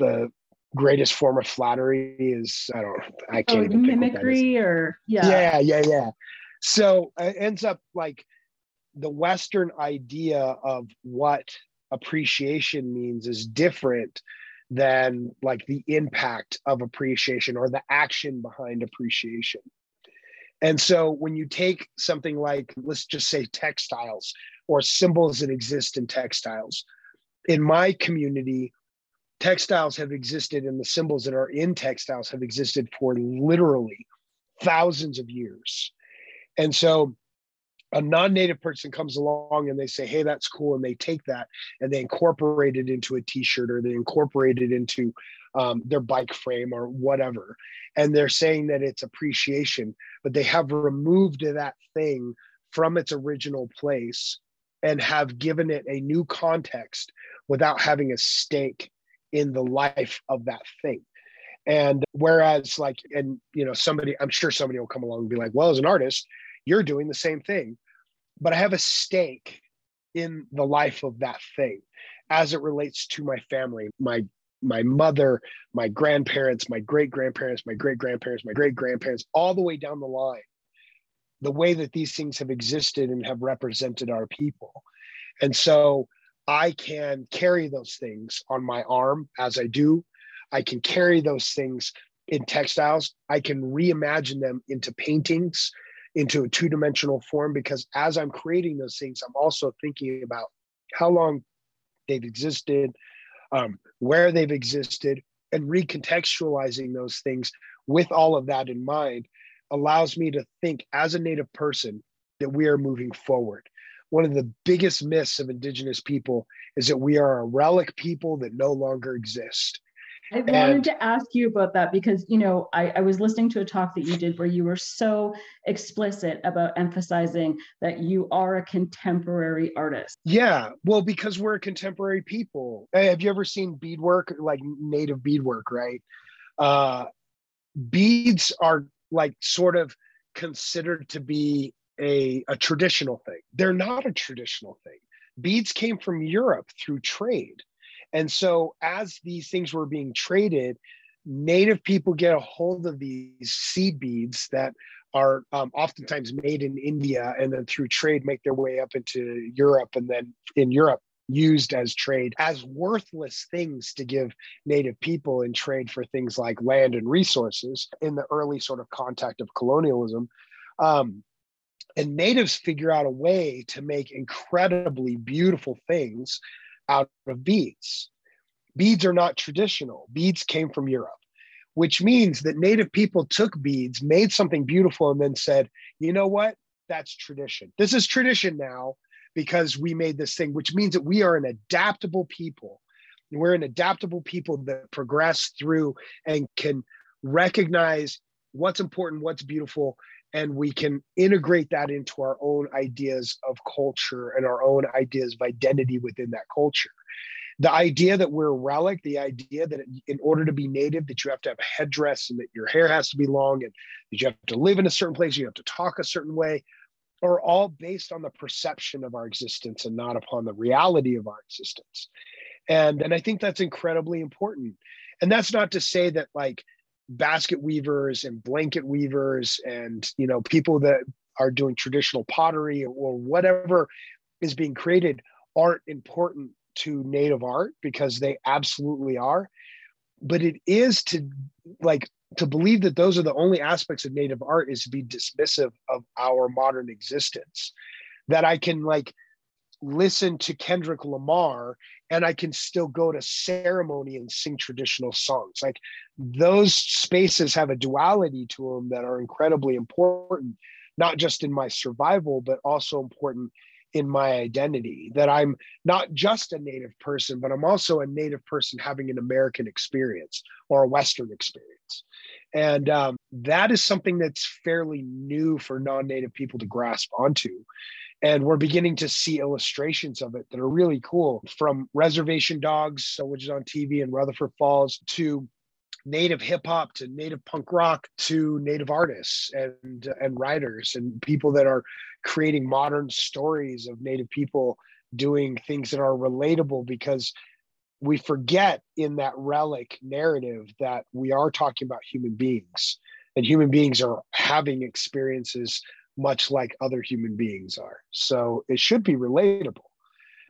The 0.00 0.32
greatest 0.76 1.14
form 1.14 1.38
of 1.38 1.46
flattery 1.46 2.16
is 2.18 2.70
I 2.74 2.80
don't 2.80 3.00
I 3.30 3.40
oh, 3.40 3.42
can't 3.42 3.60
oh, 3.60 3.64
even 3.64 3.82
mimicry 3.82 4.56
or 4.56 4.98
yeah 5.06 5.28
yeah 5.28 5.58
yeah 5.58 5.82
yeah. 5.86 6.10
So 6.60 7.12
uh, 7.20 7.24
it 7.24 7.36
ends 7.38 7.64
up 7.64 7.80
like 7.94 8.24
the 8.94 9.10
Western 9.10 9.70
idea 9.78 10.40
of 10.40 10.86
what 11.02 11.48
appreciation 11.90 12.92
means 12.92 13.26
is 13.26 13.46
different 13.46 14.22
than 14.70 15.34
like 15.42 15.66
the 15.66 15.82
impact 15.88 16.60
of 16.66 16.82
appreciation 16.82 17.56
or 17.56 17.68
the 17.68 17.82
action 17.90 18.40
behind 18.40 18.82
appreciation. 18.82 19.60
And 20.62 20.80
so 20.80 21.10
when 21.10 21.34
you 21.34 21.46
take 21.46 21.88
something 21.98 22.36
like, 22.36 22.72
let's 22.76 23.06
just 23.06 23.28
say 23.28 23.46
textiles 23.46 24.32
or 24.68 24.82
symbols 24.82 25.40
that 25.40 25.50
exist 25.50 25.96
in 25.96 26.06
textiles, 26.06 26.84
in 27.48 27.62
my 27.62 27.92
community, 27.94 28.72
textiles 29.40 29.96
have 29.96 30.12
existed 30.12 30.64
and 30.64 30.78
the 30.78 30.84
symbols 30.84 31.24
that 31.24 31.34
are 31.34 31.48
in 31.48 31.74
textiles 31.74 32.28
have 32.30 32.42
existed 32.42 32.88
for 32.98 33.14
literally 33.14 34.06
thousands 34.62 35.18
of 35.18 35.28
years. 35.30 35.92
And 36.58 36.74
so 36.74 37.16
a 37.92 38.00
non-native 38.00 38.60
person 38.60 38.90
comes 38.90 39.16
along 39.16 39.68
and 39.68 39.78
they 39.78 39.86
say 39.86 40.06
hey 40.06 40.22
that's 40.22 40.48
cool 40.48 40.74
and 40.74 40.84
they 40.84 40.94
take 40.94 41.24
that 41.24 41.48
and 41.80 41.92
they 41.92 42.00
incorporate 42.00 42.76
it 42.76 42.88
into 42.88 43.16
a 43.16 43.22
t-shirt 43.22 43.70
or 43.70 43.82
they 43.82 43.90
incorporate 43.90 44.58
it 44.58 44.72
into 44.72 45.12
um, 45.56 45.82
their 45.84 46.00
bike 46.00 46.32
frame 46.32 46.72
or 46.72 46.86
whatever 46.86 47.56
and 47.96 48.14
they're 48.14 48.28
saying 48.28 48.68
that 48.68 48.82
it's 48.82 49.02
appreciation 49.02 49.94
but 50.22 50.32
they 50.32 50.44
have 50.44 50.70
removed 50.70 51.44
that 51.44 51.74
thing 51.94 52.34
from 52.70 52.96
its 52.96 53.10
original 53.10 53.68
place 53.76 54.38
and 54.82 55.00
have 55.02 55.38
given 55.38 55.70
it 55.70 55.84
a 55.88 56.00
new 56.00 56.24
context 56.24 57.12
without 57.48 57.80
having 57.80 58.12
a 58.12 58.16
stake 58.16 58.90
in 59.32 59.52
the 59.52 59.62
life 59.62 60.20
of 60.28 60.46
that 60.46 60.62
thing. 60.82 61.02
And 61.66 62.04
whereas 62.12 62.78
like 62.78 62.98
and 63.12 63.38
you 63.54 63.64
know 63.64 63.74
somebody 63.74 64.16
i'm 64.18 64.30
sure 64.30 64.50
somebody 64.50 64.78
will 64.78 64.86
come 64.86 65.02
along 65.02 65.20
and 65.20 65.28
be 65.28 65.36
like 65.36 65.50
well 65.52 65.70
as 65.70 65.78
an 65.78 65.86
artist 65.86 66.26
you're 66.64 66.82
doing 66.82 67.06
the 67.06 67.14
same 67.14 67.40
thing. 67.40 67.76
But 68.40 68.52
i 68.52 68.56
have 68.56 68.72
a 68.72 68.78
stake 68.78 69.60
in 70.14 70.46
the 70.52 70.66
life 70.66 71.04
of 71.04 71.20
that 71.20 71.38
thing 71.56 71.82
as 72.30 72.54
it 72.54 72.62
relates 72.62 73.06
to 73.08 73.24
my 73.24 73.38
family 73.50 73.90
my 73.98 74.24
my 74.62 74.82
mother 74.82 75.40
my 75.72 75.88
grandparents 75.88 76.68
my 76.68 76.80
great 76.80 77.10
grandparents 77.10 77.62
my 77.66 77.74
great 77.74 77.98
grandparents 77.98 78.44
my 78.44 78.52
great 78.52 78.74
grandparents 78.74 79.24
all 79.32 79.54
the 79.54 79.62
way 79.62 79.76
down 79.76 80.00
the 80.00 80.06
line 80.06 80.40
the 81.40 81.52
way 81.52 81.74
that 81.74 81.92
these 81.92 82.14
things 82.14 82.38
have 82.38 82.50
existed 82.50 83.10
and 83.10 83.24
have 83.26 83.42
represented 83.42 84.10
our 84.10 84.26
people. 84.26 84.72
And 85.40 85.54
so 85.54 86.08
i 86.50 86.72
can 86.72 87.26
carry 87.30 87.68
those 87.68 87.96
things 88.00 88.42
on 88.50 88.64
my 88.64 88.82
arm 88.82 89.28
as 89.38 89.58
i 89.58 89.66
do 89.66 90.04
i 90.52 90.60
can 90.60 90.80
carry 90.80 91.20
those 91.20 91.50
things 91.50 91.92
in 92.28 92.44
textiles 92.44 93.14
i 93.28 93.40
can 93.40 93.62
reimagine 93.62 94.40
them 94.40 94.62
into 94.68 94.92
paintings 94.94 95.70
into 96.14 96.44
a 96.44 96.48
two 96.48 96.68
dimensional 96.68 97.22
form 97.30 97.52
because 97.52 97.86
as 97.94 98.18
I'm 98.18 98.30
creating 98.30 98.78
those 98.78 98.98
things, 98.98 99.22
I'm 99.26 99.34
also 99.34 99.74
thinking 99.80 100.22
about 100.24 100.46
how 100.94 101.08
long 101.08 101.44
they've 102.08 102.24
existed, 102.24 102.90
um, 103.52 103.78
where 104.00 104.32
they've 104.32 104.50
existed, 104.50 105.22
and 105.52 105.64
recontextualizing 105.64 106.94
those 106.94 107.18
things 107.18 107.50
with 107.86 108.10
all 108.12 108.36
of 108.36 108.46
that 108.46 108.68
in 108.68 108.84
mind 108.84 109.26
allows 109.70 110.16
me 110.16 110.30
to 110.32 110.44
think 110.60 110.84
as 110.92 111.14
a 111.14 111.18
Native 111.18 111.52
person 111.52 112.02
that 112.40 112.50
we 112.50 112.66
are 112.66 112.78
moving 112.78 113.12
forward. 113.12 113.68
One 114.10 114.24
of 114.24 114.34
the 114.34 114.50
biggest 114.64 115.04
myths 115.04 115.40
of 115.40 115.50
Indigenous 115.50 116.00
people 116.00 116.46
is 116.76 116.88
that 116.88 116.96
we 116.96 117.18
are 117.18 117.40
a 117.40 117.44
relic 117.44 117.96
people 117.96 118.36
that 118.38 118.54
no 118.54 118.72
longer 118.72 119.14
exist. 119.14 119.80
I 120.32 120.40
wanted 120.40 120.54
and, 120.54 120.84
to 120.84 121.02
ask 121.02 121.26
you 121.32 121.48
about 121.48 121.74
that 121.74 121.90
because, 121.90 122.24
you 122.28 122.38
know, 122.38 122.68
I, 122.72 122.90
I, 122.90 123.00
was 123.00 123.18
listening 123.18 123.48
to 123.50 123.60
a 123.60 123.64
talk 123.64 123.96
that 123.96 124.04
you 124.04 124.16
did 124.16 124.38
where 124.38 124.46
you 124.46 124.62
were 124.62 124.76
so 124.76 125.34
explicit 125.66 126.40
about 126.44 126.72
emphasizing 126.76 127.58
that 127.80 127.98
you 127.98 128.28
are 128.30 128.56
a 128.56 128.64
contemporary 128.64 129.74
artist. 129.74 130.18
Yeah. 130.24 130.70
Well, 130.84 131.02
because 131.02 131.38
we're 131.38 131.54
a 131.54 131.60
contemporary 131.60 132.22
people. 132.22 132.88
Hey, 132.92 133.06
have 133.06 133.22
you 133.22 133.30
ever 133.30 133.44
seen 133.44 133.74
beadwork, 133.74 134.34
like 134.38 134.60
native 134.62 135.20
beadwork, 135.20 135.72
right? 135.72 136.00
Uh, 136.58 137.06
beads 137.88 138.52
are 138.60 138.86
like 139.10 139.34
sort 139.40 139.76
of 139.76 139.96
considered 140.36 141.08
to 141.08 141.20
be 141.20 141.74
a, 142.00 142.44
a 142.48 142.56
traditional 142.56 143.22
thing. 143.26 143.40
They're 143.52 143.72
not 143.72 144.06
a 144.06 144.12
traditional 144.12 144.78
thing. 144.84 144.98
Beads 145.40 145.72
came 145.72 145.98
from 145.98 146.22
Europe 146.22 146.66
through 146.78 147.00
trade 147.00 147.62
and 148.12 148.30
so, 148.30 148.74
as 148.82 149.20
these 149.22 149.50
things 149.50 149.72
were 149.72 149.86
being 149.86 150.12
traded, 150.14 150.78
native 151.24 151.82
people 151.84 152.14
get 152.14 152.34
a 152.34 152.40
hold 152.40 152.86
of 152.86 152.98
these 152.98 153.52
seed 153.52 154.00
beads 154.00 154.48
that 154.52 154.74
are 155.12 155.44
um, 155.52 155.70
oftentimes 155.74 156.32
made 156.32 156.62
in 156.62 156.78
India 156.78 157.34
and 157.38 157.52
then 157.52 157.66
through 157.66 157.88
trade 157.88 158.24
make 158.24 158.42
their 158.42 158.54
way 158.54 158.80
up 158.80 158.94
into 158.94 159.50
Europe 159.54 159.90
and 159.96 160.08
then 160.08 160.32
in 160.56 160.70
Europe 160.70 161.00
used 161.28 161.74
as 161.74 161.94
trade 161.94 162.32
as 162.38 162.64
worthless 162.64 163.46
things 163.50 163.92
to 163.92 164.04
give 164.04 164.32
native 164.66 164.98
people 165.00 165.42
in 165.42 165.52
trade 165.52 165.90
for 165.90 166.04
things 166.04 166.38
like 166.38 166.60
land 166.62 166.94
and 166.94 167.08
resources 167.08 167.88
in 168.00 168.14
the 168.14 168.24
early 168.30 168.58
sort 168.58 168.80
of 168.80 168.88
contact 168.90 169.40
of 169.40 169.48
colonialism. 169.56 170.28
Um, 170.78 171.22
and 171.96 172.16
natives 172.16 172.54
figure 172.54 172.90
out 172.90 173.06
a 173.06 173.10
way 173.10 173.64
to 173.68 173.82
make 173.82 174.10
incredibly 174.10 175.16
beautiful 175.16 175.78
things 175.86 176.40
out 176.88 177.08
of 177.26 177.44
beads. 177.44 178.10
Beads 178.76 179.04
are 179.04 179.12
not 179.12 179.36
traditional, 179.36 180.06
beads 180.12 180.44
came 180.44 180.70
from 180.70 180.88
Europe, 180.88 181.10
which 181.74 182.02
means 182.02 182.42
that 182.42 182.56
native 182.56 182.90
people 182.92 183.26
took 183.26 183.60
beads, 183.60 184.02
made 184.02 184.32
something 184.32 184.64
beautiful, 184.64 185.10
and 185.10 185.20
then 185.20 185.34
said, 185.34 185.68
you 185.98 186.12
know 186.12 186.26
what? 186.26 186.54
That's 186.88 187.14
tradition. 187.14 187.72
This 187.78 187.92
is 187.92 188.06
tradition 188.06 188.56
now 188.56 188.94
because 189.34 189.78
we 189.78 189.94
made 189.94 190.18
this 190.18 190.34
thing, 190.34 190.52
which 190.52 190.74
means 190.74 190.94
that 190.94 191.04
we 191.04 191.22
are 191.22 191.36
an 191.36 191.44
adaptable 191.44 192.26
people. 192.26 192.80
We're 193.32 193.54
an 193.54 193.62
adaptable 193.62 194.22
people 194.22 194.58
that 194.64 194.90
progress 194.90 195.52
through 195.58 195.94
and 196.26 196.48
can 196.56 196.82
recognize 197.22 198.18
what's 198.52 198.80
important, 198.80 199.22
what's 199.22 199.42
beautiful, 199.42 199.96
and 200.32 200.54
we 200.54 200.72
can 200.72 201.02
integrate 201.16 201.70
that 201.70 201.90
into 201.90 202.22
our 202.22 202.36
own 202.40 202.68
ideas 202.74 203.38
of 203.48 203.58
culture 203.74 204.30
and 204.30 204.46
our 204.46 204.62
own 204.62 204.84
ideas 204.94 205.34
of 205.34 205.42
identity 205.42 205.98
within 205.98 206.30
that 206.30 206.44
culture. 206.54 206.90
The 207.58 207.70
idea 207.70 208.16
that 208.16 208.30
we're 208.30 208.46
a 208.46 208.52
relic 208.52 209.02
the 209.02 209.18
idea 209.18 209.66
that 209.66 209.80
in 210.06 210.18
order 210.22 210.44
to 210.44 210.52
be 210.52 210.66
native 210.66 211.06
that 211.08 211.24
you 211.24 211.30
have 211.30 211.42
to 211.42 211.50
have 211.50 211.58
a 211.58 211.82
headdress 211.82 212.30
and 212.30 212.38
that 212.38 212.48
your 212.54 212.66
hair 212.66 212.88
has 212.88 213.10
to 213.10 213.16
be 213.16 213.26
long 213.26 213.64
and 213.64 213.72
that 214.10 214.20
you 214.20 214.28
have 214.28 214.36
to 214.46 214.56
live 214.56 214.78
in 214.78 214.86
a 214.86 214.90
certain 214.90 215.14
place 215.14 215.36
you 215.36 215.44
have 215.44 215.54
to 215.54 215.62
talk 215.64 215.98
a 215.98 216.04
certain 216.04 216.34
way 216.34 216.64
are 217.22 217.40
all 217.40 217.68
based 217.68 218.12
on 218.12 218.22
the 218.22 218.30
perception 218.30 219.04
of 219.04 219.14
our 219.14 219.26
existence 219.26 219.84
and 219.84 219.94
not 219.94 220.16
upon 220.16 220.44
the 220.44 220.54
reality 220.54 221.16
of 221.16 221.28
our 221.28 221.38
existence. 221.46 222.08
And 222.68 223.02
and 223.02 223.12
i 223.12 223.18
think 223.18 223.40
that's 223.40 223.60
incredibly 223.60 224.20
important. 224.20 224.76
And 225.20 225.30
that's 225.30 225.52
not 225.52 225.72
to 225.72 225.80
say 225.80 226.10
that 226.10 226.28
like 226.34 226.64
basket 227.10 227.60
weavers 227.60 228.24
and 228.24 228.42
blanket 228.42 228.86
weavers 228.86 229.60
and 229.66 230.08
you 230.16 230.28
know 230.28 230.40
people 230.40 230.78
that 230.78 231.00
are 231.38 231.50
doing 231.50 231.74
traditional 231.74 232.24
pottery 232.24 232.84
or 232.84 233.18
whatever 233.18 233.88
is 234.40 234.54
being 234.54 234.74
created 234.74 235.20
aren't 235.56 235.82
important 235.86 236.52
to 236.76 237.02
native 237.04 237.42
art 237.42 237.74
because 237.82 238.20
they 238.20 238.38
absolutely 238.46 239.18
are. 239.18 239.50
But 240.22 240.42
it 240.42 240.60
is 240.66 241.02
to 241.04 241.28
like 241.80 242.08
to 242.36 242.46
believe 242.46 242.82
that 242.82 242.94
those 242.94 243.18
are 243.18 243.22
the 243.22 243.34
only 243.34 243.60
aspects 243.60 244.04
of 244.04 244.12
native 244.12 244.42
art 244.42 244.70
is 244.70 244.84
to 244.84 244.90
be 244.90 245.02
dismissive 245.02 245.72
of 245.88 246.04
our 246.16 246.48
modern 246.48 246.88
existence. 246.88 247.72
That 248.28 248.44
i 248.44 248.58
can 248.58 248.84
like 248.84 249.12
listen 249.82 250.38
to 250.38 250.54
kendrick 250.54 251.04
lamar 251.04 251.76
and 252.10 252.24
I 252.24 252.32
can 252.32 252.52
still 252.52 252.88
go 252.88 253.12
to 253.12 253.22
ceremony 253.22 254.16
and 254.16 254.30
sing 254.30 254.56
traditional 254.56 255.12
songs. 255.12 255.60
Like 255.62 255.76
those 256.18 256.74
spaces 256.74 257.54
have 257.54 257.70
a 257.70 257.76
duality 257.76 258.46
to 258.50 258.74
them 258.74 258.88
that 258.90 259.04
are 259.04 259.20
incredibly 259.20 259.76
important, 259.76 260.56
not 260.98 261.16
just 261.16 261.44
in 261.44 261.52
my 261.52 261.68
survival, 261.68 262.40
but 262.40 262.58
also 262.64 263.00
important 263.00 263.52
in 263.92 264.08
my 264.08 264.32
identity. 264.32 265.12
That 265.14 265.28
I'm 265.28 265.56
not 265.84 266.12
just 266.12 266.52
a 266.52 266.58
Native 266.58 266.98
person, 267.00 267.38
but 267.38 267.52
I'm 267.52 267.64
also 267.64 268.00
a 268.00 268.06
Native 268.06 268.44
person 268.44 268.78
having 268.78 269.08
an 269.08 269.18
American 269.18 269.68
experience 269.68 270.42
or 270.68 270.84
a 270.84 270.88
Western 270.88 271.30
experience. 271.32 272.04
And 272.52 272.88
um, 272.88 273.16
that 273.32 273.70
is 273.70 273.82
something 273.82 274.18
that's 274.18 274.46
fairly 274.64 275.02
new 275.02 275.58
for 275.58 275.78
non 275.78 276.08
Native 276.08 276.32
people 276.32 276.58
to 276.58 276.66
grasp 276.66 277.10
onto. 277.16 277.50
And 278.22 278.44
we're 278.44 278.56
beginning 278.56 278.96
to 278.96 279.08
see 279.08 279.40
illustrations 279.40 280.20
of 280.20 280.34
it 280.34 280.46
that 280.50 280.60
are 280.60 280.68
really 280.68 281.00
cool 281.02 281.42
from 281.56 281.88
Reservation 281.94 282.60
Dogs, 282.60 283.18
which 283.18 283.44
is 283.44 283.50
on 283.50 283.64
TV 283.64 284.02
in 284.02 284.10
Rutherford 284.10 284.52
Falls, 284.58 285.00
to 285.08 285.48
native 286.06 286.40
hip 286.40 286.66
hop 286.66 286.92
to 286.94 287.06
native 287.08 287.44
punk 287.44 287.72
rock 287.72 288.08
to 288.16 288.58
native 288.60 288.90
artists 288.90 289.52
and 289.52 290.08
and 290.20 290.38
writers 290.38 290.92
and 290.94 291.20
people 291.20 291.52
that 291.52 291.66
are 291.66 291.82
creating 292.24 292.68
modern 292.68 293.08
stories 293.10 293.86
of 293.86 294.00
native 294.00 294.28
people 294.30 294.76
doing 295.14 295.58
things 295.66 295.90
that 295.90 296.00
are 296.00 296.16
relatable 296.16 296.86
because 296.86 297.32
we 298.00 298.16
forget 298.16 298.82
in 298.96 299.16
that 299.16 299.34
relic 299.36 299.98
narrative 300.02 300.72
that 300.78 301.04
we 301.12 301.32
are 301.32 301.50
talking 301.50 301.86
about 301.86 302.00
human 302.10 302.34
beings 302.34 302.98
and 303.36 303.44
human 303.44 303.70
beings 303.70 304.00
are 304.00 304.22
having 304.32 304.82
experiences 304.82 305.82
much 306.20 306.50
like 306.50 306.76
other 306.80 307.02
human 307.02 307.36
beings 307.36 307.78
are. 307.78 307.98
So 308.10 308.64
it 308.68 308.78
should 308.78 309.02
be 309.02 309.14
relatable. 309.14 309.84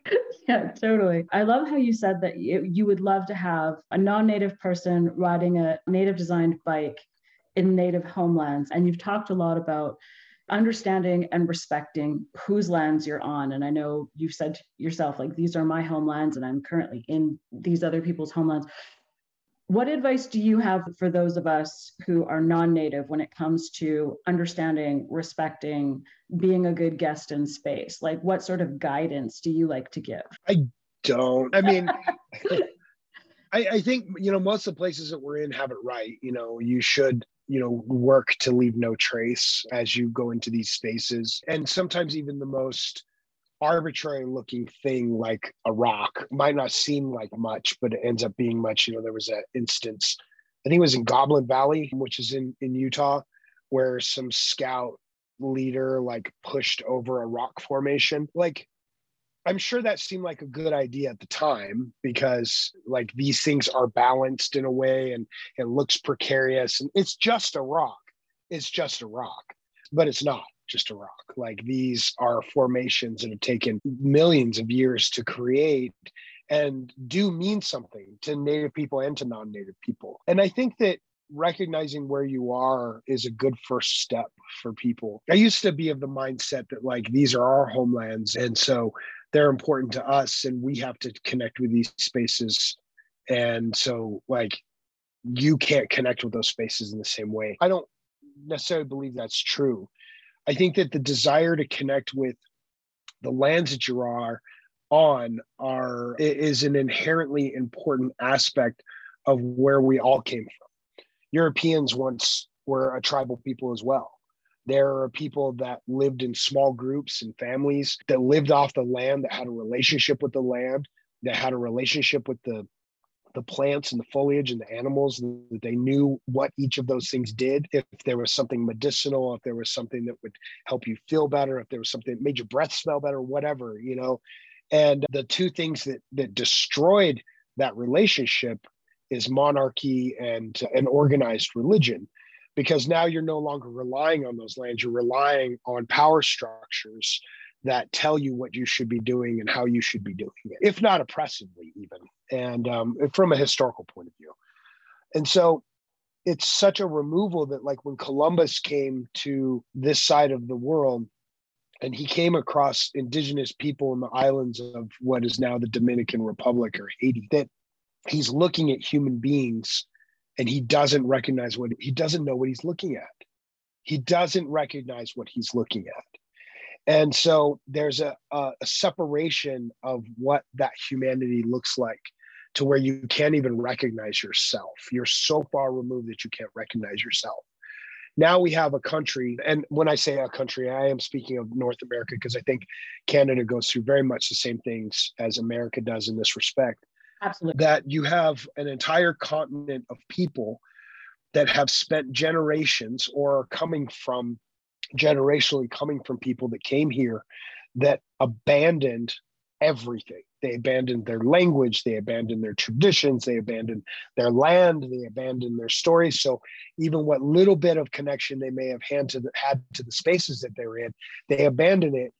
Yeah, 0.48 0.72
totally. 0.72 1.26
I 1.30 1.42
love 1.42 1.68
how 1.68 1.76
you 1.76 1.92
said 1.92 2.20
that 2.22 2.38
you, 2.38 2.84
would 2.86 2.98
love 2.98 3.26
to 3.26 3.34
have 3.34 3.76
a 3.92 3.98
non 3.98 4.26
native 4.26 4.58
person 4.58 5.12
riding 5.14 5.58
a 5.58 5.78
native 5.86 6.16
designed 6.16 6.58
bike 6.64 6.98
in 7.54 7.76
native 7.76 8.04
homelands. 8.04 8.72
And 8.72 8.84
you've 8.84 8.98
talked 8.98 9.30
a 9.30 9.34
lot 9.34 9.56
about 9.56 9.96
understanding 10.48 11.28
and 11.30 11.48
respecting 11.48 12.26
whose 12.46 12.68
lands 12.68 13.06
you're 13.06 13.22
on. 13.22 13.52
And 13.52 13.64
I 13.64 13.70
know 13.70 14.10
you've 14.16 14.34
said 14.34 14.58
yourself, 14.78 15.20
like, 15.20 15.36
these 15.36 15.54
are 15.54 15.64
my 15.64 15.82
homelands, 15.82 16.36
and 16.36 16.44
I'm 16.44 16.62
currently 16.62 17.04
in 17.06 17.38
these 17.52 17.84
other 17.84 18.02
people's 18.02 18.32
homelands. 18.32 18.66
What 19.70 19.86
advice 19.86 20.26
do 20.26 20.40
you 20.40 20.58
have 20.58 20.82
for 20.98 21.10
those 21.10 21.36
of 21.36 21.46
us 21.46 21.92
who 22.04 22.24
are 22.24 22.40
non 22.40 22.74
native 22.74 23.08
when 23.08 23.20
it 23.20 23.32
comes 23.32 23.70
to 23.74 24.16
understanding, 24.26 25.06
respecting, 25.08 26.02
being 26.38 26.66
a 26.66 26.72
good 26.72 26.98
guest 26.98 27.30
in 27.30 27.46
space? 27.46 28.02
Like, 28.02 28.20
what 28.20 28.42
sort 28.42 28.62
of 28.62 28.80
guidance 28.80 29.38
do 29.38 29.48
you 29.48 29.68
like 29.68 29.88
to 29.92 30.00
give? 30.00 30.24
I 30.48 30.64
don't. 31.04 31.54
I 31.54 31.60
mean, 31.60 31.88
I, 33.52 33.66
I 33.70 33.80
think, 33.80 34.06
you 34.18 34.32
know, 34.32 34.40
most 34.40 34.66
of 34.66 34.74
the 34.74 34.78
places 34.78 35.10
that 35.10 35.22
we're 35.22 35.36
in 35.36 35.52
have 35.52 35.70
it 35.70 35.76
right. 35.84 36.18
You 36.20 36.32
know, 36.32 36.58
you 36.58 36.80
should 36.80 37.24
you 37.46 37.60
know 37.60 37.84
work 37.86 38.34
to 38.40 38.50
leave 38.50 38.76
no 38.76 38.96
trace 38.96 39.64
as 39.70 39.94
you 39.94 40.08
go 40.08 40.32
into 40.32 40.50
these 40.50 40.70
spaces 40.70 41.42
and 41.48 41.68
sometimes 41.68 42.16
even 42.16 42.38
the 42.38 42.46
most 42.46 43.02
arbitrary 43.60 44.24
looking 44.24 44.68
thing 44.82 45.12
like 45.12 45.54
a 45.66 45.72
rock. 45.72 46.26
Might 46.30 46.54
not 46.54 46.72
seem 46.72 47.12
like 47.12 47.30
much 47.36 47.76
but 47.80 47.92
it 47.92 48.00
ends 48.02 48.24
up 48.24 48.36
being 48.36 48.60
much. 48.60 48.86
You 48.86 48.94
know 48.94 49.02
there 49.02 49.12
was 49.12 49.28
an 49.28 49.42
instance 49.54 50.16
i 50.66 50.68
think 50.68 50.78
it 50.78 50.80
was 50.80 50.94
in 50.94 51.04
goblin 51.04 51.46
valley 51.46 51.88
which 51.94 52.18
is 52.18 52.34
in 52.34 52.54
in 52.60 52.74
utah 52.74 53.22
where 53.70 53.98
some 53.98 54.30
scout 54.30 54.98
leader 55.40 56.00
like 56.00 56.32
pushed 56.44 56.82
over 56.86 57.22
a 57.22 57.26
rock 57.26 57.60
formation. 57.60 58.28
Like 58.34 58.68
I'm 59.46 59.58
sure 59.58 59.80
that 59.80 59.98
seemed 59.98 60.22
like 60.22 60.42
a 60.42 60.46
good 60.46 60.72
idea 60.72 61.10
at 61.10 61.18
the 61.18 61.26
time 61.26 61.92
because 62.02 62.72
like 62.86 63.10
these 63.14 63.42
things 63.42 63.68
are 63.68 63.86
balanced 63.86 64.54
in 64.54 64.66
a 64.66 64.70
way 64.70 65.12
and 65.12 65.26
it 65.56 65.66
looks 65.66 65.96
precarious. 65.96 66.80
And 66.80 66.90
it's 66.94 67.16
just 67.16 67.56
a 67.56 67.62
rock. 67.62 67.98
It's 68.50 68.68
just 68.68 69.00
a 69.00 69.06
rock, 69.06 69.44
but 69.92 70.08
it's 70.08 70.22
not 70.22 70.42
just 70.70 70.90
a 70.90 70.94
rock. 70.94 71.24
Like 71.36 71.62
these 71.64 72.14
are 72.18 72.42
formations 72.54 73.22
that 73.22 73.30
have 73.30 73.40
taken 73.40 73.80
millions 73.84 74.58
of 74.58 74.70
years 74.70 75.10
to 75.10 75.24
create 75.24 75.92
and 76.48 76.92
do 77.06 77.30
mean 77.30 77.60
something 77.60 78.06
to 78.22 78.36
native 78.36 78.74
people 78.74 79.00
and 79.00 79.16
to 79.18 79.24
non-native 79.24 79.80
people. 79.82 80.20
And 80.26 80.40
I 80.40 80.48
think 80.48 80.76
that 80.78 80.98
recognizing 81.32 82.08
where 82.08 82.24
you 82.24 82.52
are 82.52 83.02
is 83.06 83.24
a 83.24 83.30
good 83.30 83.54
first 83.66 84.00
step 84.00 84.26
for 84.62 84.72
people. 84.72 85.22
I 85.30 85.34
used 85.34 85.62
to 85.62 85.70
be 85.70 85.90
of 85.90 86.00
the 86.00 86.08
mindset 86.08 86.68
that 86.70 86.84
like 86.84 87.10
these 87.10 87.34
are 87.34 87.44
our 87.44 87.66
homelands 87.66 88.34
and 88.34 88.58
so 88.58 88.92
they're 89.32 89.50
important 89.50 89.92
to 89.92 90.06
us 90.06 90.44
and 90.44 90.60
we 90.62 90.76
have 90.78 90.98
to 91.00 91.12
connect 91.24 91.60
with 91.60 91.72
these 91.72 91.92
spaces 91.98 92.76
and 93.28 93.74
so 93.76 94.22
like 94.28 94.58
you 95.24 95.56
can't 95.56 95.88
connect 95.90 96.24
with 96.24 96.32
those 96.32 96.48
spaces 96.48 96.92
in 96.92 96.98
the 96.98 97.04
same 97.04 97.32
way 97.32 97.56
i 97.60 97.68
don't 97.68 97.86
necessarily 98.46 98.86
believe 98.86 99.14
that's 99.14 99.38
true 99.38 99.88
i 100.50 100.54
think 100.54 100.74
that 100.76 100.90
the 100.92 100.98
desire 100.98 101.54
to 101.56 101.66
connect 101.66 102.12
with 102.14 102.36
the 103.22 103.30
lands 103.30 103.70
that 103.70 103.86
you 103.86 104.00
are 104.00 104.40
on 104.90 105.38
are 105.58 106.16
is 106.18 106.64
an 106.64 106.76
inherently 106.76 107.54
important 107.54 108.12
aspect 108.20 108.82
of 109.26 109.40
where 109.40 109.80
we 109.80 110.00
all 110.00 110.20
came 110.20 110.44
from. 110.44 111.04
Europeans 111.30 111.94
once 111.94 112.48
were 112.66 112.96
a 112.96 113.00
tribal 113.00 113.36
people 113.44 113.72
as 113.72 113.82
well. 113.82 114.10
There 114.66 114.98
are 114.98 115.08
people 115.08 115.52
that 115.54 115.80
lived 115.86 116.22
in 116.22 116.34
small 116.34 116.72
groups 116.72 117.22
and 117.22 117.36
families 117.38 117.98
that 118.08 118.20
lived 118.20 118.50
off 118.50 118.74
the 118.74 118.82
land, 118.82 119.24
that 119.24 119.32
had 119.32 119.46
a 119.46 119.50
relationship 119.50 120.22
with 120.22 120.32
the 120.32 120.40
land, 120.40 120.88
that 121.22 121.36
had 121.36 121.52
a 121.52 121.56
relationship 121.56 122.28
with 122.28 122.38
the 122.44 122.66
the 123.34 123.42
plants 123.42 123.92
and 123.92 124.00
the 124.00 124.10
foliage 124.12 124.50
and 124.50 124.60
the 124.60 124.72
animals 124.72 125.16
that 125.18 125.60
they 125.62 125.76
knew 125.76 126.20
what 126.26 126.52
each 126.58 126.78
of 126.78 126.86
those 126.86 127.10
things 127.10 127.32
did. 127.32 127.66
If 127.72 127.84
there 128.04 128.18
was 128.18 128.32
something 128.32 128.64
medicinal 128.64 129.34
if 129.34 129.42
there 129.42 129.54
was 129.54 129.70
something 129.70 130.04
that 130.06 130.16
would 130.22 130.34
help 130.66 130.86
you 130.86 130.96
feel 131.08 131.28
better 131.28 131.60
if 131.60 131.68
there 131.68 131.78
was 131.78 131.90
something 131.90 132.14
that 132.14 132.22
made 132.22 132.38
your 132.38 132.46
breath 132.46 132.72
smell 132.72 133.00
better 133.00 133.20
whatever 133.20 133.78
you 133.80 133.96
know. 133.96 134.20
And 134.72 135.04
the 135.10 135.24
two 135.24 135.50
things 135.50 135.84
that 135.84 136.02
that 136.12 136.34
destroyed 136.34 137.22
that 137.56 137.76
relationship 137.76 138.58
is 139.10 139.28
monarchy 139.28 140.16
and 140.20 140.60
an 140.74 140.86
organized 140.86 141.50
religion. 141.54 142.08
Because 142.56 142.88
now 142.88 143.06
you're 143.06 143.22
no 143.22 143.38
longer 143.38 143.70
relying 143.70 144.26
on 144.26 144.36
those 144.36 144.58
lands 144.58 144.82
you're 144.82 144.92
relying 144.92 145.58
on 145.66 145.86
power 145.86 146.20
structures 146.22 147.20
that 147.64 147.92
tell 147.92 148.18
you 148.18 148.34
what 148.34 148.54
you 148.54 148.64
should 148.64 148.88
be 148.88 148.98
doing 148.98 149.40
and 149.40 149.48
how 149.48 149.66
you 149.66 149.80
should 149.80 150.02
be 150.02 150.14
doing 150.14 150.30
it 150.46 150.58
if 150.60 150.82
not 150.82 151.00
oppressively 151.00 151.72
even 151.76 151.98
and 152.30 152.68
um, 152.68 152.96
from 153.12 153.32
a 153.32 153.36
historical 153.36 153.84
point 153.84 154.08
of 154.08 154.14
view 154.18 154.32
and 155.14 155.26
so 155.26 155.62
it's 156.26 156.46
such 156.46 156.80
a 156.80 156.86
removal 156.86 157.46
that 157.46 157.64
like 157.64 157.84
when 157.84 157.96
columbus 157.96 158.58
came 158.58 159.08
to 159.14 159.64
this 159.74 160.02
side 160.02 160.30
of 160.30 160.46
the 160.48 160.56
world 160.56 161.06
and 161.82 161.94
he 161.94 162.04
came 162.04 162.34
across 162.34 162.90
indigenous 162.94 163.52
people 163.52 163.94
in 163.94 164.00
the 164.00 164.08
islands 164.08 164.60
of 164.60 164.90
what 165.00 165.24
is 165.24 165.38
now 165.38 165.58
the 165.58 165.68
dominican 165.68 166.22
republic 166.22 166.78
or 166.78 166.88
haiti 167.00 167.26
that 167.30 167.48
he's 168.08 168.30
looking 168.30 168.70
at 168.70 168.82
human 168.82 169.18
beings 169.18 169.86
and 170.38 170.48
he 170.48 170.60
doesn't 170.60 171.06
recognize 171.06 171.58
what 171.58 171.70
he 171.78 171.90
doesn't 171.90 172.24
know 172.24 172.36
what 172.36 172.48
he's 172.48 172.64
looking 172.64 172.96
at. 172.96 173.26
He 173.82 173.98
doesn't 173.98 174.48
recognize 174.48 175.12
what 175.14 175.28
he's 175.28 175.54
looking 175.54 175.86
at. 175.86 176.04
And 176.86 177.14
so 177.14 177.60
there's 177.68 178.00
a, 178.00 178.16
a, 178.32 178.52
a 178.60 178.66
separation 178.66 179.70
of 179.82 180.04
what 180.16 180.44
that 180.54 180.72
humanity 180.88 181.44
looks 181.46 181.76
like 181.76 182.00
to 182.54 182.64
where 182.64 182.78
you 182.78 183.06
can't 183.08 183.34
even 183.34 183.60
recognize 183.60 184.22
yourself. 184.22 184.72
You're 184.90 185.06
so 185.06 185.46
far 185.52 185.72
removed 185.72 186.08
that 186.08 186.24
you 186.24 186.30
can't 186.30 186.50
recognize 186.54 187.02
yourself. 187.02 187.44
Now 188.16 188.40
we 188.40 188.50
have 188.52 188.74
a 188.74 188.80
country, 188.80 189.38
and 189.46 189.64
when 189.68 189.88
I 189.88 189.94
say 189.94 190.18
a 190.18 190.28
country, 190.28 190.68
I 190.68 190.88
am 190.88 190.98
speaking 190.98 191.38
of 191.38 191.54
North 191.54 191.78
America 191.82 192.14
because 192.16 192.34
I 192.36 192.40
think 192.40 192.66
Canada 193.06 193.44
goes 193.44 193.68
through 193.68 193.82
very 193.82 194.02
much 194.02 194.28
the 194.28 194.34
same 194.34 194.58
things 194.58 195.12
as 195.18 195.38
America 195.38 195.80
does 195.80 196.08
in 196.08 196.16
this 196.16 196.34
respect. 196.36 196.84
Absolutely. 197.22 197.64
That 197.64 197.88
you 197.90 198.02
have 198.02 198.46
an 198.56 198.66
entire 198.66 199.14
continent 199.14 199.84
of 199.90 199.98
people 200.08 200.60
that 201.34 201.48
have 201.48 201.70
spent 201.70 202.10
generations 202.10 203.08
or 203.14 203.38
are 203.38 203.46
coming 203.46 203.88
from 203.88 204.38
generationally 204.96 205.70
coming 205.70 206.02
from 206.04 206.18
people 206.18 206.48
that 206.48 206.64
came 206.64 206.90
here 206.90 207.24
that 207.76 208.00
abandoned 208.18 209.14
everything. 209.60 210.22
They 210.42 210.54
abandoned 210.54 211.06
their 211.06 211.20
language, 211.20 211.82
they 211.84 211.96
abandoned 211.96 212.42
their 212.42 212.54
traditions, 212.54 213.24
they 213.24 213.36
abandoned 213.36 213.82
their 214.16 214.30
land, 214.30 214.86
they 214.90 215.04
abandoned 215.06 215.58
their 215.58 215.68
stories. 215.68 216.20
So 216.20 216.40
even 216.78 217.04
what 217.04 217.22
little 217.22 217.56
bit 217.56 217.76
of 217.76 217.90
connection 217.90 218.38
they 218.38 218.50
may 218.50 218.68
have 218.68 218.82
had 218.82 219.08
to 219.10 219.20
the, 219.20 219.30
had 219.34 219.62
to 219.74 219.82
the 219.82 219.92
spaces 219.92 220.40
that 220.40 220.56
they 220.56 220.66
were 220.66 220.78
in, 220.78 220.94
they 221.28 221.44
abandoned 221.44 221.96
it 221.96 222.12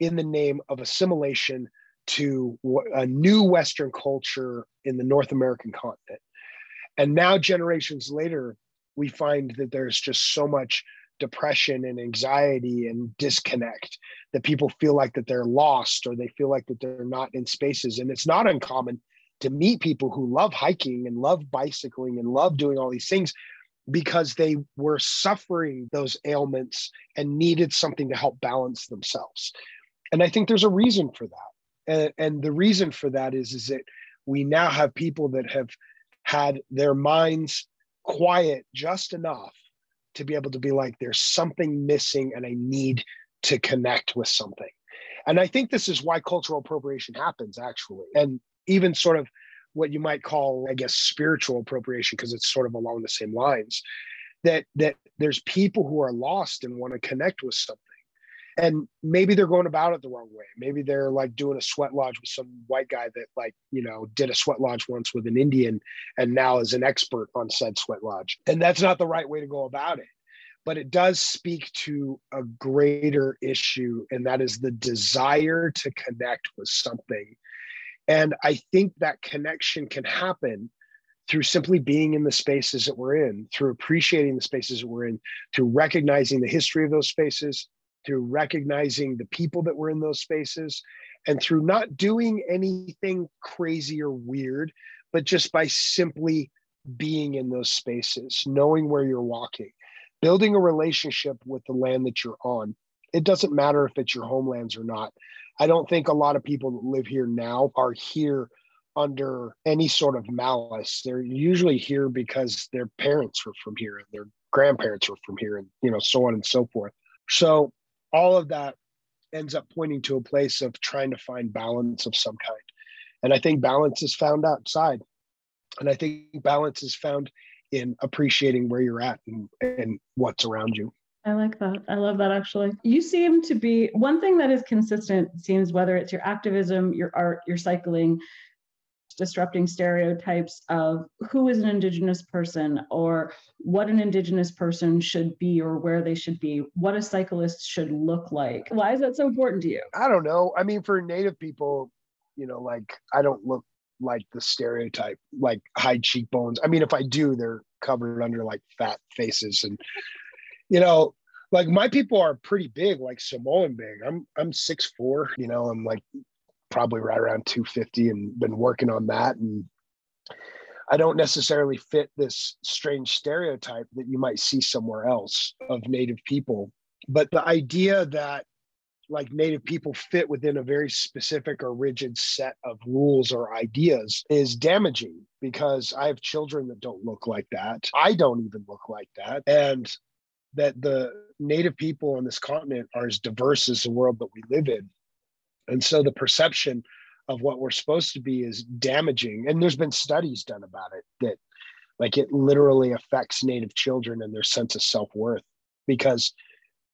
in 0.00 0.16
the 0.16 0.24
name 0.24 0.60
of 0.68 0.80
assimilation 0.80 1.68
to 2.06 2.58
a 2.94 3.06
new 3.06 3.42
Western 3.42 3.92
culture 3.92 4.66
in 4.84 4.96
the 4.96 5.04
North 5.04 5.30
American 5.30 5.70
continent. 5.70 6.20
And 6.96 7.14
now, 7.14 7.38
generations 7.38 8.10
later, 8.10 8.56
we 8.96 9.08
find 9.08 9.54
that 9.58 9.70
there's 9.70 10.00
just 10.00 10.34
so 10.34 10.48
much 10.48 10.84
depression 11.20 11.84
and 11.84 12.00
anxiety 12.00 12.88
and 12.88 13.16
disconnect 13.18 13.98
that 14.32 14.42
people 14.42 14.70
feel 14.80 14.94
like 14.94 15.14
that 15.14 15.26
they're 15.26 15.44
lost 15.44 16.06
or 16.06 16.16
they 16.16 16.28
feel 16.28 16.50
like 16.50 16.66
that 16.66 16.80
they're 16.80 17.04
not 17.04 17.30
in 17.32 17.46
spaces. 17.46 17.98
And 17.98 18.10
it's 18.10 18.26
not 18.26 18.50
uncommon 18.50 19.00
to 19.40 19.50
meet 19.50 19.80
people 19.80 20.10
who 20.10 20.32
love 20.32 20.52
hiking 20.52 21.06
and 21.06 21.16
love 21.16 21.50
bicycling 21.50 22.18
and 22.18 22.28
love 22.28 22.56
doing 22.56 22.78
all 22.78 22.90
these 22.90 23.08
things 23.08 23.32
because 23.90 24.34
they 24.34 24.56
were 24.76 24.98
suffering 24.98 25.88
those 25.92 26.16
ailments 26.24 26.90
and 27.16 27.38
needed 27.38 27.72
something 27.72 28.08
to 28.08 28.16
help 28.16 28.40
balance 28.40 28.86
themselves. 28.86 29.52
And 30.12 30.22
i 30.22 30.28
think 30.28 30.48
there's 30.48 30.64
a 30.64 30.68
reason 30.68 31.10
for 31.10 31.26
that. 31.26 31.92
And, 31.92 32.12
and 32.18 32.42
the 32.42 32.52
reason 32.52 32.90
for 32.90 33.10
that 33.10 33.34
is 33.34 33.52
is 33.52 33.68
that 33.68 33.82
we 34.26 34.44
now 34.44 34.68
have 34.68 34.94
people 34.94 35.28
that 35.30 35.50
have 35.50 35.70
had 36.22 36.60
their 36.70 36.94
minds 36.94 37.66
quiet 38.04 38.66
just 38.74 39.12
enough 39.12 39.54
to 40.20 40.24
be 40.24 40.34
able 40.34 40.50
to 40.52 40.58
be 40.58 40.70
like 40.70 40.96
there's 40.98 41.20
something 41.20 41.86
missing 41.86 42.32
and 42.34 42.46
i 42.46 42.54
need 42.56 43.04
to 43.42 43.58
connect 43.58 44.14
with 44.16 44.28
something. 44.28 44.68
And 45.26 45.40
i 45.40 45.46
think 45.46 45.70
this 45.70 45.88
is 45.88 46.02
why 46.02 46.20
cultural 46.20 46.60
appropriation 46.60 47.14
happens 47.14 47.58
actually. 47.58 48.06
And 48.14 48.40
even 48.66 48.94
sort 48.94 49.18
of 49.18 49.26
what 49.72 49.92
you 49.92 50.00
might 50.00 50.22
call 50.22 50.66
i 50.70 50.74
guess 50.74 50.94
spiritual 50.94 51.60
appropriation 51.60 52.16
because 52.16 52.32
it's 52.32 52.52
sort 52.52 52.66
of 52.66 52.74
along 52.74 53.02
the 53.02 53.08
same 53.08 53.34
lines 53.34 53.82
that 54.44 54.64
that 54.76 54.94
there's 55.18 55.40
people 55.42 55.86
who 55.86 56.00
are 56.00 56.12
lost 56.12 56.64
and 56.64 56.76
want 56.76 56.92
to 56.92 57.08
connect 57.08 57.42
with 57.42 57.54
something 57.54 57.80
and 58.60 58.86
maybe 59.02 59.34
they're 59.34 59.46
going 59.46 59.66
about 59.66 59.94
it 59.94 60.02
the 60.02 60.08
wrong 60.08 60.28
way. 60.32 60.44
Maybe 60.58 60.82
they're 60.82 61.10
like 61.10 61.34
doing 61.34 61.56
a 61.56 61.62
sweat 61.62 61.94
lodge 61.94 62.20
with 62.20 62.28
some 62.28 62.48
white 62.66 62.88
guy 62.88 63.08
that 63.14 63.26
like 63.36 63.54
you 63.70 63.82
know 63.82 64.06
did 64.14 64.30
a 64.30 64.34
sweat 64.34 64.60
lodge 64.60 64.86
once 64.88 65.14
with 65.14 65.26
an 65.26 65.38
indian 65.38 65.80
and 66.18 66.34
now 66.34 66.58
is 66.58 66.74
an 66.74 66.84
expert 66.84 67.28
on 67.34 67.48
said 67.50 67.78
sweat 67.78 68.02
lodge. 68.02 68.38
And 68.46 68.60
that's 68.60 68.82
not 68.82 68.98
the 68.98 69.06
right 69.06 69.28
way 69.28 69.40
to 69.40 69.46
go 69.46 69.64
about 69.64 69.98
it. 69.98 70.06
But 70.66 70.76
it 70.76 70.90
does 70.90 71.20
speak 71.20 71.72
to 71.72 72.20
a 72.32 72.42
greater 72.42 73.38
issue 73.40 74.04
and 74.10 74.26
that 74.26 74.42
is 74.42 74.58
the 74.58 74.70
desire 74.70 75.70
to 75.70 75.90
connect 75.92 76.48
with 76.56 76.68
something. 76.68 77.34
And 78.08 78.34
i 78.42 78.58
think 78.72 78.92
that 78.98 79.22
connection 79.22 79.86
can 79.86 80.04
happen 80.04 80.70
through 81.28 81.42
simply 81.42 81.78
being 81.78 82.14
in 82.14 82.24
the 82.24 82.32
spaces 82.32 82.86
that 82.86 82.98
we're 82.98 83.24
in, 83.28 83.48
through 83.54 83.70
appreciating 83.70 84.34
the 84.34 84.42
spaces 84.42 84.80
that 84.80 84.88
we're 84.88 85.06
in, 85.06 85.20
through 85.54 85.66
recognizing 85.66 86.40
the 86.40 86.48
history 86.48 86.84
of 86.84 86.90
those 86.90 87.08
spaces, 87.08 87.68
through 88.04 88.24
recognizing 88.26 89.16
the 89.16 89.26
people 89.26 89.62
that 89.62 89.76
were 89.76 89.90
in 89.90 90.00
those 90.00 90.20
spaces 90.20 90.82
and 91.26 91.40
through 91.40 91.62
not 91.62 91.96
doing 91.96 92.42
anything 92.50 93.28
crazy 93.42 94.02
or 94.02 94.10
weird, 94.10 94.72
but 95.12 95.24
just 95.24 95.52
by 95.52 95.66
simply 95.66 96.50
being 96.96 97.34
in 97.34 97.50
those 97.50 97.70
spaces, 97.70 98.42
knowing 98.46 98.88
where 98.88 99.04
you're 99.04 99.22
walking, 99.22 99.70
building 100.22 100.54
a 100.54 100.60
relationship 100.60 101.36
with 101.44 101.62
the 101.66 101.72
land 101.72 102.06
that 102.06 102.24
you're 102.24 102.38
on. 102.44 102.74
It 103.12 103.24
doesn't 103.24 103.52
matter 103.52 103.84
if 103.84 103.92
it's 103.96 104.14
your 104.14 104.24
homelands 104.24 104.76
or 104.76 104.84
not. 104.84 105.12
I 105.58 105.66
don't 105.66 105.88
think 105.88 106.08
a 106.08 106.14
lot 106.14 106.36
of 106.36 106.44
people 106.44 106.70
that 106.70 106.84
live 106.84 107.06
here 107.06 107.26
now 107.26 107.70
are 107.76 107.92
here 107.92 108.48
under 108.96 109.54
any 109.66 109.88
sort 109.88 110.16
of 110.16 110.30
malice. 110.30 111.02
They're 111.04 111.22
usually 111.22 111.78
here 111.78 112.08
because 112.08 112.68
their 112.72 112.86
parents 112.98 113.44
were 113.44 113.52
from 113.62 113.74
here 113.76 113.98
and 113.98 114.06
their 114.12 114.26
grandparents 114.52 115.08
were 115.08 115.18
from 115.24 115.36
here 115.38 115.58
and 115.58 115.68
you 115.82 115.90
know 115.90 116.00
so 116.00 116.26
on 116.26 116.34
and 116.34 116.44
so 116.44 116.68
forth. 116.72 116.92
So 117.28 117.72
all 118.12 118.36
of 118.36 118.48
that 118.48 118.74
ends 119.32 119.54
up 119.54 119.66
pointing 119.74 120.02
to 120.02 120.16
a 120.16 120.20
place 120.22 120.60
of 120.60 120.78
trying 120.80 121.10
to 121.10 121.18
find 121.18 121.52
balance 121.52 122.06
of 122.06 122.16
some 122.16 122.36
kind. 122.44 122.58
And 123.22 123.32
I 123.32 123.38
think 123.38 123.60
balance 123.60 124.02
is 124.02 124.14
found 124.14 124.44
outside. 124.44 125.02
And 125.78 125.88
I 125.88 125.94
think 125.94 126.42
balance 126.42 126.82
is 126.82 126.94
found 126.94 127.30
in 127.70 127.96
appreciating 128.00 128.68
where 128.68 128.80
you're 128.80 129.00
at 129.00 129.20
and, 129.26 129.48
and 129.60 130.00
what's 130.16 130.44
around 130.44 130.74
you. 130.74 130.92
I 131.24 131.32
like 131.34 131.58
that. 131.58 131.82
I 131.88 131.94
love 131.94 132.18
that 132.18 132.32
actually. 132.32 132.72
You 132.82 133.02
seem 133.02 133.42
to 133.42 133.54
be 133.54 133.90
one 133.92 134.20
thing 134.20 134.38
that 134.38 134.50
is 134.50 134.62
consistent, 134.62 135.28
seems 135.38 135.72
whether 135.72 135.96
it's 135.96 136.12
your 136.12 136.22
activism, 136.22 136.94
your 136.94 137.10
art, 137.14 137.40
your 137.46 137.58
cycling, 137.58 138.18
disrupting 139.20 139.66
stereotypes 139.66 140.62
of 140.70 141.04
who 141.30 141.48
is 141.48 141.58
an 141.58 141.68
indigenous 141.68 142.22
person 142.22 142.80
or 142.90 143.32
what 143.58 143.90
an 143.90 144.00
indigenous 144.00 144.50
person 144.50 144.98
should 144.98 145.38
be 145.38 145.60
or 145.60 145.76
where 145.76 146.00
they 146.02 146.14
should 146.14 146.40
be 146.40 146.62
what 146.74 146.96
a 146.96 147.02
cyclist 147.02 147.64
should 147.64 147.92
look 147.92 148.32
like. 148.32 148.66
Why 148.70 148.94
is 148.94 149.00
that 149.00 149.16
so 149.16 149.26
important 149.26 149.62
to 149.64 149.68
you? 149.68 149.82
I 149.94 150.08
don't 150.08 150.24
know. 150.24 150.54
I 150.56 150.62
mean 150.62 150.82
for 150.82 151.02
native 151.02 151.38
people 151.38 151.90
you 152.36 152.46
know 152.46 152.60
like 152.60 152.90
i 153.12 153.20
don't 153.20 153.44
look 153.44 153.64
like 154.00 154.24
the 154.32 154.40
stereotype 154.40 155.18
like 155.38 155.60
high 155.76 155.98
cheekbones. 156.02 156.58
I 156.64 156.68
mean 156.68 156.82
if 156.82 156.94
i 156.94 157.02
do 157.02 157.36
they're 157.36 157.60
covered 157.82 158.22
under 158.22 158.42
like 158.44 158.62
fat 158.78 158.98
faces 159.14 159.62
and 159.64 159.78
you 160.70 160.80
know 160.80 161.14
like 161.52 161.68
my 161.68 161.88
people 161.88 162.20
are 162.20 162.38
pretty 162.42 162.68
big 162.68 163.00
like 163.00 163.20
samoan 163.20 163.76
big. 163.76 163.98
I'm 164.06 164.26
i'm 164.38 164.52
six 164.54 164.90
four 164.96 165.30
you 165.36 165.48
know 165.48 165.66
i'm 165.66 165.84
like 165.84 166.02
probably 166.70 167.00
right 167.00 167.18
around 167.18 167.46
250 167.46 168.10
and 168.10 168.38
been 168.38 168.56
working 168.56 168.90
on 168.90 169.06
that 169.06 169.36
and 169.36 169.64
I 170.92 170.96
don't 170.96 171.16
necessarily 171.16 171.76
fit 171.76 172.10
this 172.16 172.56
strange 172.64 173.12
stereotype 173.12 173.86
that 173.94 174.08
you 174.08 174.18
might 174.18 174.40
see 174.40 174.60
somewhere 174.60 175.06
else 175.06 175.54
of 175.68 175.86
native 175.86 176.18
people 176.26 176.72
but 177.08 177.30
the 177.30 177.46
idea 177.46 178.06
that 178.06 178.44
like 179.10 179.32
native 179.32 179.64
people 179.64 179.92
fit 179.92 180.28
within 180.30 180.56
a 180.56 180.62
very 180.62 180.88
specific 180.88 181.62
or 181.62 181.74
rigid 181.74 182.16
set 182.16 182.54
of 182.64 182.78
rules 182.86 183.32
or 183.32 183.54
ideas 183.54 184.24
is 184.30 184.54
damaging 184.54 185.20
because 185.40 185.92
I 185.92 186.06
have 186.06 186.20
children 186.20 186.68
that 186.68 186.80
don't 186.80 187.04
look 187.04 187.26
like 187.26 187.46
that. 187.50 187.90
I 187.92 188.14
don't 188.14 188.44
even 188.44 188.64
look 188.68 188.88
like 188.88 189.08
that. 189.16 189.42
And 189.46 189.92
that 190.54 190.80
the 190.80 191.12
native 191.38 191.76
people 191.76 192.16
on 192.16 192.24
this 192.24 192.38
continent 192.38 192.88
are 192.94 193.06
as 193.06 193.18
diverse 193.18 193.68
as 193.68 193.82
the 193.82 193.90
world 193.90 194.18
that 194.20 194.28
we 194.34 194.42
live 194.48 194.68
in 194.68 194.88
and 195.70 195.82
so 195.82 196.02
the 196.02 196.12
perception 196.12 196.82
of 197.28 197.42
what 197.42 197.60
we're 197.60 197.70
supposed 197.70 198.12
to 198.14 198.20
be 198.20 198.42
is 198.42 198.64
damaging. 198.64 199.46
And 199.48 199.62
there's 199.62 199.76
been 199.76 199.92
studies 199.92 200.42
done 200.42 200.64
about 200.64 200.90
it 200.96 201.04
that 201.20 201.36
like 201.98 202.18
it 202.18 202.32
literally 202.32 202.92
affects 202.92 203.44
native 203.44 203.74
children 203.74 204.22
and 204.22 204.34
their 204.34 204.42
sense 204.42 204.74
of 204.74 204.82
self-worth 204.82 205.42
because 205.86 206.32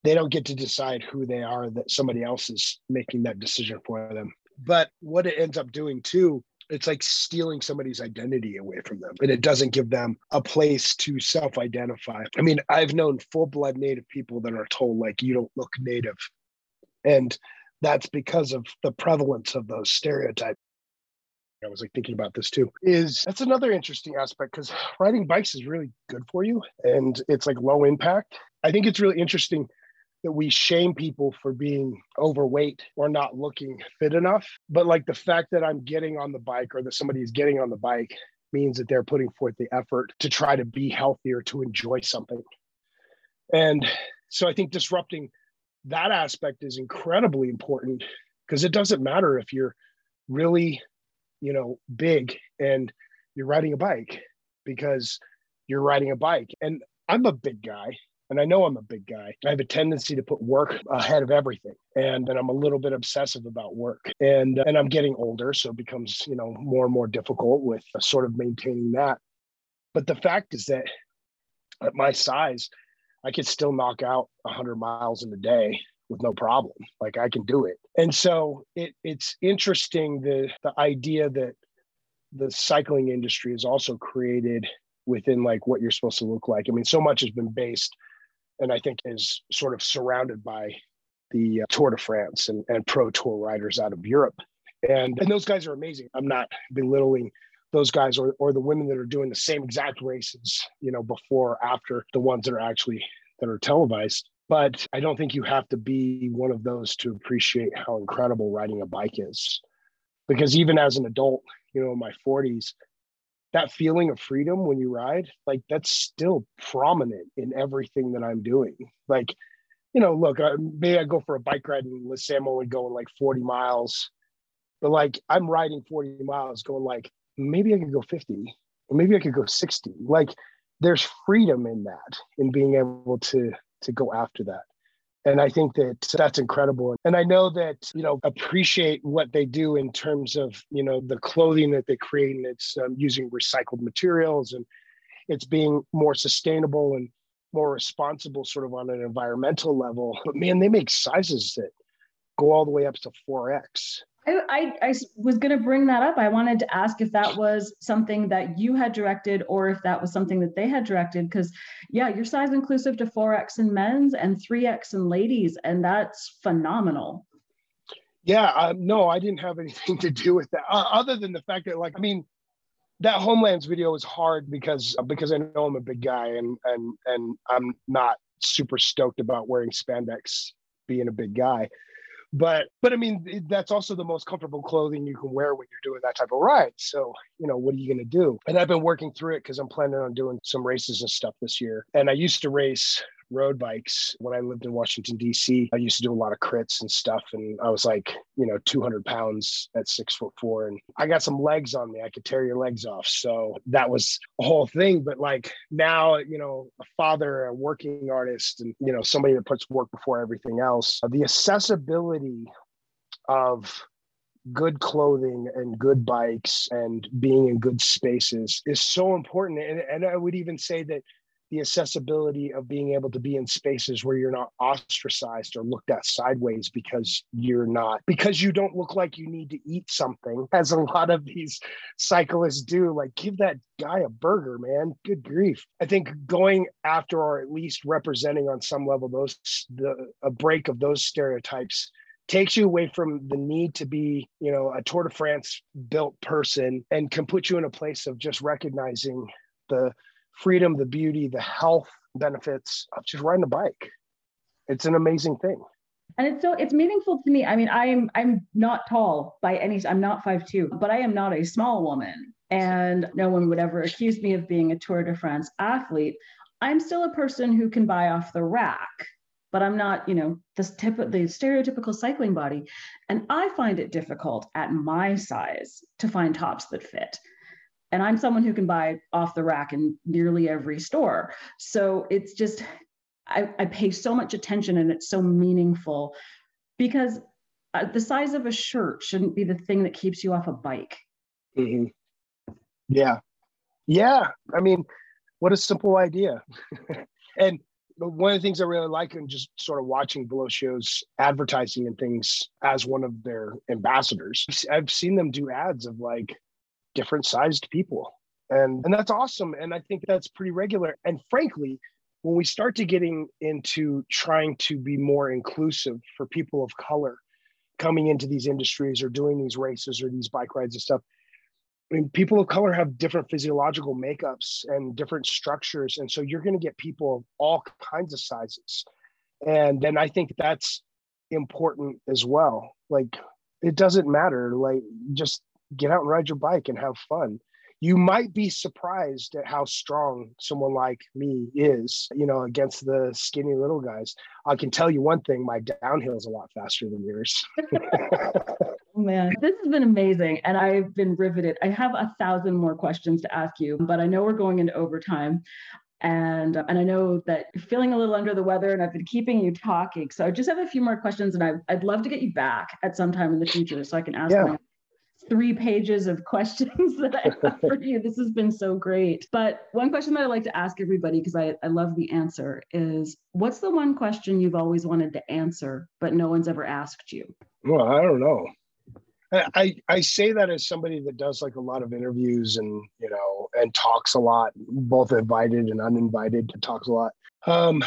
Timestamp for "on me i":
201.75-202.11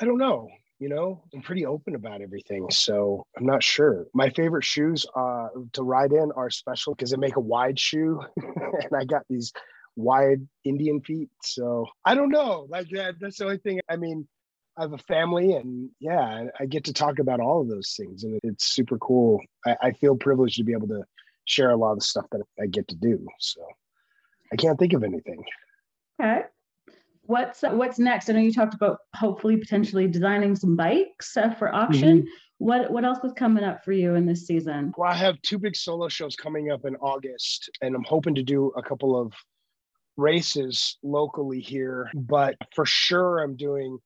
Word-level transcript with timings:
I 0.00 0.04
don't 0.04 0.16
know 0.16 0.48
you 0.80 0.88
know 0.88 1.22
i'm 1.32 1.42
pretty 1.42 1.64
open 1.64 1.94
about 1.94 2.20
everything 2.22 2.68
so 2.70 3.24
i'm 3.36 3.46
not 3.46 3.62
sure. 3.62 4.06
My 4.14 4.30
favorite 4.30 4.64
shoes 4.64 5.06
uh, 5.14 5.48
to 5.74 5.82
ride 5.82 6.12
in 6.12 6.32
are 6.34 6.50
special 6.50 6.94
because 6.94 7.10
they 7.10 7.16
make 7.16 7.36
a 7.36 7.40
wide 7.40 7.78
shoe 7.78 8.20
and 8.36 8.96
i 8.96 9.04
got 9.04 9.22
these 9.28 9.52
wide 9.94 10.40
indian 10.64 11.00
feet 11.02 11.28
so 11.42 11.86
i 12.04 12.14
don't 12.14 12.30
know 12.30 12.66
like 12.70 12.88
that 12.90 13.16
that's 13.20 13.38
the 13.38 13.44
only 13.44 13.58
thing 13.58 13.80
i 13.88 13.96
mean 13.96 14.26
i 14.78 14.82
have 14.82 14.94
a 14.94 14.98
family 14.98 15.52
and 15.52 15.90
yeah 16.00 16.46
i 16.58 16.64
get 16.64 16.84
to 16.84 16.92
talk 16.92 17.18
about 17.18 17.40
all 17.40 17.60
of 17.60 17.68
those 17.68 17.94
things 17.96 18.24
and 18.24 18.40
it's 18.42 18.66
super 18.66 18.96
cool. 18.98 19.40
I, 19.66 19.76
I 19.82 19.92
feel 19.92 20.16
privileged 20.16 20.56
to 20.56 20.64
be 20.64 20.72
able 20.72 20.88
to 20.88 21.04
share 21.44 21.70
a 21.70 21.76
lot 21.76 21.92
of 21.92 21.98
the 21.98 22.04
stuff 22.04 22.26
that 22.32 22.40
i 22.58 22.66
get 22.66 22.88
to 22.88 22.96
do 22.96 23.26
so 23.38 23.60
i 24.52 24.56
can't 24.56 24.78
think 24.78 24.94
of 24.94 25.04
anything. 25.04 25.44
Okay 26.22 26.42
what's 27.30 27.62
what's 27.62 27.98
next? 27.98 28.28
I 28.28 28.32
know 28.34 28.40
you 28.40 28.52
talked 28.52 28.74
about 28.74 28.98
hopefully 29.14 29.56
potentially 29.56 30.06
designing 30.08 30.56
some 30.56 30.76
bikes 30.76 31.36
uh, 31.36 31.50
for 31.54 31.74
auction. 31.74 32.18
Mm-hmm. 32.18 32.28
What 32.58 32.90
what 32.90 33.04
else 33.04 33.24
is 33.24 33.32
coming 33.32 33.64
up 33.64 33.84
for 33.84 33.92
you 33.92 34.16
in 34.16 34.26
this 34.26 34.46
season? 34.46 34.92
Well, 34.98 35.10
I 35.10 35.14
have 35.14 35.40
two 35.42 35.58
big 35.58 35.76
solo 35.76 36.08
shows 36.08 36.36
coming 36.36 36.70
up 36.70 36.84
in 36.84 36.96
August, 36.96 37.70
and 37.80 37.94
I'm 37.94 38.04
hoping 38.04 38.34
to 38.34 38.42
do 38.42 38.72
a 38.76 38.82
couple 38.82 39.18
of 39.18 39.32
races 40.16 40.98
locally 41.02 41.60
here. 41.60 42.10
But 42.14 42.56
for 42.74 42.84
sure, 42.84 43.38
I'm 43.38 43.56
doing 43.56 43.98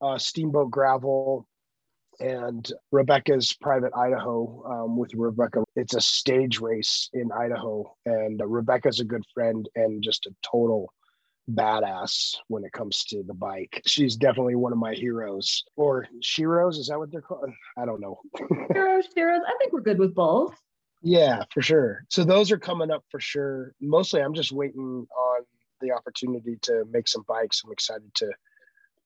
uh, 0.00 0.16
Steamboat 0.16 0.70
Gravel 0.70 1.46
and 2.20 2.72
Rebecca's 2.90 3.52
Private 3.60 3.92
Idaho 3.94 4.62
um, 4.66 4.96
with 4.96 5.12
Rebecca. 5.14 5.62
It's 5.76 5.94
a 5.94 6.00
stage 6.00 6.60
race 6.60 7.10
in 7.12 7.30
Idaho, 7.32 7.84
and 8.06 8.40
uh, 8.40 8.46
Rebecca's 8.46 9.00
a 9.00 9.04
good 9.04 9.24
friend 9.34 9.68
and 9.74 10.02
just 10.02 10.26
a 10.26 10.30
total 10.42 10.92
badass 11.50 12.36
when 12.48 12.64
it 12.64 12.72
comes 12.72 13.04
to 13.04 13.22
the 13.22 13.34
bike. 13.34 13.82
She's 13.86 14.16
definitely 14.16 14.54
one 14.54 14.72
of 14.72 14.78
my 14.78 14.94
heroes 14.94 15.64
or 15.76 16.06
sheroes. 16.22 16.78
Is 16.78 16.88
that 16.88 16.98
what 16.98 17.10
they're 17.10 17.22
called? 17.22 17.50
I 17.76 17.84
don't 17.84 18.00
know. 18.00 18.20
heroes, 18.72 19.06
heroes. 19.14 19.42
I 19.46 19.54
think 19.58 19.72
we're 19.72 19.80
good 19.80 19.98
with 19.98 20.14
both. 20.14 20.54
Yeah, 21.02 21.44
for 21.52 21.62
sure. 21.62 22.04
So 22.08 22.24
those 22.24 22.50
are 22.50 22.58
coming 22.58 22.90
up 22.90 23.04
for 23.10 23.20
sure. 23.20 23.72
Mostly 23.80 24.20
I'm 24.20 24.34
just 24.34 24.52
waiting 24.52 25.06
on 25.16 25.44
the 25.80 25.92
opportunity 25.92 26.56
to 26.62 26.84
make 26.90 27.08
some 27.08 27.24
bikes. 27.28 27.62
I'm 27.64 27.72
excited 27.72 28.12
to 28.16 28.30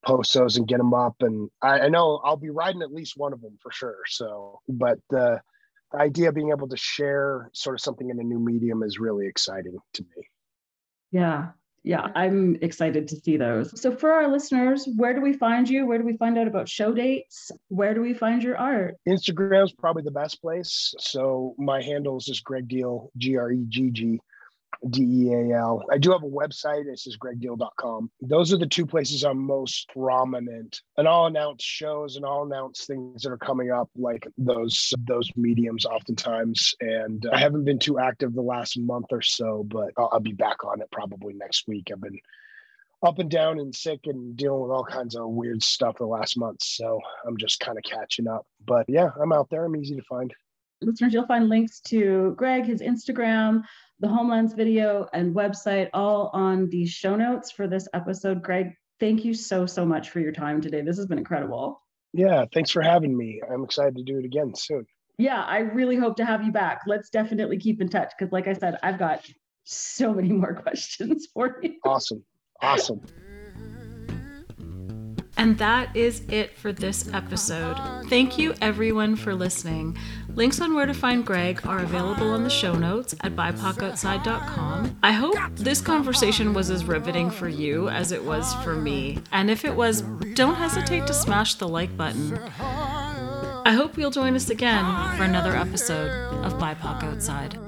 post 0.05 0.34
those 0.34 0.57
and 0.57 0.66
get 0.66 0.78
them 0.78 0.95
up. 0.95 1.16
And 1.20 1.51
I, 1.61 1.80
I 1.80 1.88
know 1.88 2.20
I'll 2.24 2.36
be 2.36 2.51
riding 2.51 2.82
at 2.82 2.93
least 2.93 3.16
one 3.16 3.32
of 3.32 3.40
them 3.40 3.59
for 3.62 3.70
sure. 3.70 3.99
So, 4.07 4.61
but 4.68 4.99
the, 5.11 5.40
the 5.93 5.99
idea 5.99 6.30
of 6.30 6.34
being 6.34 6.51
able 6.51 6.68
to 6.68 6.76
share 6.76 7.51
sort 7.53 7.76
of 7.76 7.80
something 7.80 8.11
in 8.11 8.18
a 8.18 8.24
new 8.24 8.38
medium 8.38 8.82
is 8.82 8.99
really 8.99 9.26
exciting 9.26 9.76
to 9.95 10.03
me. 10.03 10.28
Yeah, 11.11 11.51
Yeah, 11.85 12.09
I'm 12.14 12.57
excited 12.62 13.09
to 13.09 13.16
see 13.16 13.37
those. 13.37 13.80
So, 13.80 13.91
for 13.91 14.12
our 14.12 14.28
listeners, 14.30 14.89
where 14.97 15.14
do 15.14 15.20
we 15.20 15.33
find 15.33 15.68
you? 15.68 15.85
Where 15.85 15.99
do 15.99 16.05
we 16.05 16.16
find 16.16 16.39
out 16.39 16.47
about 16.47 16.68
show 16.68 16.93
dates? 16.93 17.51
Where 17.68 17.93
do 17.93 18.01
we 18.01 18.14
find 18.14 18.43
your 18.43 18.57
art? 18.57 18.97
Instagram's 19.09 19.72
probably 19.72 20.05
the 20.05 20.12
best 20.12 20.41
place. 20.41 20.95
So, 21.01 21.55
my 21.59 21.83
handle 21.83 22.16
is 22.18 22.24
just 22.24 22.45
Gregg 22.45 22.68
Deal, 22.68 23.11
G 23.16 23.37
R 23.37 23.51
E 23.51 23.64
G 23.68 23.91
G 23.91 24.20
D 24.91 25.03
E 25.03 25.33
A 25.33 25.59
L. 25.59 25.85
I 25.91 25.99
do 25.99 26.11
have 26.12 26.23
a 26.23 26.27
website. 26.27 26.87
It 26.87 26.99
says 26.99 27.16
greggdeal.com. 27.16 28.11
Those 28.20 28.53
are 28.53 28.57
the 28.57 28.66
two 28.66 28.87
places 28.87 29.25
I'm 29.25 29.39
most 29.39 29.89
prominent. 29.91 30.81
And 30.97 31.07
I'll 31.07 31.27
announce 31.27 31.62
shows 31.62 32.16
and 32.16 32.25
I'll 32.25 32.43
announce 32.43 32.85
things 32.85 33.23
that 33.23 33.31
are 33.31 33.39
coming 33.39 33.70
up, 33.70 33.91
like 33.97 34.27
those 34.37 34.93
those 35.07 35.31
mediums, 35.37 35.85
oftentimes. 35.85 36.75
And 36.81 37.27
I 37.33 37.39
haven't 37.39 37.64
been 37.64 37.79
too 37.79 37.99
active 37.99 38.35
the 38.35 38.43
last 38.43 38.79
month 38.79 39.07
or 39.11 39.23
so, 39.23 39.64
but 39.64 39.91
I'll, 39.97 40.11
I'll 40.12 40.20
be 40.20 40.33
back 40.33 40.64
on 40.64 40.81
it 40.81 40.89
probably 40.91 41.35
next 41.35 41.68
week. 41.68 41.91
I've 41.93 42.01
been 42.01 42.18
up 43.03 43.18
and 43.18 43.31
down 43.31 43.59
and 43.59 43.75
sick 43.75 44.01
and 44.07 44.37
dealing 44.37 44.62
with 44.62 44.70
all 44.70 44.85
kinds 44.85 45.16
of 45.16 45.29
weird 45.29 45.62
stuff 45.62 45.99
the 45.99 46.07
last 46.07 46.37
month. 46.37 46.62
So 46.62 47.01
I'm 47.27 47.37
just 47.37 47.61
kind 47.61 47.77
of 47.77 47.85
catching 47.85 48.29
up. 48.29 48.47
But 48.64 48.87
yeah, 48.89 49.11
I'm 49.20 49.33
out 49.33 49.49
there. 49.51 49.64
I'm 49.64 49.77
easy 49.77 49.97
to 49.97 50.03
find. 50.03 50.33
Listeners, 50.81 51.12
you'll 51.12 51.27
find 51.27 51.49
links 51.49 51.81
to 51.81 52.35
Gregg, 52.37 52.64
his 52.64 52.81
Instagram, 52.81 53.62
the 54.03 54.09
Homelands 54.09 54.53
video 54.53 55.09
and 55.13 55.33
website 55.33 55.89
all 55.95 56.29
on 56.35 56.69
the 56.71 56.85
show 56.85 57.15
notes 57.15 57.53
for 57.53 57.69
this 57.69 57.87
episode. 57.95 58.43
Gregg, 58.43 58.75
thank 58.99 59.25
you 59.25 59.33
so, 59.33 59.65
so 59.65 59.87
much 59.87 60.11
for 60.11 60.19
your 60.19 60.33
time 60.33 60.61
today. 60.61 60.83
This 60.83 60.97
has 60.97 61.07
been 61.07 61.19
incredible. 61.19 61.81
Yeah, 62.13 62.45
thanks 62.53 62.71
for 62.71 62.83
having 62.83 63.17
me. 63.17 63.41
I'm 63.49 63.63
excited 63.63 63.97
to 63.97 64.03
do 64.03 64.19
it 64.19 64.25
again 64.25 64.55
soon. 64.57 64.85
Yeah, 65.19 65.43
I 65.45 65.59
really 65.59 65.95
hope 65.95 66.17
to 66.17 66.25
have 66.25 66.43
you 66.43 66.51
back. 66.51 66.81
Let's 66.85 67.11
definitely 67.11 67.59
keep 67.59 67.81
in 67.81 67.89
touch 67.89 68.13
because, 68.19 68.33
like 68.33 68.49
I 68.49 68.55
said, 68.55 68.77
I've 68.83 68.99
got 68.99 69.25
so 69.63 70.13
many 70.13 70.33
more 70.33 70.55
questions 70.63 71.29
for 71.33 71.61
you. 71.63 71.77
Awesome. 71.85 72.25
Awesome. 72.61 73.01
And 75.43 75.59
that 75.59 75.97
is 75.97 76.22
it 76.28 76.57
for 76.57 76.70
this 76.70 77.12
episode. 77.12 77.76
Thank 78.09 78.38
you 78.38 78.55
everyone 78.62 79.16
for 79.16 79.34
listening. 79.34 79.99
Links 80.36 80.61
on 80.61 80.76
where 80.76 80.86
to 80.86 80.95
find 80.95 81.26
Gregg 81.26 81.66
are 81.66 81.80
available 81.80 82.30
on 82.30 82.45
the 82.45 82.49
show 82.49 82.74
notes 82.76 83.12
at 83.22 83.34
bipocoutside.com. 83.34 84.99
I 85.03 85.11
hope 85.11 85.34
this 85.57 85.80
conversation 85.80 86.55
was 86.55 86.70
as 86.70 86.84
riveting 86.84 87.28
for 87.28 87.49
you 87.49 87.88
as 87.88 88.12
it 88.12 88.22
was 88.22 88.55
for 88.62 88.76
me. 88.76 89.18
And 89.32 89.51
if 89.51 89.64
it 89.64 89.74
was, 89.74 90.03
don't 90.34 90.55
hesitate 90.55 91.09
to 91.09 91.12
smash 91.12 91.57
the 91.57 91.66
like 91.66 91.97
button. 91.97 92.38
I 92.61 93.72
hope 93.72 93.99
you'll 93.99 94.12
join 94.12 94.36
us 94.36 94.49
again 94.49 94.84
for 95.16 95.24
another 95.24 95.57
episode 95.57 96.09
of 96.45 96.53
BIPOC 96.61 97.03
Outside. 97.03 97.59